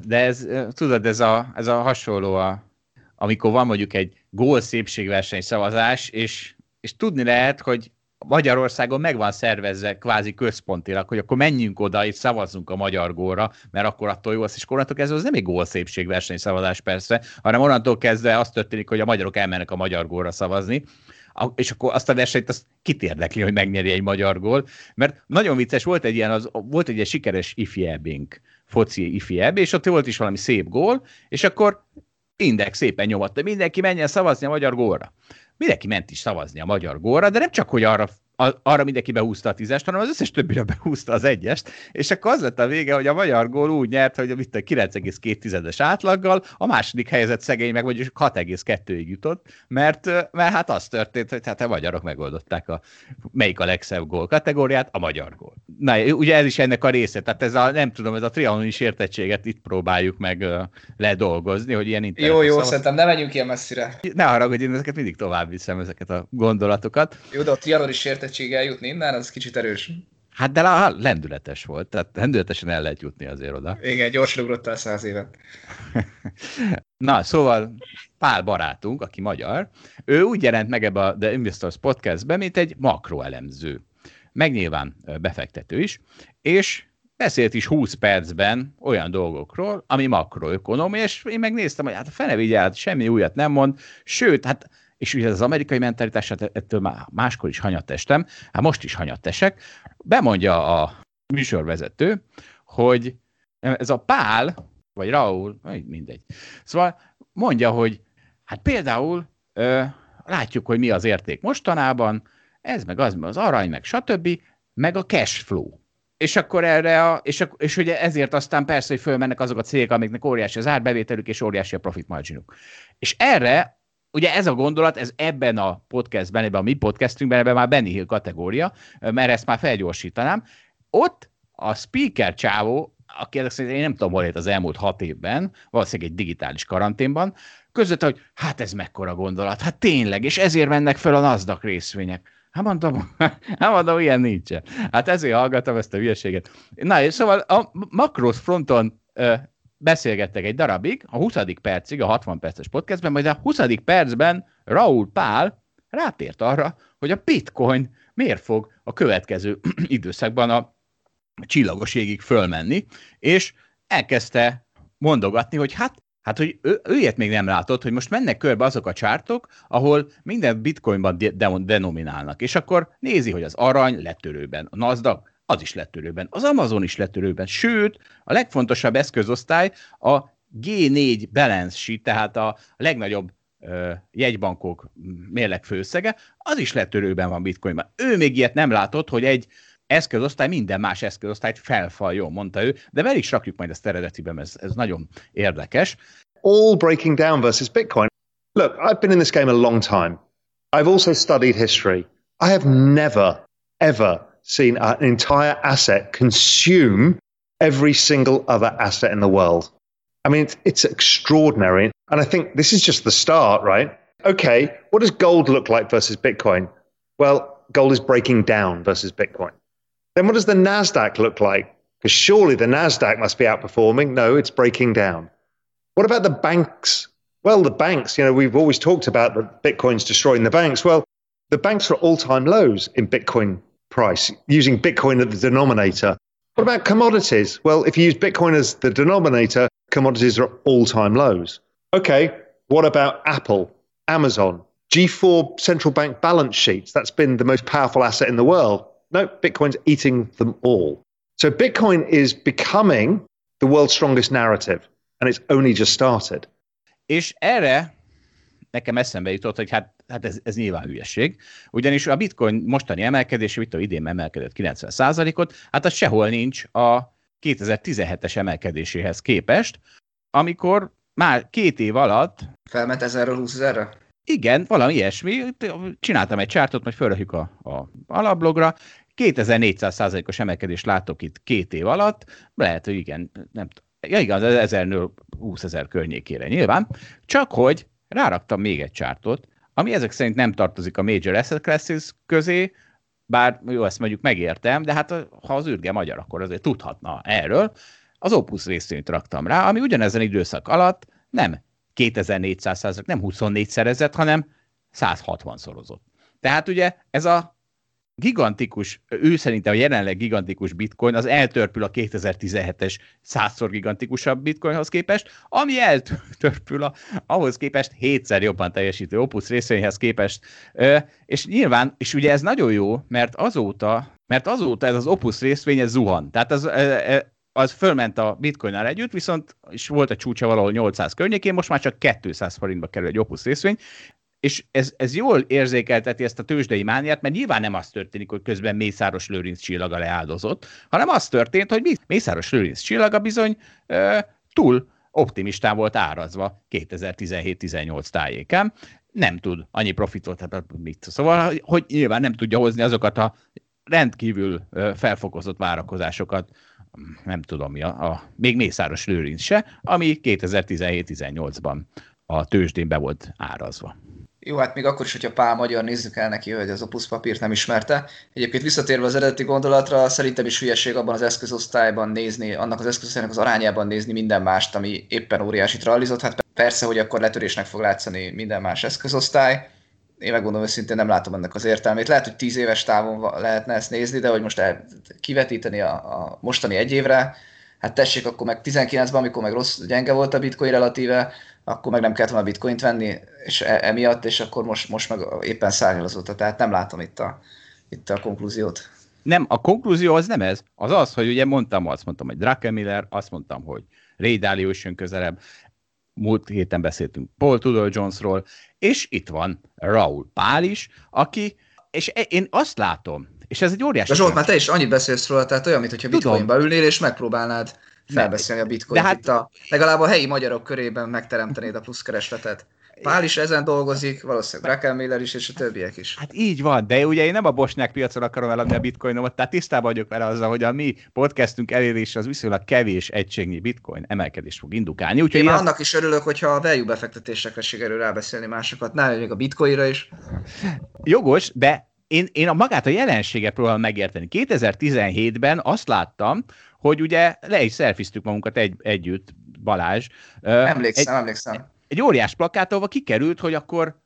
[0.06, 2.64] de ez, tudod, ez a, ez a hasonló, a,
[3.16, 7.92] amikor van mondjuk egy gól szépségverseny szavazás, és, és tudni lehet, hogy
[8.28, 13.52] Magyarországon meg van szervezve kvázi központilag, hogy akkor menjünk oda és szavazzunk a magyar gólra,
[13.72, 17.62] mert akkor attól jó az, és onnantól kezdve az nem egy gólszépségverseny szavazás persze, hanem
[17.62, 20.84] onnantól kezdve az történik, hogy a magyarok elmennek a magyar gólra szavazni,
[21.56, 25.58] és akkor azt a versenyt azt kit érdekli, hogy megnyeri egy magyar gól, mert nagyon
[25.58, 29.74] vicces, volt egy ilyen, az, volt egy ilyen sikeres ifi ebbing, foci ifi ebb, és
[29.74, 31.86] ott volt is valami szép gól, és akkor
[32.36, 35.14] Index szépen nyomatta, mindenki menjen szavazni a magyar gólra.
[35.58, 38.08] Mindenki ment is szavazni a magyar gólra, de nem csak, hogy arra
[38.64, 42.42] arra mindenki behúzta a tízest, hanem az összes többire behúzta az egyest, és akkor az
[42.42, 46.66] lett a vége, hogy a magyar gól úgy nyert, hogy mit a 9,2-es átlaggal, a
[46.66, 51.68] második helyzet szegény meg vagyis 6,2-ig jutott, mert, mert hát az történt, hogy hát a
[51.68, 52.82] magyarok megoldották a
[53.32, 55.54] melyik a legszebb gól kategóriát, a magyar gól.
[55.80, 58.80] Na, ugye ez is ennek a része, tehát ez a, nem tudom, ez a trianonis
[58.80, 60.46] értettséget itt próbáljuk meg
[60.98, 62.68] ledolgozni, hogy ilyen Jó, jó, szavaz...
[62.68, 64.00] szerintem ne menjünk ilyen messzire.
[64.14, 67.18] Ne haragudj, én ezeket mindig tovább viszem, ezeket a gondolatokat.
[67.32, 69.92] Jó, de a trianonis értettség érettség eljutni innen, az kicsit erős.
[70.30, 73.78] Hát de lá, lendületes volt, tehát lendületesen el lehet jutni azért oda.
[73.82, 75.38] Igen, gyorsan ugrottál száz évet.
[76.98, 77.76] Na, szóval
[78.18, 79.70] Pál barátunk, aki magyar,
[80.06, 83.82] ő úgy jelent meg ebbe a The Investors Podcastbe, mint egy makroelemző.
[84.32, 86.00] Meg nyilván befektető is,
[86.42, 86.84] és
[87.18, 92.36] beszélt is 20 percben olyan dolgokról, ami makroökonom, és én megnéztem, hogy hát a fene
[92.36, 94.70] vigyált, semmi újat nem mond, sőt, hát
[95.04, 99.62] és ugye az amerikai mentalitás, hát ettől már máskor is hanyattestem, hát most is hanyattesek,
[100.04, 101.00] bemondja a
[101.34, 102.24] műsorvezető,
[102.66, 103.16] hogy
[103.60, 106.22] ez a Pál, vagy Raúl, mindegy.
[106.64, 107.00] Szóval
[107.32, 108.02] mondja, hogy
[108.44, 109.84] hát például ö,
[110.26, 112.24] látjuk, hogy mi az érték mostanában,
[112.62, 114.40] ez meg az, meg az arany, meg stb.,
[114.74, 115.70] meg a cash flow.
[116.18, 119.92] És akkor erre, a, és, és ugye ezért aztán persze, hogy fölmennek azok a cégek,
[119.92, 122.56] amiknek óriási az árbevételük, és óriási a profit marginuk.
[123.00, 123.82] És erre
[124.14, 127.88] ugye ez a gondolat, ez ebben a podcastben, ebben a mi podcastünkben, ebben már Benny
[127.88, 130.44] Hill kategória, mert ezt már felgyorsítanám.
[130.90, 135.52] Ott a speaker csávó, aki ezek szerint én nem tudom, hol az elmúlt hat évben,
[135.70, 137.34] valószínűleg egy digitális karanténban,
[137.72, 142.30] között, hogy hát ez mekkora gondolat, hát tényleg, és ezért mennek fel a NASDAQ részvények.
[142.52, 143.16] Hát mondom,
[143.60, 144.64] hát mondom, ilyen nincsen.
[144.92, 146.52] Hát ezért hallgatom ezt a hülyeséget.
[146.76, 149.02] Na, és szóval a makros fronton
[149.84, 151.36] beszélgettek egy darabig, a 20.
[151.62, 153.60] percig, a 60 perces podcastben, majd a 20.
[153.86, 160.76] percben Raúl Pál rátért arra, hogy a bitcoin miért fog a következő időszakban a
[161.46, 162.86] csillagos égig fölmenni,
[163.20, 163.54] és
[163.88, 168.38] elkezdte mondogatni, hogy hát Hát, hogy ő, ő ilyet még nem látott, hogy most mennek
[168.38, 174.02] körbe azok a csártok, ahol minden bitcoinban de- denominálnak, és akkor nézi, hogy az arany
[174.02, 180.24] letörőben, a NASDAQ az is letörőben, az Amazon is letörőben, sőt, a legfontosabb eszközosztály a
[180.62, 184.92] G4 balance sheet, tehát a legnagyobb ö, jegybankok
[185.30, 187.94] mérleg főszege, az is letörőben van bitcoinban.
[187.96, 189.48] Ő még ilyet nem látott, hogy egy
[189.88, 194.56] eszközosztály minden más eszközosztályt felfaljon, mondta ő, de meg is rakjuk majd ezt eredetiben, ez,
[194.60, 195.98] ez nagyon érdekes.
[196.42, 198.08] All breaking down versus Bitcoin.
[198.52, 200.20] Look, I've been in this game a long time.
[200.76, 202.08] I've also studied history.
[202.46, 203.44] I have never,
[203.78, 207.18] ever seen an entire asset consume
[207.60, 209.72] every single other asset in the world.
[210.26, 211.92] I mean, it's, it's extraordinary.
[212.12, 213.98] And I think this is just the start, right?
[214.26, 216.70] Okay, what does gold look like versus Bitcoin?
[217.18, 219.52] Well, gold is breaking down versus Bitcoin.
[220.16, 221.76] Then what does the NASDAQ look like?
[222.00, 224.10] Because surely the NASDAQ must be outperforming.
[224.10, 225.30] No, it's breaking down.
[225.96, 227.08] What about the banks?
[227.44, 230.86] Well, the banks, you know, we've always talked about that Bitcoin's destroying the banks.
[230.86, 231.04] Well,
[231.50, 233.60] the banks are at all time lows in Bitcoin
[233.94, 236.18] price using Bitcoin as the denominator.
[236.56, 237.64] What about commodities?
[237.64, 241.60] Well, if you use Bitcoin as the denominator, commodities are all time lows.
[241.94, 242.36] Okay,
[242.68, 243.72] what about Apple,
[244.08, 244.62] Amazon,
[244.92, 246.92] G4 central bank balance sheets?
[246.92, 248.84] That's been the most powerful asset in the world.
[249.12, 251.04] No, Bitcoin's eating them all.
[251.38, 253.24] So Bitcoin is becoming
[253.60, 254.88] the world's strongest narrative,
[255.22, 256.48] and it's only just started.
[258.74, 261.42] Nekem eszembe jutott, hogy hát hát ez, ez nyilván hülyeség.
[261.72, 267.00] Ugyanis a bitcoin mostani emelkedése, mit a idén emelkedett 90%-ot, hát az sehol nincs a
[267.42, 269.80] 2017-es emelkedéséhez képest,
[270.30, 272.40] amikor már két év alatt...
[272.70, 273.90] Felment 1000-ről 20 ezerre?
[274.26, 275.44] Igen, valami ilyesmi.
[276.00, 278.76] Csináltam egy csártot, majd fölrakjuk a, a alablogra.
[279.16, 282.26] 2400% os emelkedést látok itt két év alatt.
[282.56, 283.90] Lehet, hogy igen, nem tudom.
[284.08, 285.10] Ja, igaz, 1000-nől
[285.40, 286.88] 20 ezer környékére nyilván.
[287.26, 292.14] Csak hogy ráraktam még egy csártot, ami ezek szerint nem tartozik a Major Asset Classes
[292.26, 292.72] közé,
[293.26, 295.12] bár jó, ezt mondjuk megértem, de hát
[295.48, 297.72] ha az űrge magyar, akkor azért tudhatna erről.
[298.18, 301.64] az Opus részvényt raktam rá, ami ugyanezen időszak alatt nem
[301.94, 304.46] 2400 százalék, nem 24 szerezett, hanem
[304.92, 306.04] 160 szorozott.
[306.40, 307.53] Tehát ugye ez a
[308.16, 315.30] gigantikus, ő szerintem a jelenleg gigantikus bitcoin, az eltörpül a 2017-es százszor gigantikusabb bitcoinhoz képest,
[315.48, 316.94] ami eltörpül a,
[317.26, 320.46] ahhoz képest hétszer jobban teljesítő Opus részvényhez képest.
[321.26, 325.80] És nyilván, és ugye ez nagyon jó, mert azóta, mert azóta ez az Opus részvény
[325.80, 326.32] ez zuhan.
[326.32, 326.70] Tehát az,
[327.52, 331.80] az fölment a bitcoinnál együtt, viszont is volt a csúcsa valahol 800 környékén, most már
[331.80, 333.78] csak 200 forintba kerül egy Opus részvény,
[334.44, 338.42] és ez, ez jól érzékelteti ezt a tőzsdei mániát, mert nyilván nem az történik, hogy
[338.42, 344.20] közben Mészáros Lőrinc csillaga leáldozott, hanem az történt, hogy Mészáros Lőrinc csillaga bizony ö,
[344.54, 348.74] túl optimistán volt árazva 2017-18 tájékán,
[349.12, 351.06] nem tud annyi profitot, hát mit.
[351.10, 353.36] Szóval, hogy nyilván nem tudja hozni azokat a
[353.84, 356.50] rendkívül felfokozott várakozásokat,
[357.26, 361.82] nem tudom mi, a, a még Mészáros Lőrinc se, ami 2017-18-ban
[362.26, 363.96] a tőzsdén be volt árazva.
[364.46, 367.40] Jó, hát még akkor is, hogyha Pál Magyar nézzük el neki, hogy az Opus papírt
[367.40, 368.06] nem ismerte.
[368.34, 373.32] Egyébként visszatérve az eredeti gondolatra, szerintem is hülyeség abban az eszközosztályban nézni, annak az eszközosztálynak
[373.32, 376.22] az arányában nézni minden mást, ami éppen óriási trallizott.
[376.22, 379.70] Hát persze, hogy akkor letörésnek fog látszani minden más eszközosztály.
[380.18, 382.08] Én megmondom őszintén, nem látom ennek az értelmét.
[382.08, 384.86] Lehet, hogy tíz éves távon lehetne ezt nézni, de hogy most el,
[385.20, 387.36] kivetíteni a, a mostani egy évre,
[387.80, 391.34] hát tessék, akkor meg 19-ben, amikor meg rossz, gyenge volt a bitcoin relatíve,
[391.64, 395.20] akkor meg nem kellett volna bitcoint venni, és e- emiatt, és akkor most, most meg
[395.42, 396.26] éppen szárnyazott.
[396.26, 397.40] Tehát nem látom itt a,
[397.90, 398.90] itt a konklúziót.
[399.24, 400.62] Nem, a konklúzió az nem ez.
[400.76, 403.84] Az az, hogy ugye mondtam, azt mondtam, hogy Druckenmiller, azt mondtam, hogy
[404.18, 405.40] Ray Dalio is jön közelebb,
[406.14, 408.46] múlt héten beszéltünk Paul Tudor Jonesról,
[408.80, 411.56] és itt van Raúl Pál is, aki,
[411.92, 414.10] és e- én azt látom, és ez egy óriási...
[414.10, 417.80] De Zsolt, már te is annyit beszélsz róla, tehát olyan, mintha bitcoinba ülnél, és megpróbálnád
[418.08, 419.18] felbeszélni a bitcoin De hát...
[419.18, 422.66] itt a, legalább a helyi magyarok körében megteremtenéd a pluszkeresletet.
[423.02, 426.16] Pál is ezen dolgozik, valószínűleg Raquel Miller is, és a többiek is.
[426.18, 429.52] Hát így van, de ugye én nem a bosnyák piacon akarom eladni a bitcoinomat, tehát
[429.52, 434.60] tisztában vagyok vele azzal, hogy a mi podcastünk elérése az viszonylag kevés egységnyi bitcoin emelkedést
[434.60, 435.22] fog indukálni.
[435.22, 439.32] Úgyhogy én, én annak is örülök, hogyha a value befektetésekre sikerül rábeszélni másokat, nem még
[439.32, 440.10] a bitcoinra is.
[441.04, 444.28] Jogos, de én, én a magát a jelenséget próbálom megérteni.
[444.32, 446.46] 2017-ben azt láttam,
[446.84, 450.08] hogy ugye le is szelfiztük magunkat egy, együtt, Balázs.
[450.42, 451.68] Emlékszem, egy, emlékszem.
[451.88, 454.02] Egy óriás plakátolva kikerült, hogy akkor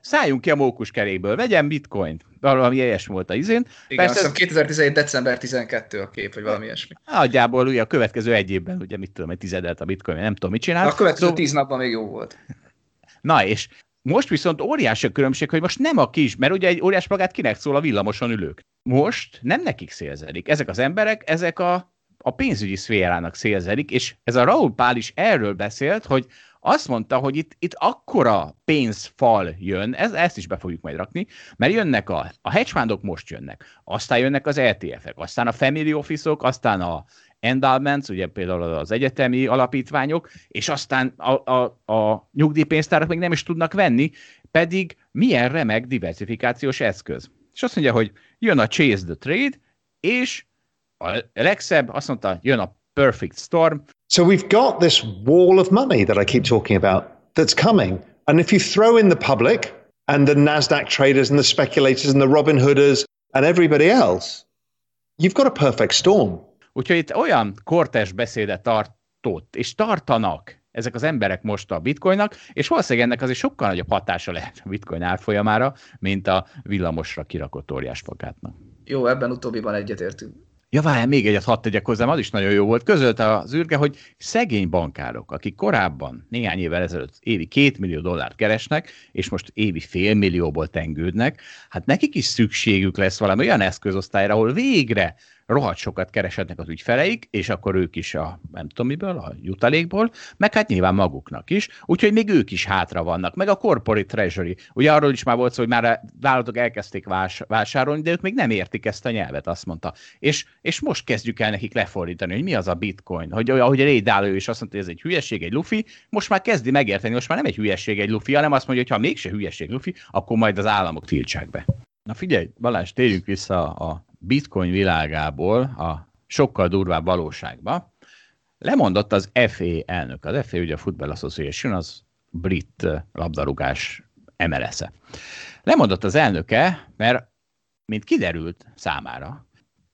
[0.00, 2.24] szálljunk ki a mókuskerékből, vegyen bitcoint.
[2.40, 3.66] Valami ilyesmi volt a izén.
[3.88, 4.94] Igen, Persze, azt 2017.
[4.94, 6.94] december 12 a kép, vagy valami ilyesmi.
[7.04, 10.50] Nagyjából ugye a következő egy évben, ugye mit tudom, egy tizedelt a bitcoin, nem tudom,
[10.50, 10.88] mit csinál.
[10.88, 11.36] A következő szóval...
[11.36, 12.38] tíz napban még jó volt.
[13.20, 13.68] Na és
[14.02, 17.32] most viszont óriási a különbség, hogy most nem a kis, mert ugye egy óriás plakát
[17.32, 18.60] kinek szól a villamoson ülők.
[18.82, 20.48] Most nem nekik szélzelik.
[20.48, 25.12] Ezek az emberek, ezek a a pénzügyi szférának szélzelik, és ez a Raúl Pál is
[25.14, 26.26] erről beszélt, hogy
[26.60, 31.26] azt mondta, hogy itt, itt akkora pénzfal jön, ez, ezt is be fogjuk majd rakni,
[31.56, 36.42] mert jönnek a, a hedgefundok most jönnek, aztán jönnek az ETF-ek, aztán a family office-ok,
[36.42, 37.04] aztán a
[37.38, 43.42] endowments, ugye például az egyetemi alapítványok, és aztán a, a, a nyugdíjpénztárak még nem is
[43.42, 44.10] tudnak venni,
[44.50, 47.30] pedig milyen remek diversifikációs eszköz.
[47.52, 49.56] És azt mondja, hogy jön a Chase the Trade,
[50.00, 50.44] és
[51.00, 53.82] a legszebb, azt mondta, jön a perfect storm.
[54.06, 57.04] So we've got this wall of money that I keep talking about
[57.34, 58.00] that's coming.
[58.24, 59.74] And if you throw in the public
[60.04, 64.44] and the NASDAQ traders and the speculators and the Robin Hooders and everybody else,
[65.16, 66.48] you've got a perfect storm.
[66.72, 72.68] Úgyhogy itt olyan kortes beszédet tartott, és tartanak ezek az emberek most a bitcoinnak, és
[72.68, 78.02] valószínűleg ennek azért sokkal nagyobb hatása lehet a bitcoin árfolyamára, mint a villamosra kirakott óriás
[78.02, 78.54] plakátnak.
[78.84, 80.34] Jó, ebben utóbbiban egyetértünk.
[80.72, 82.82] Ja, várjál, még egyet hadd tegyek hozzám, az is nagyon jó volt.
[82.82, 88.34] Közölte az űrge, hogy szegény bankárok, akik korábban, néhány évvel ezelőtt évi két millió dollárt
[88.34, 94.34] keresnek, és most évi fél millióból tengődnek, hát nekik is szükségük lesz valami olyan eszközosztályra,
[94.34, 95.14] ahol végre
[95.50, 100.10] rohadt sokat keresetnek az ügyfeleik, és akkor ők is a, nem tudom miből, a jutalékból,
[100.36, 104.56] meg hát nyilván maguknak is, úgyhogy még ők is hátra vannak, meg a corporate treasury.
[104.72, 108.34] Ugye arról is már volt szó, hogy már vállalatok elkezdték vás, vásárolni, de ők még
[108.34, 109.94] nem értik ezt a nyelvet, azt mondta.
[110.18, 114.00] És, és most kezdjük el nekik lefordítani, hogy mi az a bitcoin, hogy ahogy Ray
[114.00, 117.28] Dalio is azt mondta, hogy ez egy hülyeség, egy lufi, most már kezdi megérteni, most
[117.28, 120.36] már nem egy hülyeség, egy lufi, hanem azt mondja, hogy ha mégse hülyeség lufi, akkor
[120.36, 121.64] majd az államok tiltsák be.
[122.02, 127.94] Na figyelj, Balázs, térjünk vissza a bitcoin világából a sokkal durvább valóságba.
[128.58, 130.24] Lemondott az FA elnök.
[130.24, 134.02] Az FA ugye a Football Association, az brit labdarúgás
[134.48, 134.92] MLS-e.
[135.62, 137.28] Lemondott az elnöke, mert
[137.84, 139.46] mint kiderült számára,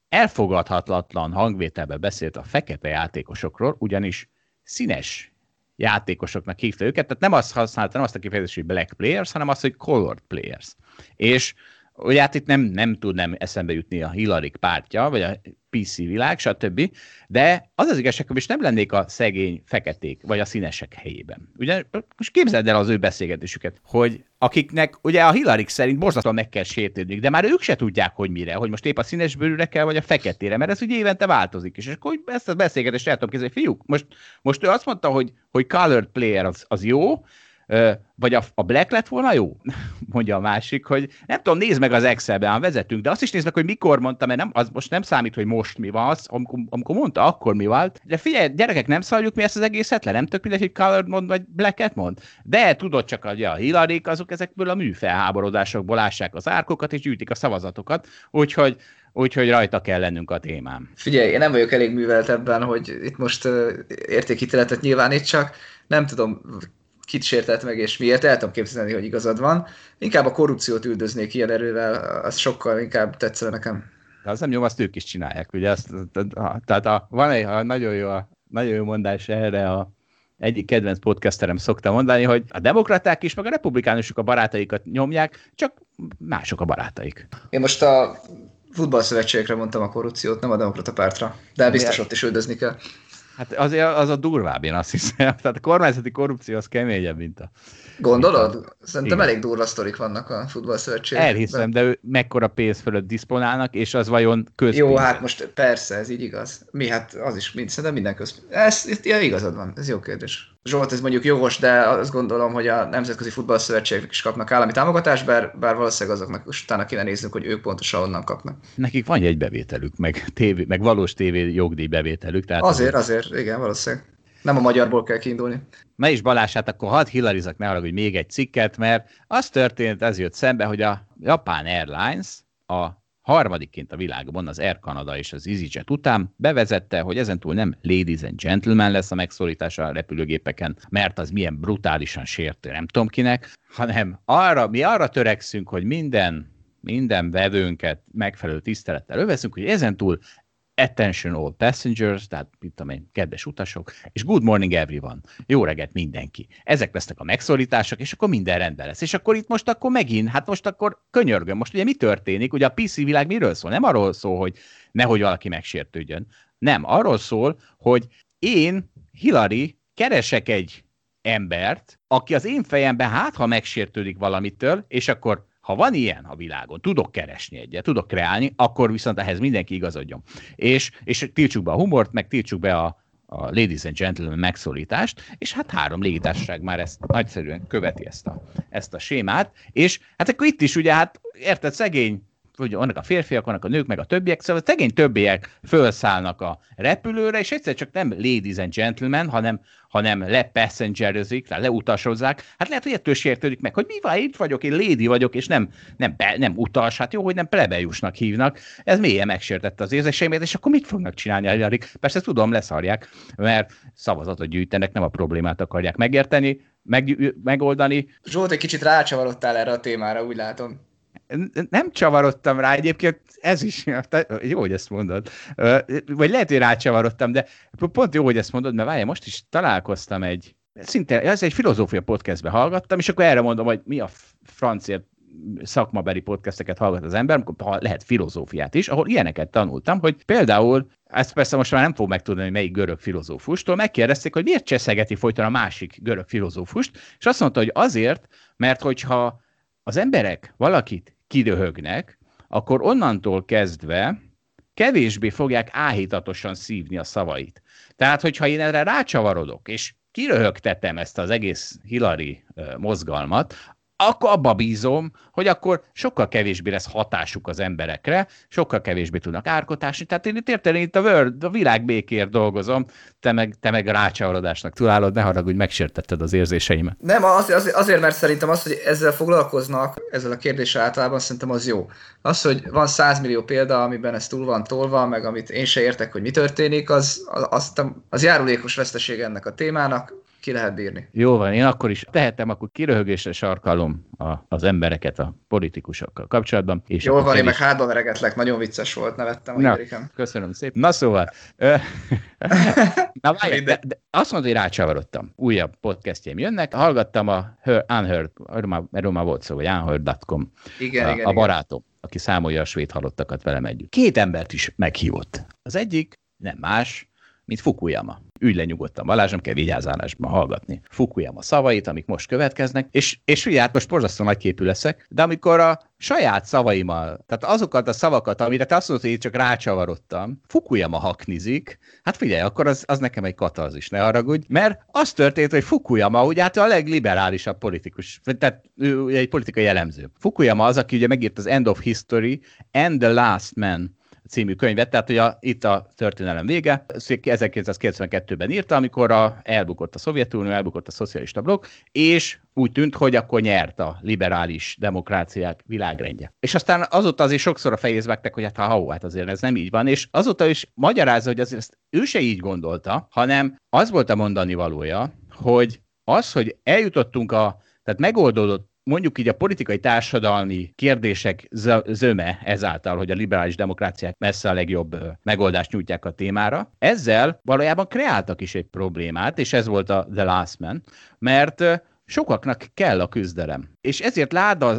[0.09, 4.29] elfogadhatatlan hangvételben beszélt a fekete játékosokról, ugyanis
[4.63, 5.33] színes
[5.77, 9.49] játékosoknak hívta őket, tehát nem azt használta, nem azt a kifejezést, hogy black players, hanem
[9.49, 10.77] azt, hogy colored players.
[11.17, 11.55] És
[11.97, 15.41] ugye hát itt nem, nem tud nem eszembe jutni a Hillary pártja, vagy a
[15.71, 16.91] PC világ, stb.
[17.29, 21.53] De az az igazság, hogy nem lennék a szegény feketék, vagy a színesek helyében.
[21.57, 21.83] Ugye
[22.17, 26.63] most képzeld el az ő beszélgetésüket, hogy akiknek ugye a Hillary szerint borzasztóan meg kell
[26.63, 29.85] sértődni, de már ők se tudják, hogy mire, hogy most épp a színes bőrűre kell,
[29.85, 31.77] vagy a feketére, mert ez ugye évente változik.
[31.77, 34.07] És akkor ezt a beszélgetést el tudom képzelni, fiúk, most,
[34.43, 37.25] most ő azt mondta, hogy, hogy colored player az, az jó,
[38.15, 39.57] vagy a, a Black lett volna jó?
[40.13, 43.45] Mondja a másik, hogy nem tudom, nézd meg az Excelben, vezetünk, de azt is nézd
[43.45, 46.27] meg, hogy mikor mondta, mert nem, az most nem számít, hogy most mi van, az,
[46.29, 48.01] amikor, amikor mondta, akkor mi volt.
[48.05, 51.09] De figyelj, gyerekek, nem szaljuk mi ezt az egészet le, nem tök mindegy, hogy colored
[51.09, 52.19] mond, vagy blacket mond.
[52.43, 57.31] De tudod csak, hogy a hillary azok ezekből a műfelháborodásokból ássák az árkokat, és gyűjtik
[57.31, 58.77] a szavazatokat, úgyhogy
[59.13, 60.91] úgyhogy rajta kell lennünk a témám.
[60.95, 63.73] Figyelj, én nem vagyok elég művelt ebben, hogy itt most uh,
[64.09, 65.57] értékítéletet nyilvánítsak.
[65.87, 66.41] Nem tudom,
[67.07, 69.67] kit sértett meg és miért, el tudom képzelni, hogy igazad van.
[69.99, 73.85] Inkább a korrupciót üldöznék ilyen erővel, az sokkal inkább tetszene nekem.
[74.25, 75.71] De az nem jó, azt ők is csinálják, ugye?
[75.71, 75.89] Azt,
[76.65, 79.91] tehát a, van egy a, nagyon, jó, a, nagyon jó mondás erre a
[80.39, 85.51] egyik kedvenc podcasterem szokta mondani, hogy a demokraták is, meg a republikánusok a barátaikat nyomják,
[85.55, 85.73] csak
[86.19, 87.29] mások a barátaik.
[87.51, 88.17] Én most a
[88.73, 92.77] futballszövetségekre mondtam a korrupciót, nem a demokrata pártra, de biztos ott is üldözni kell.
[93.37, 95.17] Hát azért az a durvább, én azt hiszem.
[95.43, 97.51] Tehát a kormányzati korrupció az keményebb, mint a...
[97.99, 98.77] Gondolod?
[98.83, 99.31] Szerintem Igen.
[99.31, 101.27] elég durva sztorik vannak a futballszövetségben.
[101.27, 104.91] Elhiszem, de ő mekkora pénz fölött diszponálnak, és az vajon közpénz?
[104.91, 106.67] Jó, hát most persze, ez így igaz.
[106.71, 108.47] Mi, hát az is, mind, szerintem minden közpénz.
[108.51, 110.56] Ez, itt ja, igazad van, ez jó kérdés.
[110.67, 115.27] Zsolt, ez mondjuk jogos, de azt gondolom, hogy a Nemzetközi Futballszövetségek is kapnak állami támogatást,
[115.27, 118.57] bár, bár valószínűleg azoknak is utána kéne néznünk, hogy ők pontosan onnan kapnak.
[118.75, 122.45] Nekik van egy bevételük, meg, tévé, meg valós tévé jogdíj bevételük.
[122.45, 123.01] Tehát azért, az...
[123.01, 124.05] azért, igen, valószínűleg.
[124.43, 125.63] Nem a magyarból kell kiindulni.
[125.97, 130.03] Na is Balázs, hát akkor hadd hillarizak ne hogy még egy cikket, mert az történt,
[130.03, 132.29] ez jött szembe, hogy a Japan Airlines
[132.67, 132.89] a
[133.27, 138.23] harmadikként a világban az Air Canada és az EasyJet után bevezette, hogy ezentúl nem ladies
[138.23, 143.53] and gentlemen lesz a megszólítása a repülőgépeken, mert az milyen brutálisan sértő, nem tudom kinek,
[143.69, 150.19] hanem arra, mi arra törekszünk, hogy minden minden vevőnket megfelelő tisztelettel öveszünk, hogy ezentúl
[150.77, 155.93] attention all passengers, tehát mit tudom én, kedves utasok, és good morning everyone, jó reggelt
[155.93, 156.49] mindenki.
[156.65, 159.01] Ezek lesznek a megszorítások, és akkor minden rendben lesz.
[159.01, 162.53] És akkor itt most akkor megint, hát most akkor könyörgöm, most ugye mi történik?
[162.53, 163.71] Ugye a PC világ miről szól?
[163.71, 164.57] Nem arról szól, hogy
[164.93, 166.27] nehogy valaki megsértődjön.
[166.59, 168.07] Nem, arról szól, hogy
[168.39, 170.85] én, Hillary, keresek egy
[171.23, 176.37] embert, aki az én fejemben hát, ha megsértődik valamitől, és akkor ha van ilyen a
[176.37, 180.23] világon, tudok keresni egyet, tudok kreálni, akkor viszont ehhez mindenki igazodjon.
[180.55, 185.23] És, és tiltsuk be a humort, meg tiltsuk be a, a Ladies and Gentlemen megszólítást,
[185.39, 190.29] és hát három légitársaság már ezt nagyszerűen követi ezt a, ezt a sémát, és hát
[190.29, 192.23] akkor itt is ugye, hát érted, szegény
[192.57, 196.41] hogy vannak a férfiak, vannak a nők, meg a többiek, szóval a szegény többiek felszállnak
[196.41, 202.43] a repülőre, és egyszer csak nem ladies and gentlemen, hanem, hanem lepassengerezik, leutasozzák.
[202.59, 205.47] Hát lehet, hogy ettől sértődik meg, hogy mi van, itt vagyok, én lady vagyok, és
[205.47, 208.59] nem, nem, be, nem utas, hát jó, hogy nem plebejusnak hívnak.
[208.85, 211.69] Ez mélyen megsértette az érzéseimet, és akkor mit fognak csinálni a
[212.01, 218.09] Persze tudom, leszarják, mert szavazatot gyűjtenek, nem a problémát akarják megérteni, meg, megoldani.
[218.25, 220.86] Zsolt, egy kicsit rácsavarodtál erre a témára, úgy látom
[221.71, 223.85] nem csavarodtam rá, egyébként ez is,
[224.43, 225.29] jó, hogy ezt mondod,
[226.07, 227.47] vagy lehet, hogy rácsavarodtam, de
[227.93, 232.01] pont jó, hogy ezt mondod, mert várj, most is találkoztam egy, szinte, ez egy filozófia
[232.01, 234.09] podcastbe hallgattam, és akkor erre mondom, hogy mi a
[234.43, 235.01] francia
[235.63, 241.33] szakmabeli podcasteket hallgat az ember, amikor lehet filozófiát is, ahol ilyeneket tanultam, hogy például, ezt
[241.33, 245.45] persze most már nem fog megtudni, hogy melyik görög filozófustól, megkérdezték, hogy miért cseszegeti folyton
[245.45, 248.27] a másik görög filozófust, és azt mondta, hogy azért,
[248.57, 249.41] mert hogyha
[249.83, 252.19] az emberek valakit kiröhögnek,
[252.49, 254.21] akkor onnantól kezdve
[254.75, 257.63] kevésbé fogják áhítatosan szívni a szavait.
[257.97, 262.45] Tehát, hogyha én erre rácsavarodok, és kiröhögtetem ezt az egész Hillary
[262.77, 263.55] mozgalmat,
[263.97, 270.05] akkor abba bízom, hogy akkor sokkal kevésbé lesz hatásuk az emberekre, sokkal kevésbé tudnak árkotásni.
[270.05, 272.87] Tehát én itt értelem, itt a, World, a világ békért dolgozom,
[273.21, 276.97] te meg, te meg rácsavarodásnak tudálod, ne haragudj, megsértetted az érzéseimet.
[277.01, 281.51] Nem, az, az, azért, mert szerintem az, hogy ezzel foglalkoznak, ezzel a kérdéssel általában szerintem
[281.51, 281.91] az jó.
[282.23, 285.81] Az, hogy van 100 millió példa, amiben ez túl van tolva, meg amit én se
[285.81, 287.73] értek, hogy mi történik, az, az, az,
[288.09, 290.13] az járulékos veszteség ennek a témának,
[290.47, 291.09] ki lehet bírni.
[291.13, 296.83] Jó van, én akkor is tehetem, akkor kiröhögésre sarkalom a, az embereket a politikusokkal kapcsolatban.
[296.87, 299.79] És Jó van, én meg hátba veregetlek, nagyon vicces volt, nevettem Na,
[300.15, 300.81] Köszönöm szépen.
[300.81, 301.31] Na szóval,
[303.23, 305.33] Na várj, de, de azt mondta, hogy rácsavarodtam.
[305.37, 306.75] Újabb podcastjaim jönnek.
[306.75, 308.31] Hallgattam a Her, Unheard,
[308.93, 310.53] erről már volt szó, vagy unheard.com.
[310.79, 311.99] Igen, a, igen, a barátom, igen.
[312.01, 313.91] aki számolja a svéd halottakat velem együtt.
[313.91, 315.45] Két embert is meghívott.
[315.63, 317.11] Az egyik nem más,
[317.47, 318.21] mint Fukuyama.
[318.41, 320.81] Ülj le nyugodtan, Balázs, nem kell vigyázálásban hallgatni.
[320.89, 325.23] Fukuyama szavait, amik most következnek, és, és ugye hát most borzasztó nagy képű leszek, de
[325.23, 329.37] amikor a saját szavaimmal, tehát azokat a szavakat, amire te azt mondod, hogy én csak
[329.37, 335.13] rácsavarodtam, Fukuyama haknizik, hát figyelj, akkor az, az nekem egy katarzis, ne haragudj, mert az
[335.13, 340.11] történt, hogy Fukuyama ugye hát a legliberálisabb politikus, tehát ő egy politikai jellemző.
[340.19, 342.41] Fukuyama az, aki ugye megírt az End of History
[342.73, 343.97] and the Last Man
[344.29, 349.99] című könyvet, tehát hogy a, itt a történelem vége, 1992-ben írta, amikor a, elbukott a
[349.99, 356.33] Szovjetunió, elbukott a szocialista blokk, és úgy tűnt, hogy akkor nyert a liberális demokráciák világrendje.
[356.41, 359.57] És aztán azóta azért sokszor a fejéz megtek, hogy hát ha, hát azért ez nem
[359.57, 363.91] így van, és azóta is magyarázza, hogy azért ezt ő se így gondolta, hanem az
[363.91, 369.79] volt a mondani valója, hogy az, hogy eljutottunk a, tehát megoldódott mondjuk így a politikai
[369.79, 371.49] társadalmi kérdések
[371.87, 376.73] zöme ezáltal, hogy a liberális demokráciák messze a legjobb megoldást nyújtják a témára.
[376.79, 380.83] Ezzel valójában kreáltak is egy problémát, és ez volt a The Last Man,
[381.19, 381.65] mert
[382.05, 383.71] sokaknak kell a küzdelem.
[383.81, 384.33] És ezért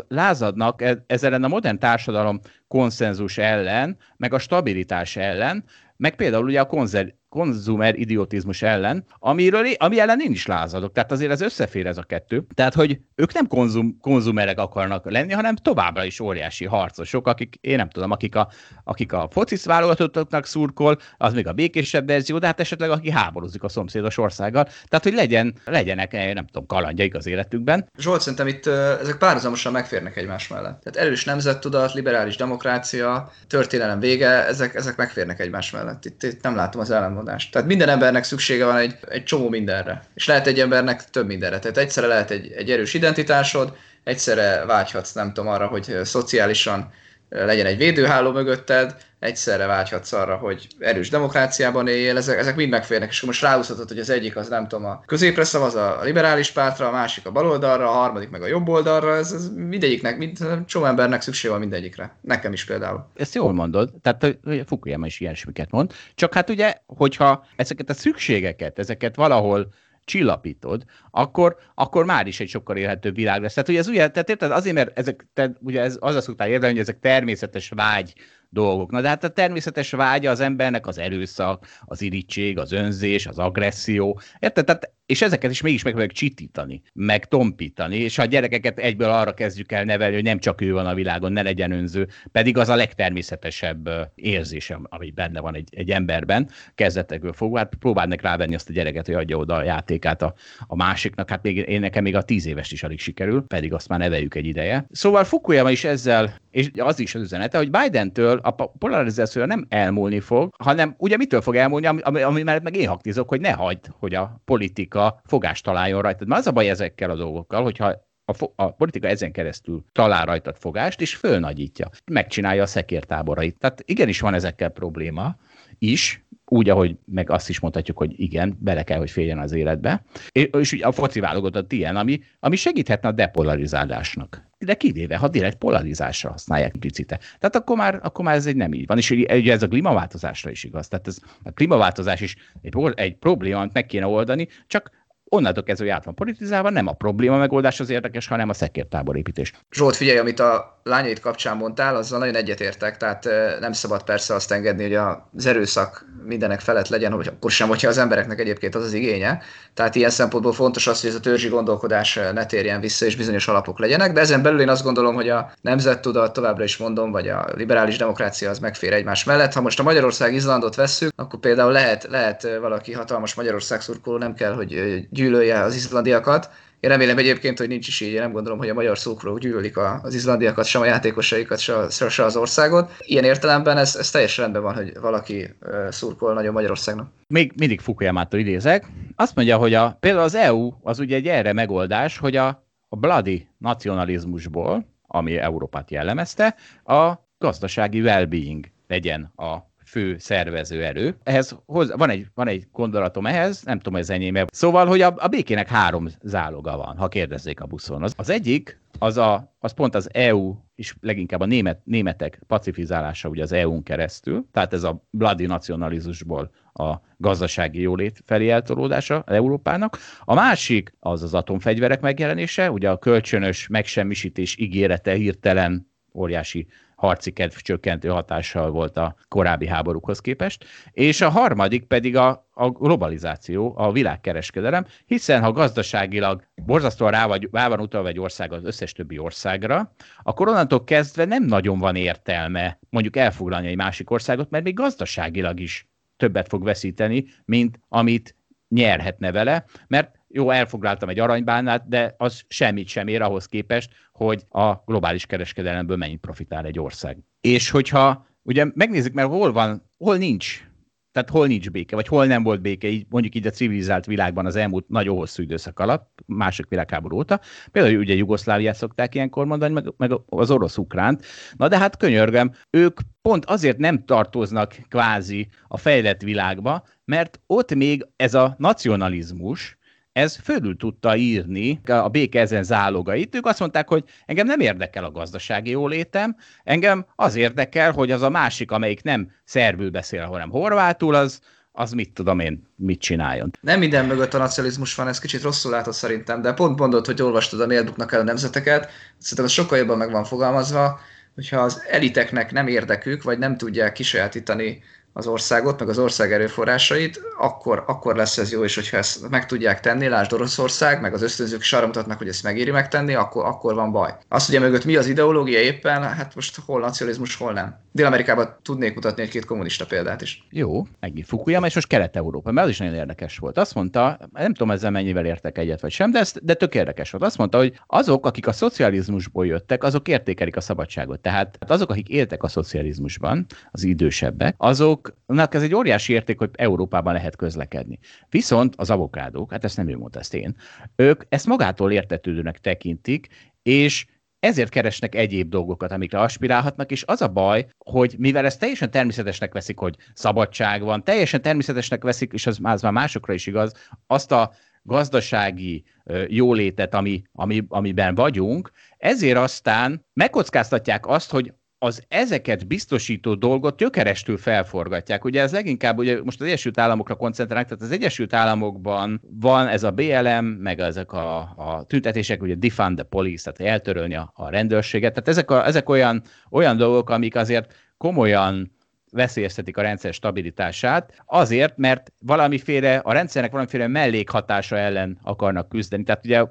[0.08, 5.64] lázadnak e, ezzel a modern társadalom konszenzus ellen, meg a stabilitás ellen,
[5.98, 10.92] meg például ugye a konzer, konzumer idiotizmus ellen, amiről, ami ellen én is lázadok.
[10.92, 12.46] Tehát azért ez összefér ez a kettő.
[12.54, 17.76] Tehát, hogy ők nem konzum, konzumerek akarnak lenni, hanem továbbra is óriási harcosok, akik, én
[17.76, 18.50] nem tudom, akik a,
[18.84, 23.64] akik a focisz válogatottoknak szurkol, az még a békésebb verzió, de hát esetleg aki háborúzik
[23.64, 24.64] a szomszédos országgal.
[24.64, 27.90] Tehát, hogy legyen, legyenek, eh, nem tudom, kalandjaik az életükben.
[27.98, 28.68] Zsolt, szerintem itt
[29.02, 30.82] ezek párhuzamosan megférnek egymás mellett.
[30.84, 36.06] Tehát erős nemzettudat, liberális demokrácia, történelem vége, ezek, ezek megférnek egymás mellett.
[36.06, 37.50] Itt, itt nem látom az ellen ellentmondás.
[37.50, 40.04] Tehát minden embernek szüksége van egy, egy csomó mindenre.
[40.16, 41.60] És lehet egy embernek több mindenre.
[41.60, 46.92] Tehát egyszerre lehet egy, egy erős identitásod, egyszerre vágyhatsz, nem tudom, arra, hogy szociálisan
[47.30, 53.10] legyen egy védőháló mögötted, egyszerre vágyhatsz arra, hogy erős demokráciában éljél, ezek, ezek mind megférnek,
[53.10, 56.88] és most ráhúzhatod, hogy az egyik az nem tudom, a középre szavaz a liberális pártra,
[56.88, 60.86] a másik a baloldalra, a harmadik meg a jobb oldalra, ez, ez mindegyiknek, mind, csomó
[60.86, 62.16] embernek szükség van mindegyikre.
[62.22, 63.08] Nekem is például.
[63.16, 68.80] Ezt jól mondod, tehát Fukuyama is ilyesmiket mond, csak hát ugye, hogyha ezeket a szükségeket,
[68.80, 69.74] ezeket valahol
[70.08, 73.54] csillapítod, akkor, akkor már is egy sokkal élhetőbb világ lesz.
[73.54, 76.48] Tehát ugye ez ugye, tehát érted, azért, mert ezek, te, ugye ez, az a szoktál
[76.48, 78.14] érvelni, hogy ezek természetes vágy
[78.58, 78.92] dolgok.
[78.92, 83.40] Na de hát a természetes vágya az embernek az erőszak, az irítség, az önzés, az
[83.40, 84.20] agresszió.
[84.40, 84.66] Érted?
[84.66, 89.34] Tehát és ezeket is mégis meg csitítani, meg tompítani, és ha a gyerekeket egyből arra
[89.34, 92.70] kezdjük el nevelni, hogy nem csak ő van a világon, ne legyen önző, pedig az
[92.70, 98.70] a legtermészetesebb érzés, ami benne van egy, egy emberben, kezdetekből fogva, hát próbálnak rávenni azt
[98.70, 100.34] a gyereket, hogy adja oda a játékát a,
[100.68, 103.88] a másiknak, hát még, én nekem még a tíz éves is alig sikerül, pedig azt
[103.88, 104.86] már neveljük egy ideje.
[104.92, 110.20] Szóval Fukuyama is ezzel, és az is az üzenete, hogy Bidentől a polarizáció nem elmúlni
[110.20, 113.52] fog, hanem ugye mitől fog elmúlni, ami, ami, ami mellett meg én haktizok, hogy ne
[113.52, 116.28] hagyd, hogy a politika politika fogást találjon rajtad.
[116.28, 120.56] Mert az a baj ezekkel a dolgokkal, hogyha a, a politika ezen keresztül talál rajtad
[120.58, 121.90] fogást, és fölnagyítja.
[122.12, 123.58] Megcsinálja a szekértáborait.
[123.60, 125.36] Tehát igenis van ezekkel probléma
[125.80, 130.04] is, úgy, ahogy meg azt is mondhatjuk, hogy igen, bele kell, hogy féljen az életbe.
[130.32, 134.46] És, és a foci válogatott ilyen, ami, ami segíthetne a depolarizálásnak.
[134.60, 137.18] De kivéve, ha direkt polarizásra használják implicite.
[137.18, 138.98] Tehát akkor már, akkor már ez egy nem így van.
[138.98, 140.88] És ugye ez a klímaváltozásra is igaz.
[140.88, 144.92] Tehát ez, a klímaváltozás is egy, egy probléma, amit meg kéne oldani, csak
[145.30, 149.18] onnantól kezdve, hogy át van politizálva, nem a probléma megoldás az érdekes, hanem a szekértábor
[149.18, 149.54] építés.
[149.72, 153.28] Zsolt, figyelj, amit a lányait kapcsán mondtál, azzal nagyon egyetértek, tehát
[153.60, 154.94] nem szabad persze azt engedni, hogy
[155.36, 159.42] az erőszak mindenek felett legyen, hogy akkor sem, hogyha az embereknek egyébként az az igénye.
[159.74, 163.48] Tehát ilyen szempontból fontos az, hogy ez a törzsi gondolkodás ne térjen vissza, és bizonyos
[163.48, 167.28] alapok legyenek, de ezen belül én azt gondolom, hogy a nemzettudat, továbbra is mondom, vagy
[167.28, 169.54] a liberális demokrácia az megfér egymás mellett.
[169.54, 174.34] Ha most a Magyarország Izlandot vesszük, akkor például lehet, lehet valaki hatalmas Magyarország szurkoló, nem
[174.34, 176.50] kell, hogy gyűlölje az izlandiakat,
[176.80, 179.78] én remélem egyébként, hogy nincs is így, én nem gondolom, hogy a magyar szókról gyűlölik
[179.78, 182.92] az izlandiakat, sem a játékosaikat, se, se az országot.
[183.00, 185.56] Ilyen értelemben ez, ez teljesen rendben van, hogy valaki
[185.90, 187.10] szurkol nagyon Magyarországnak.
[187.28, 188.86] Még mindig Fukuyamától idézek.
[189.16, 192.48] Azt mondja, hogy a, például az EU az ugye egy erre megoldás, hogy a,
[192.90, 199.58] a bloody nacionalizmusból, ami Európát jellemezte, a gazdasági well-being legyen a
[199.88, 201.16] fő szervező erő.
[201.24, 204.46] Ehhez hoz, van, egy, van egy gondolatom ehhez, nem tudom, ez enyém.
[204.52, 208.04] Szóval, hogy a, a békének három záloga van, ha kérdezzék a buszon.
[208.04, 213.30] Az, az egyik, az, a, az pont az EU, és leginkább a német, németek pacifizálása
[213.30, 219.98] ugye az EU-n keresztül, tehát ez a bloody nacionalizmusból a gazdasági jólét felé eltolódása Európának.
[220.24, 226.68] A másik az az atomfegyverek megjelenése, ugye a kölcsönös megsemmisítés ígérete hirtelen óriási
[226.98, 232.70] harci kedv csökkentő hatással volt a korábbi háborúkhoz képest, és a harmadik pedig a, a
[232.70, 238.64] globalizáció, a világkereskedelem, hiszen ha gazdaságilag borzasztóan rá, vagy, rá van utalva egy ország az
[238.64, 239.94] összes többi országra,
[240.24, 245.60] akkor onnantól kezdve nem nagyon van értelme mondjuk elfoglalni egy másik országot, mert még gazdaságilag
[245.60, 245.88] is
[246.18, 248.36] többet fog veszíteni, mint amit
[248.70, 254.44] nyerhetne vele, mert jó, elfoglaltam egy aranybánát, de az semmit sem ér ahhoz képest, hogy
[254.50, 257.18] a globális kereskedelemből mennyit profitál egy ország.
[257.42, 260.68] És hogyha ugye megnézzük, mert hol van, hol nincs
[261.12, 264.46] tehát hol nincs béke, vagy hol nem volt béke, így, mondjuk így a civilizált világban
[264.46, 267.40] az elmúlt nagyon hosszú időszak alatt, mások világháború óta.
[267.72, 271.26] Például ugye Jugoszláviát szokták ilyenkor mondani, meg, meg az orosz-ukránt.
[271.56, 277.74] Na de hát könyörgem, ők pont azért nem tartoznak kvázi a fejlett világba, mert ott
[277.76, 279.78] még ez a nacionalizmus,
[280.18, 283.36] ez fölül tudta írni a béke ezen zálogait.
[283.36, 288.22] Ők azt mondták, hogy engem nem érdekel a gazdasági jólétem, engem az érdekel, hogy az
[288.22, 291.40] a másik, amelyik nem szerbül beszél, hanem horvátul, az,
[291.72, 293.52] az mit tudom én, mit csináljon.
[293.62, 297.22] Nem minden mögött a nacionalizmus van, ez kicsit rosszul látod szerintem, de pont mondod, hogy
[297.22, 301.00] olvastad a miért el a nemzeteket, szerintem ez sokkal jobban meg van fogalmazva,
[301.36, 304.84] hogyha az eliteknek nem érdekük, vagy nem tudják kisajátítani
[305.18, 309.46] az országot, meg az ország erőforrásait, akkor, akkor lesz ez jó, és hogyha ezt meg
[309.46, 313.46] tudják tenni, lásd Oroszország, meg az ösztönzők is arra mutatnak, hogy ezt megéri megtenni, akkor,
[313.46, 314.14] akkor van baj.
[314.28, 317.80] Azt ugye mögött mi az ideológia éppen, hát most hol nacionalizmus, hol nem.
[317.92, 320.48] Dél-Amerikában tudnék mutatni egy-két kommunista példát is.
[320.50, 323.58] Jó, megint Fukuyama, és most Kelet-Európa, mert az is nagyon érdekes volt.
[323.58, 327.12] Azt mondta, nem tudom ezzel mennyivel értek egyet vagy sem, de, ezt, de tök érdekes
[327.12, 327.24] volt.
[327.24, 331.20] Azt mondta, hogy azok, akik a szocializmusból jöttek, azok értékelik a szabadságot.
[331.20, 336.50] Tehát azok, akik éltek a szocializmusban, az idősebbek, azok azoknak ez egy óriási érték, hogy
[336.54, 338.00] Európában lehet közlekedni.
[338.30, 340.56] Viszont az avokádók, hát ezt nem ő mondta, ezt én,
[340.96, 343.28] ők ezt magától értetődőnek tekintik,
[343.64, 344.06] és
[344.40, 349.54] ezért keresnek egyéb dolgokat, amikre aspirálhatnak, és az a baj, hogy mivel ezt teljesen természetesnek
[349.54, 353.72] veszik, hogy szabadság van, teljesen természetesnek veszik, és az, az már másokra is igaz,
[354.08, 354.52] azt a
[354.82, 355.84] gazdasági
[356.28, 364.38] jólétet, ami, ami, amiben vagyunk, ezért aztán megkockáztatják azt, hogy az ezeket biztosító dolgot gyökerestül
[364.38, 365.26] felforgatják.
[365.26, 369.84] Ugye ez leginkább, ugye most az Egyesült Államokra koncentrálnak, tehát az Egyesült Államokban van ez
[369.84, 374.50] a BLM, meg ezek a, a tüntetések, ugye defund the police, tehát eltörölni a, a
[374.50, 375.14] rendőrséget.
[375.14, 376.22] Tehát ezek, a, ezek olyan,
[376.52, 378.77] olyan dolgok, amik azért komolyan
[379.18, 386.04] veszélyeztetik a rendszer stabilitását, azért, mert valamiféle, a rendszernek valamiféle mellékhatása ellen akarnak küzdeni.
[386.04, 386.44] Tehát ugye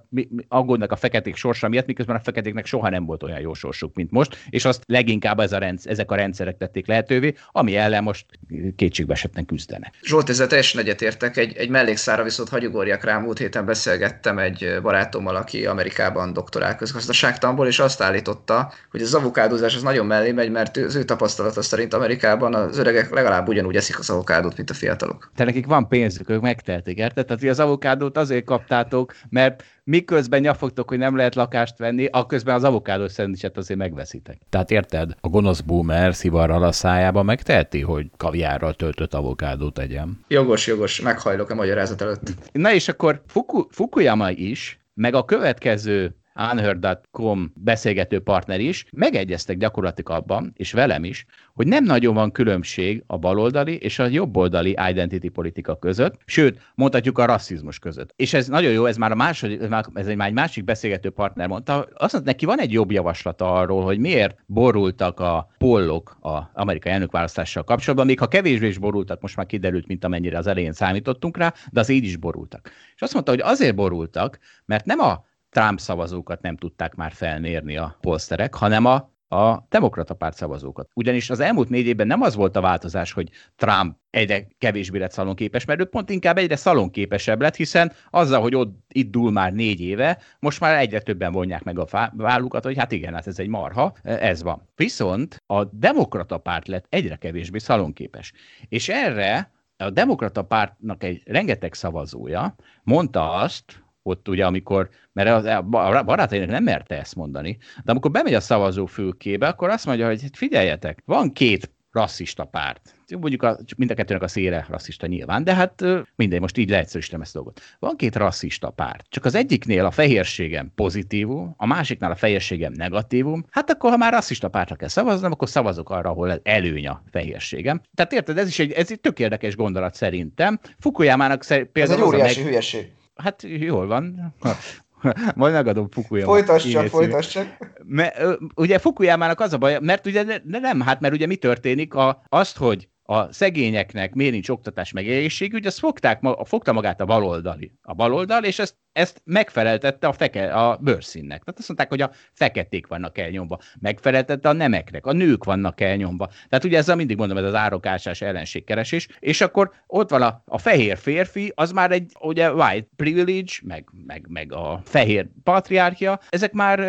[0.49, 4.11] aggódnak a feketék sorsa miatt, miközben a feketéknek soha nem volt olyan jó sorsuk, mint
[4.11, 8.27] most, és azt leginkább ez a rendsz, ezek a rendszerek tették lehetővé, ami ellen most
[8.77, 9.95] kétségbe esetlen küzdenek.
[10.03, 11.37] Zsolt, ezzel teljesen egyetértek.
[11.37, 17.67] Egy, egy mellékszára viszont hagyugorjak rá, múlt héten beszélgettem egy barátommal, aki Amerikában doktorál közgazdaságtanból,
[17.67, 21.95] és azt állította, hogy az avokádozás az nagyon mellé megy, mert az ő tapasztalata szerint
[21.95, 25.31] Amerikában az öregek legalább ugyanúgy eszik az avokádót, mint a fiatalok.
[25.35, 27.27] Te nekik van pénzük, ők megteltik, érted?
[27.27, 32.65] Tehát az avokádót azért kaptátok, mert miközben nyafogtok, hogy nem lehet lakást venni, akközben az
[32.65, 34.39] avokádó szendvicset azért megveszitek.
[34.51, 35.17] Tehát érted?
[35.21, 40.25] A gonosz boomer szivarral a szájába megteheti, hogy kaviárral töltött avokádót tegyen.
[40.29, 42.35] Jogos, jogos, meghajlok a magyarázat előtt.
[42.53, 50.11] Na és akkor Fuku, Fukuyama is, meg a következő Unheard.com beszélgető partner is, megegyeztek gyakorlatilag
[50.11, 55.29] abban, és velem is, hogy nem nagyon van különbség a baloldali és a jobboldali identity
[55.29, 58.13] politika között, sőt, mondhatjuk a rasszizmus között.
[58.17, 59.61] És ez nagyon jó, ez már a második,
[59.95, 63.85] ez már egy másik beszélgető partner mondta, azt mondta, neki van egy jobb javaslata arról,
[63.85, 69.37] hogy miért borultak a pollok a amerikai elnökválasztással kapcsolatban, még ha kevésbé is borultak, most
[69.37, 72.71] már kiderült, mint amennyire az elején számítottunk rá, de az így is borultak.
[72.95, 75.25] És azt mondta, hogy azért borultak, mert nem a
[75.57, 80.89] Trump szavazókat nem tudták már felmérni a polszterek, hanem a a demokrata párt szavazókat.
[80.95, 85.13] Ugyanis az elmúlt négy évben nem az volt a változás, hogy Trump egyre kevésbé lett
[85.13, 89.53] szalonképes, mert ő pont inkább egyre szalonképesebb lett, hiszen azzal, hogy ott itt dúl már
[89.53, 93.39] négy éve, most már egyre többen vonják meg a vállukat, hogy hát igen, hát ez
[93.39, 94.69] egy marha, ez van.
[94.75, 98.33] Viszont a demokrata párt lett egyre kevésbé szalonképes.
[98.69, 105.63] És erre a demokrata pártnak egy rengeteg szavazója mondta azt, ott ugye, amikor, mert a
[106.03, 110.23] barátainak nem merte ezt mondani, de amikor bemegy a szavazó fülkébe, akkor azt mondja, hogy
[110.33, 112.95] figyeljetek, van két rasszista párt.
[113.21, 115.85] Mondjuk a, mind a kettőnek a szére rasszista nyilván, de hát
[116.17, 117.61] mindegy, most így leegyszerűsítem ezt a dolgot.
[117.79, 123.47] Van két rasszista párt, csak az egyiknél a fehérségem pozitívum, a másiknál a fehérségem negatívum,
[123.51, 127.81] hát akkor ha már rasszista pártra kell szavaznom, akkor szavazok arra, ahol előny a fehérségem.
[127.95, 130.61] Tehát érted, ez is egy, ez egy tök érdekes gondolat szerintem.
[130.79, 131.99] Fukuyamának szer- például...
[131.99, 132.49] Ez egy óriási meg...
[132.49, 132.91] hülyeség.
[133.17, 134.35] Hát jól van.
[135.35, 136.33] Majd megadom Fukuyama.
[136.33, 137.57] Folytasd csak, folytasd csak.
[138.55, 142.23] Ugye Fukuyamának az a baj, mert ugye ne, nem, hát mert ugye mi történik, a,
[142.29, 147.73] azt, hogy a szegényeknek miért nincs oktatás meg egészségügy, azt fogták, fogta magát a baloldali,
[147.83, 151.43] a baloldal, és ezt, ezt megfeleltette a, feke, a bőrszínnek.
[151.43, 153.59] Tehát azt mondták, hogy a feketék vannak elnyomva.
[153.81, 156.31] Megfeleltette a nemeknek, a nők vannak elnyomva.
[156.49, 160.59] Tehát ugye ezzel mindig mondom, ez az árokásás ellenségkeresés, és akkor ott van a, a
[160.59, 166.53] fehér férfi, az már egy ugye white privilege, meg, meg, meg a fehér patriárkia, ezek
[166.53, 166.81] már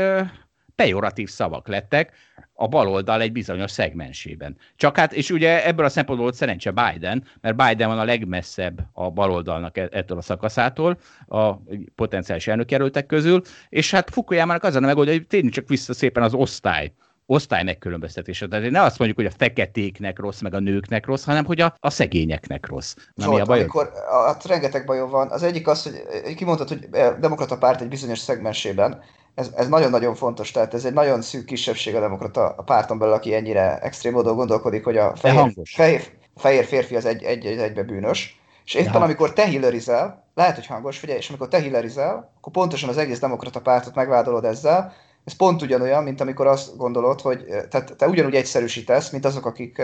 [0.77, 2.11] pejoratív szavak lettek
[2.53, 4.57] a baloldal egy bizonyos szegmensében.
[4.75, 9.09] Csak hát, és ugye ebből a szempontból szerencse Biden, mert Biden van a legmesszebb a
[9.09, 10.97] baloldalnak e- ettől a szakaszától,
[11.27, 11.53] a
[11.95, 16.33] potenciális elnökjelöltek közül, és hát Fukuyamának az a megoldani, hogy tényleg csak vissza szépen az
[16.33, 16.91] osztály
[17.29, 18.47] osztály megkülönböztetése.
[18.47, 21.75] Tehát ne azt mondjuk, hogy a feketéknek rossz, meg a nőknek rossz, hanem hogy a,
[21.79, 22.95] a szegényeknek rossz.
[23.13, 23.59] Na, Zsolt, mi a baj?
[23.59, 23.91] Amikor,
[24.25, 25.29] hát rengeteg bajom van.
[25.29, 29.03] Az egyik az, hogy kimondtad, hogy a demokrata párt egy bizonyos szegmensében
[29.38, 33.14] ez, ez nagyon-nagyon fontos, tehát ez egy nagyon szűk kisebbség a demokrata a párton belül,
[33.14, 36.01] aki ennyire extrém módon gondolkodik, hogy a fehér, fehér,
[36.35, 39.01] fehér férfi az egy, egy, egy egybe bűnös, és éppen ja.
[39.01, 43.19] amikor te hillerizel, lehet, hogy hangos, figyelj, és amikor te hillerizel, akkor pontosan az egész
[43.19, 44.93] demokrata pártot megvádolod ezzel,
[45.26, 49.81] ez pont ugyanolyan, mint amikor azt gondolod, hogy tehát te ugyanúgy egyszerűsítesz, mint azok, akik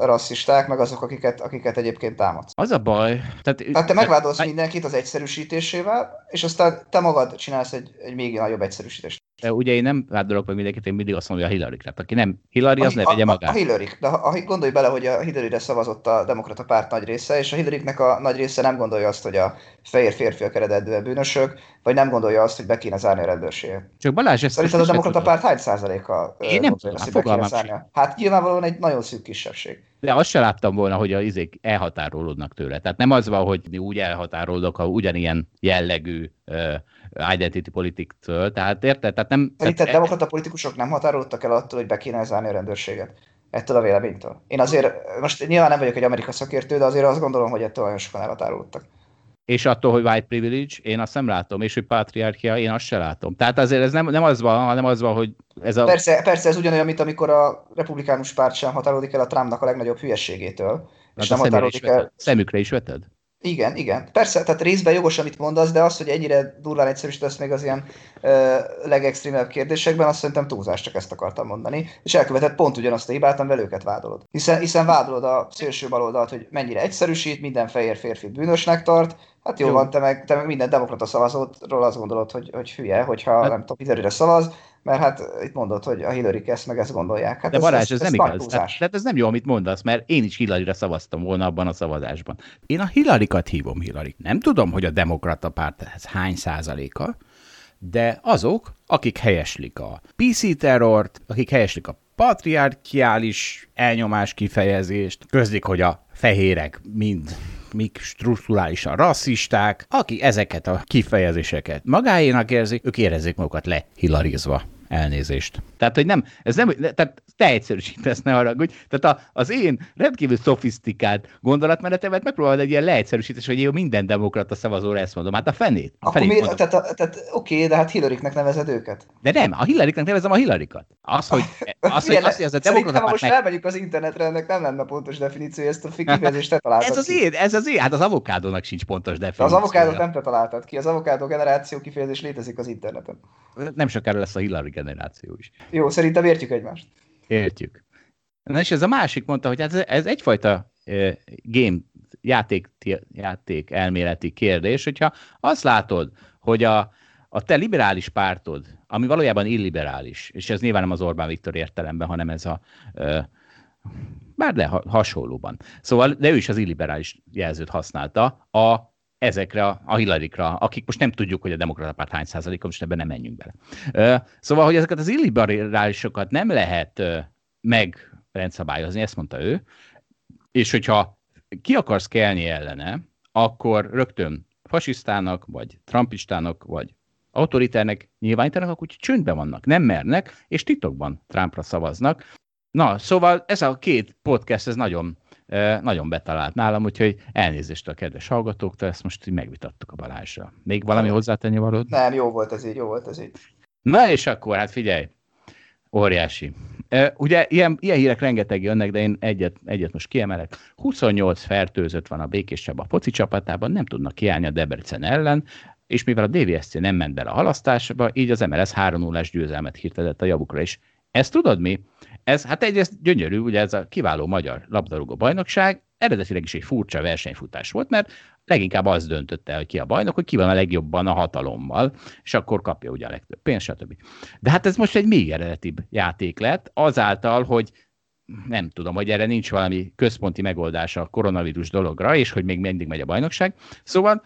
[0.00, 2.52] rasszisták, meg azok, akiket, akiket egyébként támadsz.
[2.54, 3.20] Az a baj.
[3.42, 8.38] Tehát, tehát te megvádolsz mindenkit az egyszerűsítésével, és aztán te magad csinálsz egy, egy még
[8.38, 9.22] nagyobb egyszerűsítést.
[9.46, 11.76] Ugye én nem vádolok meg mindenkit, én mindig azt mondom, hogy a Hillary.
[11.76, 13.50] Tehát aki nem Hillary, az a, ne vegye magát.
[13.50, 13.88] A, a Hillary.
[14.00, 17.56] De ha, gondolj bele, hogy a Hillary-re szavazott a demokrata párt nagy része, és a
[17.56, 22.10] hillary a nagy része nem gondolja azt, hogy a fehér férfiak eredetben bűnösök, vagy nem
[22.10, 23.90] gondolja azt, hogy be kéne zárni a rendőrséget.
[23.98, 26.36] Csak Balázs, ezt Szerinted a demokrata párt hány százaléka?
[26.40, 27.48] Én nem tudom, hát fogalmam
[27.92, 29.82] Hát nyilvánvalóan egy nagyon szűk kisebbség.
[30.00, 32.78] De azt se láttam volna, hogy a izék elhatárolódnak tőle.
[32.78, 36.30] Tehát nem az van, hogy mi úgy elhatárolódok, ha ugyanilyen jellegű
[37.32, 38.52] identity politiktől.
[38.52, 39.14] Tehát érted?
[39.14, 39.54] Tehát nem...
[39.58, 43.12] Szerinted tehát, demokrata politikusok nem határolódtak el attól, hogy be kéne zárni a rendőrséget?
[43.50, 44.42] Ettől a véleménytől.
[44.46, 47.84] Én azért, most nyilván nem vagyok egy amerika szakértő, de azért azt gondolom, hogy ettől
[47.84, 48.84] nagyon sokan elhatárolódtak.
[49.44, 52.98] És attól, hogy white privilege, én azt nem látom, és hogy patriarchia, én azt sem
[52.98, 53.36] látom.
[53.36, 55.30] Tehát azért ez nem, nem az van, hanem az van, hogy
[55.62, 55.84] ez a...
[55.84, 59.64] Persze, persze ez ugyanolyan, mint amikor a republikánus párt sem határolódik el a Trumpnak a
[59.64, 60.88] legnagyobb hülyességétől.
[61.14, 62.12] Na, és nem határolódik el...
[62.16, 63.02] Szemükre is veted?
[63.40, 64.08] Igen, igen.
[64.12, 67.84] Persze, tehát részben jogos, amit mondasz, de az, hogy ennyire durván egyszerűsítesz még az ilyen
[68.20, 71.90] ö, legextrémebb kérdésekben, azt szerintem túlzás, csak ezt akartam mondani.
[72.02, 74.22] És elkövetett pont ugyanazt a hibát, amivel őket vádolod.
[74.30, 79.58] Hiszen, hiszen vádolod a szélső baloldalt, hogy mennyire egyszerűsít, minden fehér férfi bűnösnek tart, Hát
[79.58, 79.72] jó, jó.
[79.72, 83.50] van, te meg, te meg minden demokrata szavazótról azt gondolod, hogy, hogy hülye, hogyha hát,
[83.50, 84.50] nem tudom, hillary szavaz,
[84.82, 87.40] mert hát itt mondod, hogy a hillary ezt meg ezt gondolják.
[87.40, 88.46] Hát de ez, Balázs, ez, ez, ez nem igaz.
[88.46, 91.72] Tehát, tehát, ez nem jó, amit mondasz, mert én is hillary szavaztam volna abban a
[91.72, 92.38] szavazásban.
[92.66, 94.14] Én a hillary hívom Hillary.
[94.18, 97.16] Nem tudom, hogy a demokrata párt ez hány százaléka,
[97.78, 105.80] de azok, akik helyeslik a PC terrort, akik helyeslik a patriarkiális elnyomás kifejezést, közlik, hogy
[105.80, 107.36] a fehérek mind
[107.72, 114.62] mik strukturálisan rasszisták, akik ezeket a kifejezéseket magáénak érzik, ők érezzék magukat lehilarizva.
[114.88, 115.62] Elnézést.
[115.76, 118.74] Tehát, hogy nem, ez nem, tehát te egyszerűsítesz, ne haragudj.
[118.88, 124.54] Tehát a, az én rendkívül szofisztikált gondolatmenetemet megpróbálod egy ilyen leegyszerűsítés, hogy én minden demokrata
[124.54, 125.34] szavazóra ezt mondom.
[125.34, 125.94] Hát a fenét.
[126.00, 129.06] A Akkor miért, tehát, tehát oké, de hát Hillary-nek nevezed őket.
[129.22, 130.86] De nem, a Hillary-nek nevezem a Hillary-kat.
[131.00, 131.42] Az, hogy,
[131.80, 133.30] az, hogy, az, hogy az a demokrata most meg...
[133.30, 137.10] elmegyünk az internetre, ennek nem lenne pontos definíció, ezt a kifejezést te találtad Ez az
[137.10, 139.44] én, ez az én, hát az avokádónak sincs pontos definíció.
[139.44, 143.20] Az avokádót nem te találtad ki, az avokádó generáció kifejezés létezik az interneten.
[143.74, 145.50] Nem sokára lesz a Hillary generáció is.
[145.70, 146.86] Jó, szerintem értjük egymást.
[147.26, 147.84] Értjük.
[148.42, 151.76] Na és ez a másik mondta, hogy hát ez, ez egyfajta uh, game,
[152.20, 152.70] játék,
[153.12, 156.92] játék elméleti kérdés, hogyha azt látod, hogy a,
[157.28, 162.08] a te liberális pártod, ami valójában illiberális, és ez nyilván nem az Orbán Viktor értelemben,
[162.08, 162.60] hanem ez a
[162.94, 163.24] uh,
[164.36, 165.56] bár de hasonlóban.
[165.80, 168.76] Szóval, de ő is az illiberális jelzőt használta a
[169.18, 172.96] ezekre a Hillary-kra, akik most nem tudjuk, hogy a demokrata párt hány százaléka, most ebben
[172.96, 174.26] nem menjünk bele.
[174.40, 177.02] Szóval, hogy ezeket az illiberálisokat nem lehet
[177.60, 179.62] megrendszabályozni, ezt mondta ő,
[180.50, 181.18] és hogyha
[181.62, 183.00] ki akarsz kelni ellene,
[183.32, 186.94] akkor rögtön fasisztának, vagy trumpistának, vagy
[187.30, 192.32] autoritárnek nyilvánítanak, akkor csöndben vannak, nem mernek, és titokban Trumpra szavaznak.
[192.70, 195.18] Na, szóval ez a két podcast, ez nagyon,
[195.82, 200.52] nagyon betalált nálam, úgyhogy elnézést a kedves hallgatóktól, ezt most így megvitattuk a Balázsra.
[200.62, 201.88] Még valami hozzátenni valód?
[201.88, 203.30] Nem, jó volt ez így, jó volt ez így.
[203.82, 205.08] Na és akkor, hát figyelj,
[205.92, 206.52] óriási.
[207.16, 210.56] Ugye ilyen, ilyen hírek rengeteg jönnek, de én egyet, egyet most kiemelek.
[210.76, 215.44] 28 fertőzött van a Békés Csaba foci csapatában, nem tudnak kiállni a Debrecen ellen,
[215.86, 219.76] és mivel a DVSC nem ment bele a halasztásba, így az MLS 3 0 győzelmet
[219.76, 220.78] hirtetett a javukra is.
[221.10, 221.80] Ezt tudod mi?
[222.28, 227.02] Ez, hát egyrészt gyönyörű, ugye ez a kiváló magyar labdarúgó bajnokság, eredetileg is egy furcsa
[227.02, 228.12] versenyfutás volt, mert
[228.44, 231.92] leginkább az döntötte, hogy ki a bajnok, hogy ki van a legjobban a hatalommal,
[232.22, 233.94] és akkor kapja ugye a legtöbb pénzt, stb.
[234.40, 237.70] De hát ez most egy még eredetibb játék lett, azáltal, hogy
[238.48, 242.86] nem tudom, hogy erre nincs valami központi megoldás a koronavírus dologra, és hogy még mindig
[242.86, 243.54] megy a bajnokság.
[243.84, 244.22] Szóval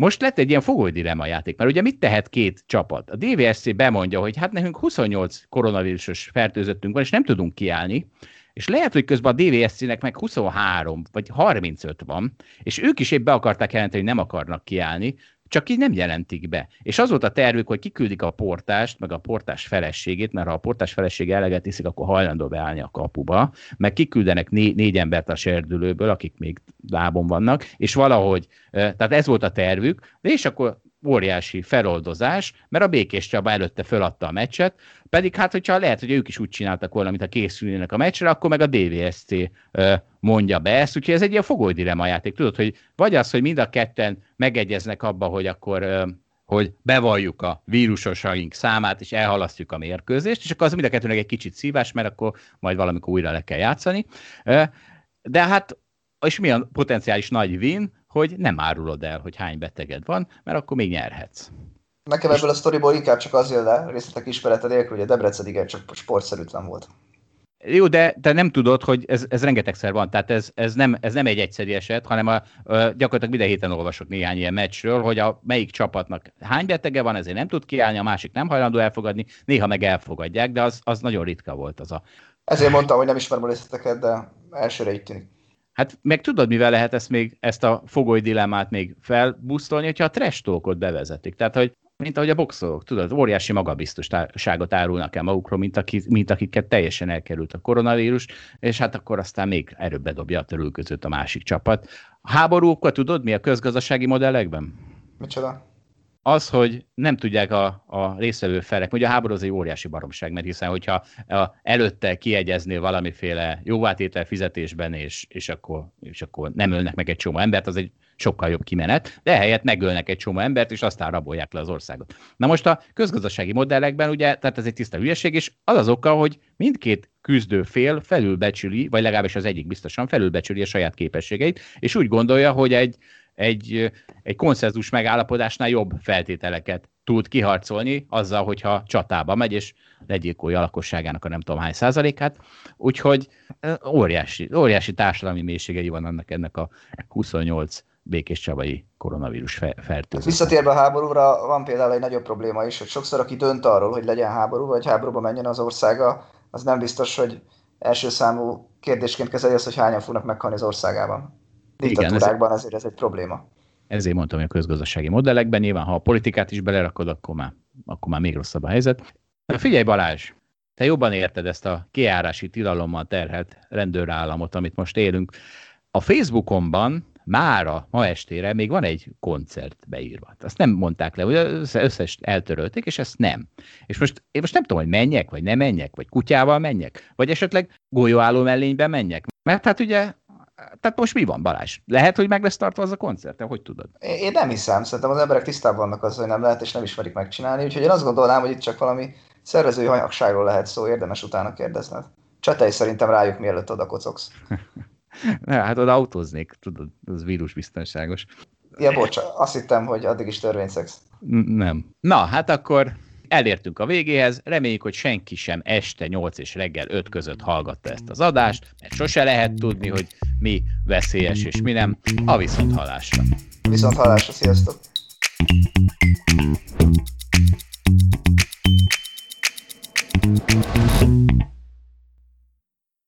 [0.00, 3.10] most lett egy ilyen fogolydilemma játék, mert ugye mit tehet két csapat?
[3.10, 8.06] A DVSC bemondja, hogy hát nekünk 28 koronavírusos fertőzöttünk van, és nem tudunk kiállni,
[8.52, 12.32] és lehet, hogy közben a DVSC-nek meg 23 vagy 35 van,
[12.62, 15.14] és ők is épp be akarták jelenteni, hogy nem akarnak kiállni,
[15.50, 16.68] csak így nem jelentik be.
[16.82, 20.52] És az volt a tervük, hogy kiküldik a portást, meg a portás feleségét, mert ha
[20.52, 25.28] a portás felesége eleget iszik, akkor hajlandó beállni a kapuba, meg kiküldenek né- négy embert
[25.28, 30.80] a serdülőből, akik még lábon vannak, és valahogy, tehát ez volt a tervük, és akkor
[31.06, 34.74] óriási feloldozás, mert a Békés Csaba előtte föladta a meccset,
[35.08, 38.30] pedig hát, hogyha lehet, hogy ők is úgy csináltak volna, mint a készülnének a meccsre,
[38.30, 39.32] akkor meg a DVSC
[40.20, 42.34] mondja be ezt, úgyhogy ez egy ilyen fogolydilemma játék.
[42.34, 46.06] Tudod, hogy vagy az, hogy mind a ketten megegyeznek abba, hogy akkor
[46.44, 51.16] hogy bevalljuk a vírusosaink számát, és elhalasztjuk a mérkőzést, és akkor az mind a kettőnek
[51.16, 54.06] egy kicsit szívás, mert akkor majd valamikor újra le kell játszani.
[55.22, 55.78] De hát,
[56.26, 60.58] és mi a potenciális nagy win, hogy nem árulod el, hogy hány beteged van, mert
[60.58, 61.50] akkor még nyerhetsz.
[62.04, 65.46] Nekem ebből a sztoriból inkább csak az jön le, részletek ismerete nélkül, hogy a Debrecen
[65.46, 66.88] igen csak sportszerűtlen volt.
[67.64, 71.14] Jó, de te nem tudod, hogy ez, ez rengetegszer van, tehát ez, ez, nem, ez
[71.14, 72.42] nem egy egyszerű eset, hanem a, a,
[72.76, 77.36] gyakorlatilag minden héten olvasok néhány ilyen meccsről, hogy a melyik csapatnak hány betege van, ezért
[77.36, 81.24] nem tud kiállni, a másik nem hajlandó elfogadni, néha meg elfogadják, de az, az nagyon
[81.24, 82.02] ritka volt az a...
[82.44, 85.28] Ezért mondtam, hogy nem ismerem a részleteket, de elsőre így tűnik.
[85.80, 90.10] Hát meg tudod, mivel lehet ezt még, ezt a fogoly dilemmát még felbusztolni, hogyha a
[90.10, 90.42] trash
[90.78, 91.34] bevezetik.
[91.34, 96.30] Tehát, hogy mint ahogy a boxolók, tudod, óriási magabiztosságot árulnak el magukról, mint, aki, mint
[96.30, 98.26] akiket teljesen elkerült a koronavírus,
[98.58, 101.88] és hát akkor aztán még erőbb bedobja a törülközőt a másik csapat.
[102.20, 104.74] A háborúkat tudod mi a közgazdasági modellekben?
[105.18, 105.69] Micsoda?
[106.30, 110.32] Az, hogy nem tudják a, a részvevő felek, ugye a háború az egy óriási baromság,
[110.32, 111.04] mert hiszen hogyha
[111.62, 117.38] előtte kiegyeznél valamiféle jóvátétel fizetésben, és, és, akkor, és akkor nem ölnek meg egy csomó
[117.38, 121.52] embert, az egy sokkal jobb kimenet, de ehelyett megölnek egy csomó embert, és aztán rabolják
[121.52, 122.14] le az országot.
[122.36, 126.14] Na most a közgazdasági modellekben ugye, tehát ez egy tiszta hülyeség, és az az oka,
[126.14, 131.94] hogy mindkét küzdő fél felülbecsüli, vagy legalábbis az egyik biztosan felülbecsüli a saját képességeit, és
[131.94, 132.96] úgy gondolja, hogy egy
[133.40, 133.92] egy,
[134.22, 139.74] egy konszenzus megállapodásnál jobb feltételeket tud kiharcolni azzal, hogyha csatába megy, és
[140.06, 142.36] legyilkolja a lakosságának a nem tudom hány százalékát.
[142.76, 143.28] Úgyhogy
[143.86, 146.68] óriási, óriási társadalmi mélységei van annak ennek a
[147.08, 150.24] 28 békés csabai koronavírus fertőzés.
[150.24, 154.04] Visszatérve a háborúra, van például egy nagyobb probléma is, hogy sokszor aki dönt arról, hogy
[154.04, 157.40] legyen háború, vagy háborúba menjen az országa, az nem biztos, hogy
[157.78, 161.39] első számú kérdésként kezeli azt, hogy hányan fognak meghalni az országában
[161.80, 163.46] diktatúrákban ezért ez egy probléma.
[163.86, 167.52] Ezért mondtam, hogy a közgazdasági modellekben nyilván, ha a politikát is belerakod, akkor már,
[167.86, 169.14] akkor már még rosszabb a helyzet.
[169.46, 170.32] Na figyelj Balázs,
[170.74, 175.32] te jobban érted ezt a kiárási tilalommal terhelt rendőrállamot, amit most élünk.
[175.90, 180.34] A Facebookonban mára, ma estére még van egy koncert beírva.
[180.40, 181.34] Azt nem mondták le, hogy
[181.72, 183.48] összes eltörölték, és ezt nem.
[183.86, 187.30] És most én most nem tudom, hogy menjek, vagy nem menjek, vagy kutyával menjek, vagy
[187.30, 189.26] esetleg golyóálló mellényben menjek.
[189.42, 190.12] Mert hát ugye
[190.80, 191.78] tehát most mi van, Balázs?
[191.86, 193.42] Lehet, hogy meg lesz tartva az a koncert?
[193.42, 193.86] Hogy tudod?
[193.98, 197.14] Én nem hiszem, szerintem az emberek tisztában vannak azzal, hogy nem lehet, és nem ismerik
[197.14, 201.52] megcsinálni, úgyhogy én azt gondolnám, hogy itt csak valami szervezői hanyagságról lehet szó, érdemes utána
[201.52, 202.04] kérdezned.
[202.40, 204.30] Csetelj szerintem rájuk, mielőtt oda kocogsz.
[205.44, 208.26] ne, hát oda autóznék, tudod, az vírusbiztonságos.
[208.78, 210.98] Ja, bocs, azt hittem, hogy addig is törvényszex.
[211.46, 211.84] Nem.
[212.00, 212.92] Na, hát akkor
[213.30, 218.08] elértünk a végéhez, reméljük, hogy senki sem este 8 és reggel 5 között hallgatta ezt
[218.08, 220.06] az adást, mert sose lehet tudni, hogy
[220.38, 221.98] mi veszélyes és mi nem.
[222.24, 223.22] A viszont hallásra.
[223.68, 224.80] Viszont hallásra, sziasztok!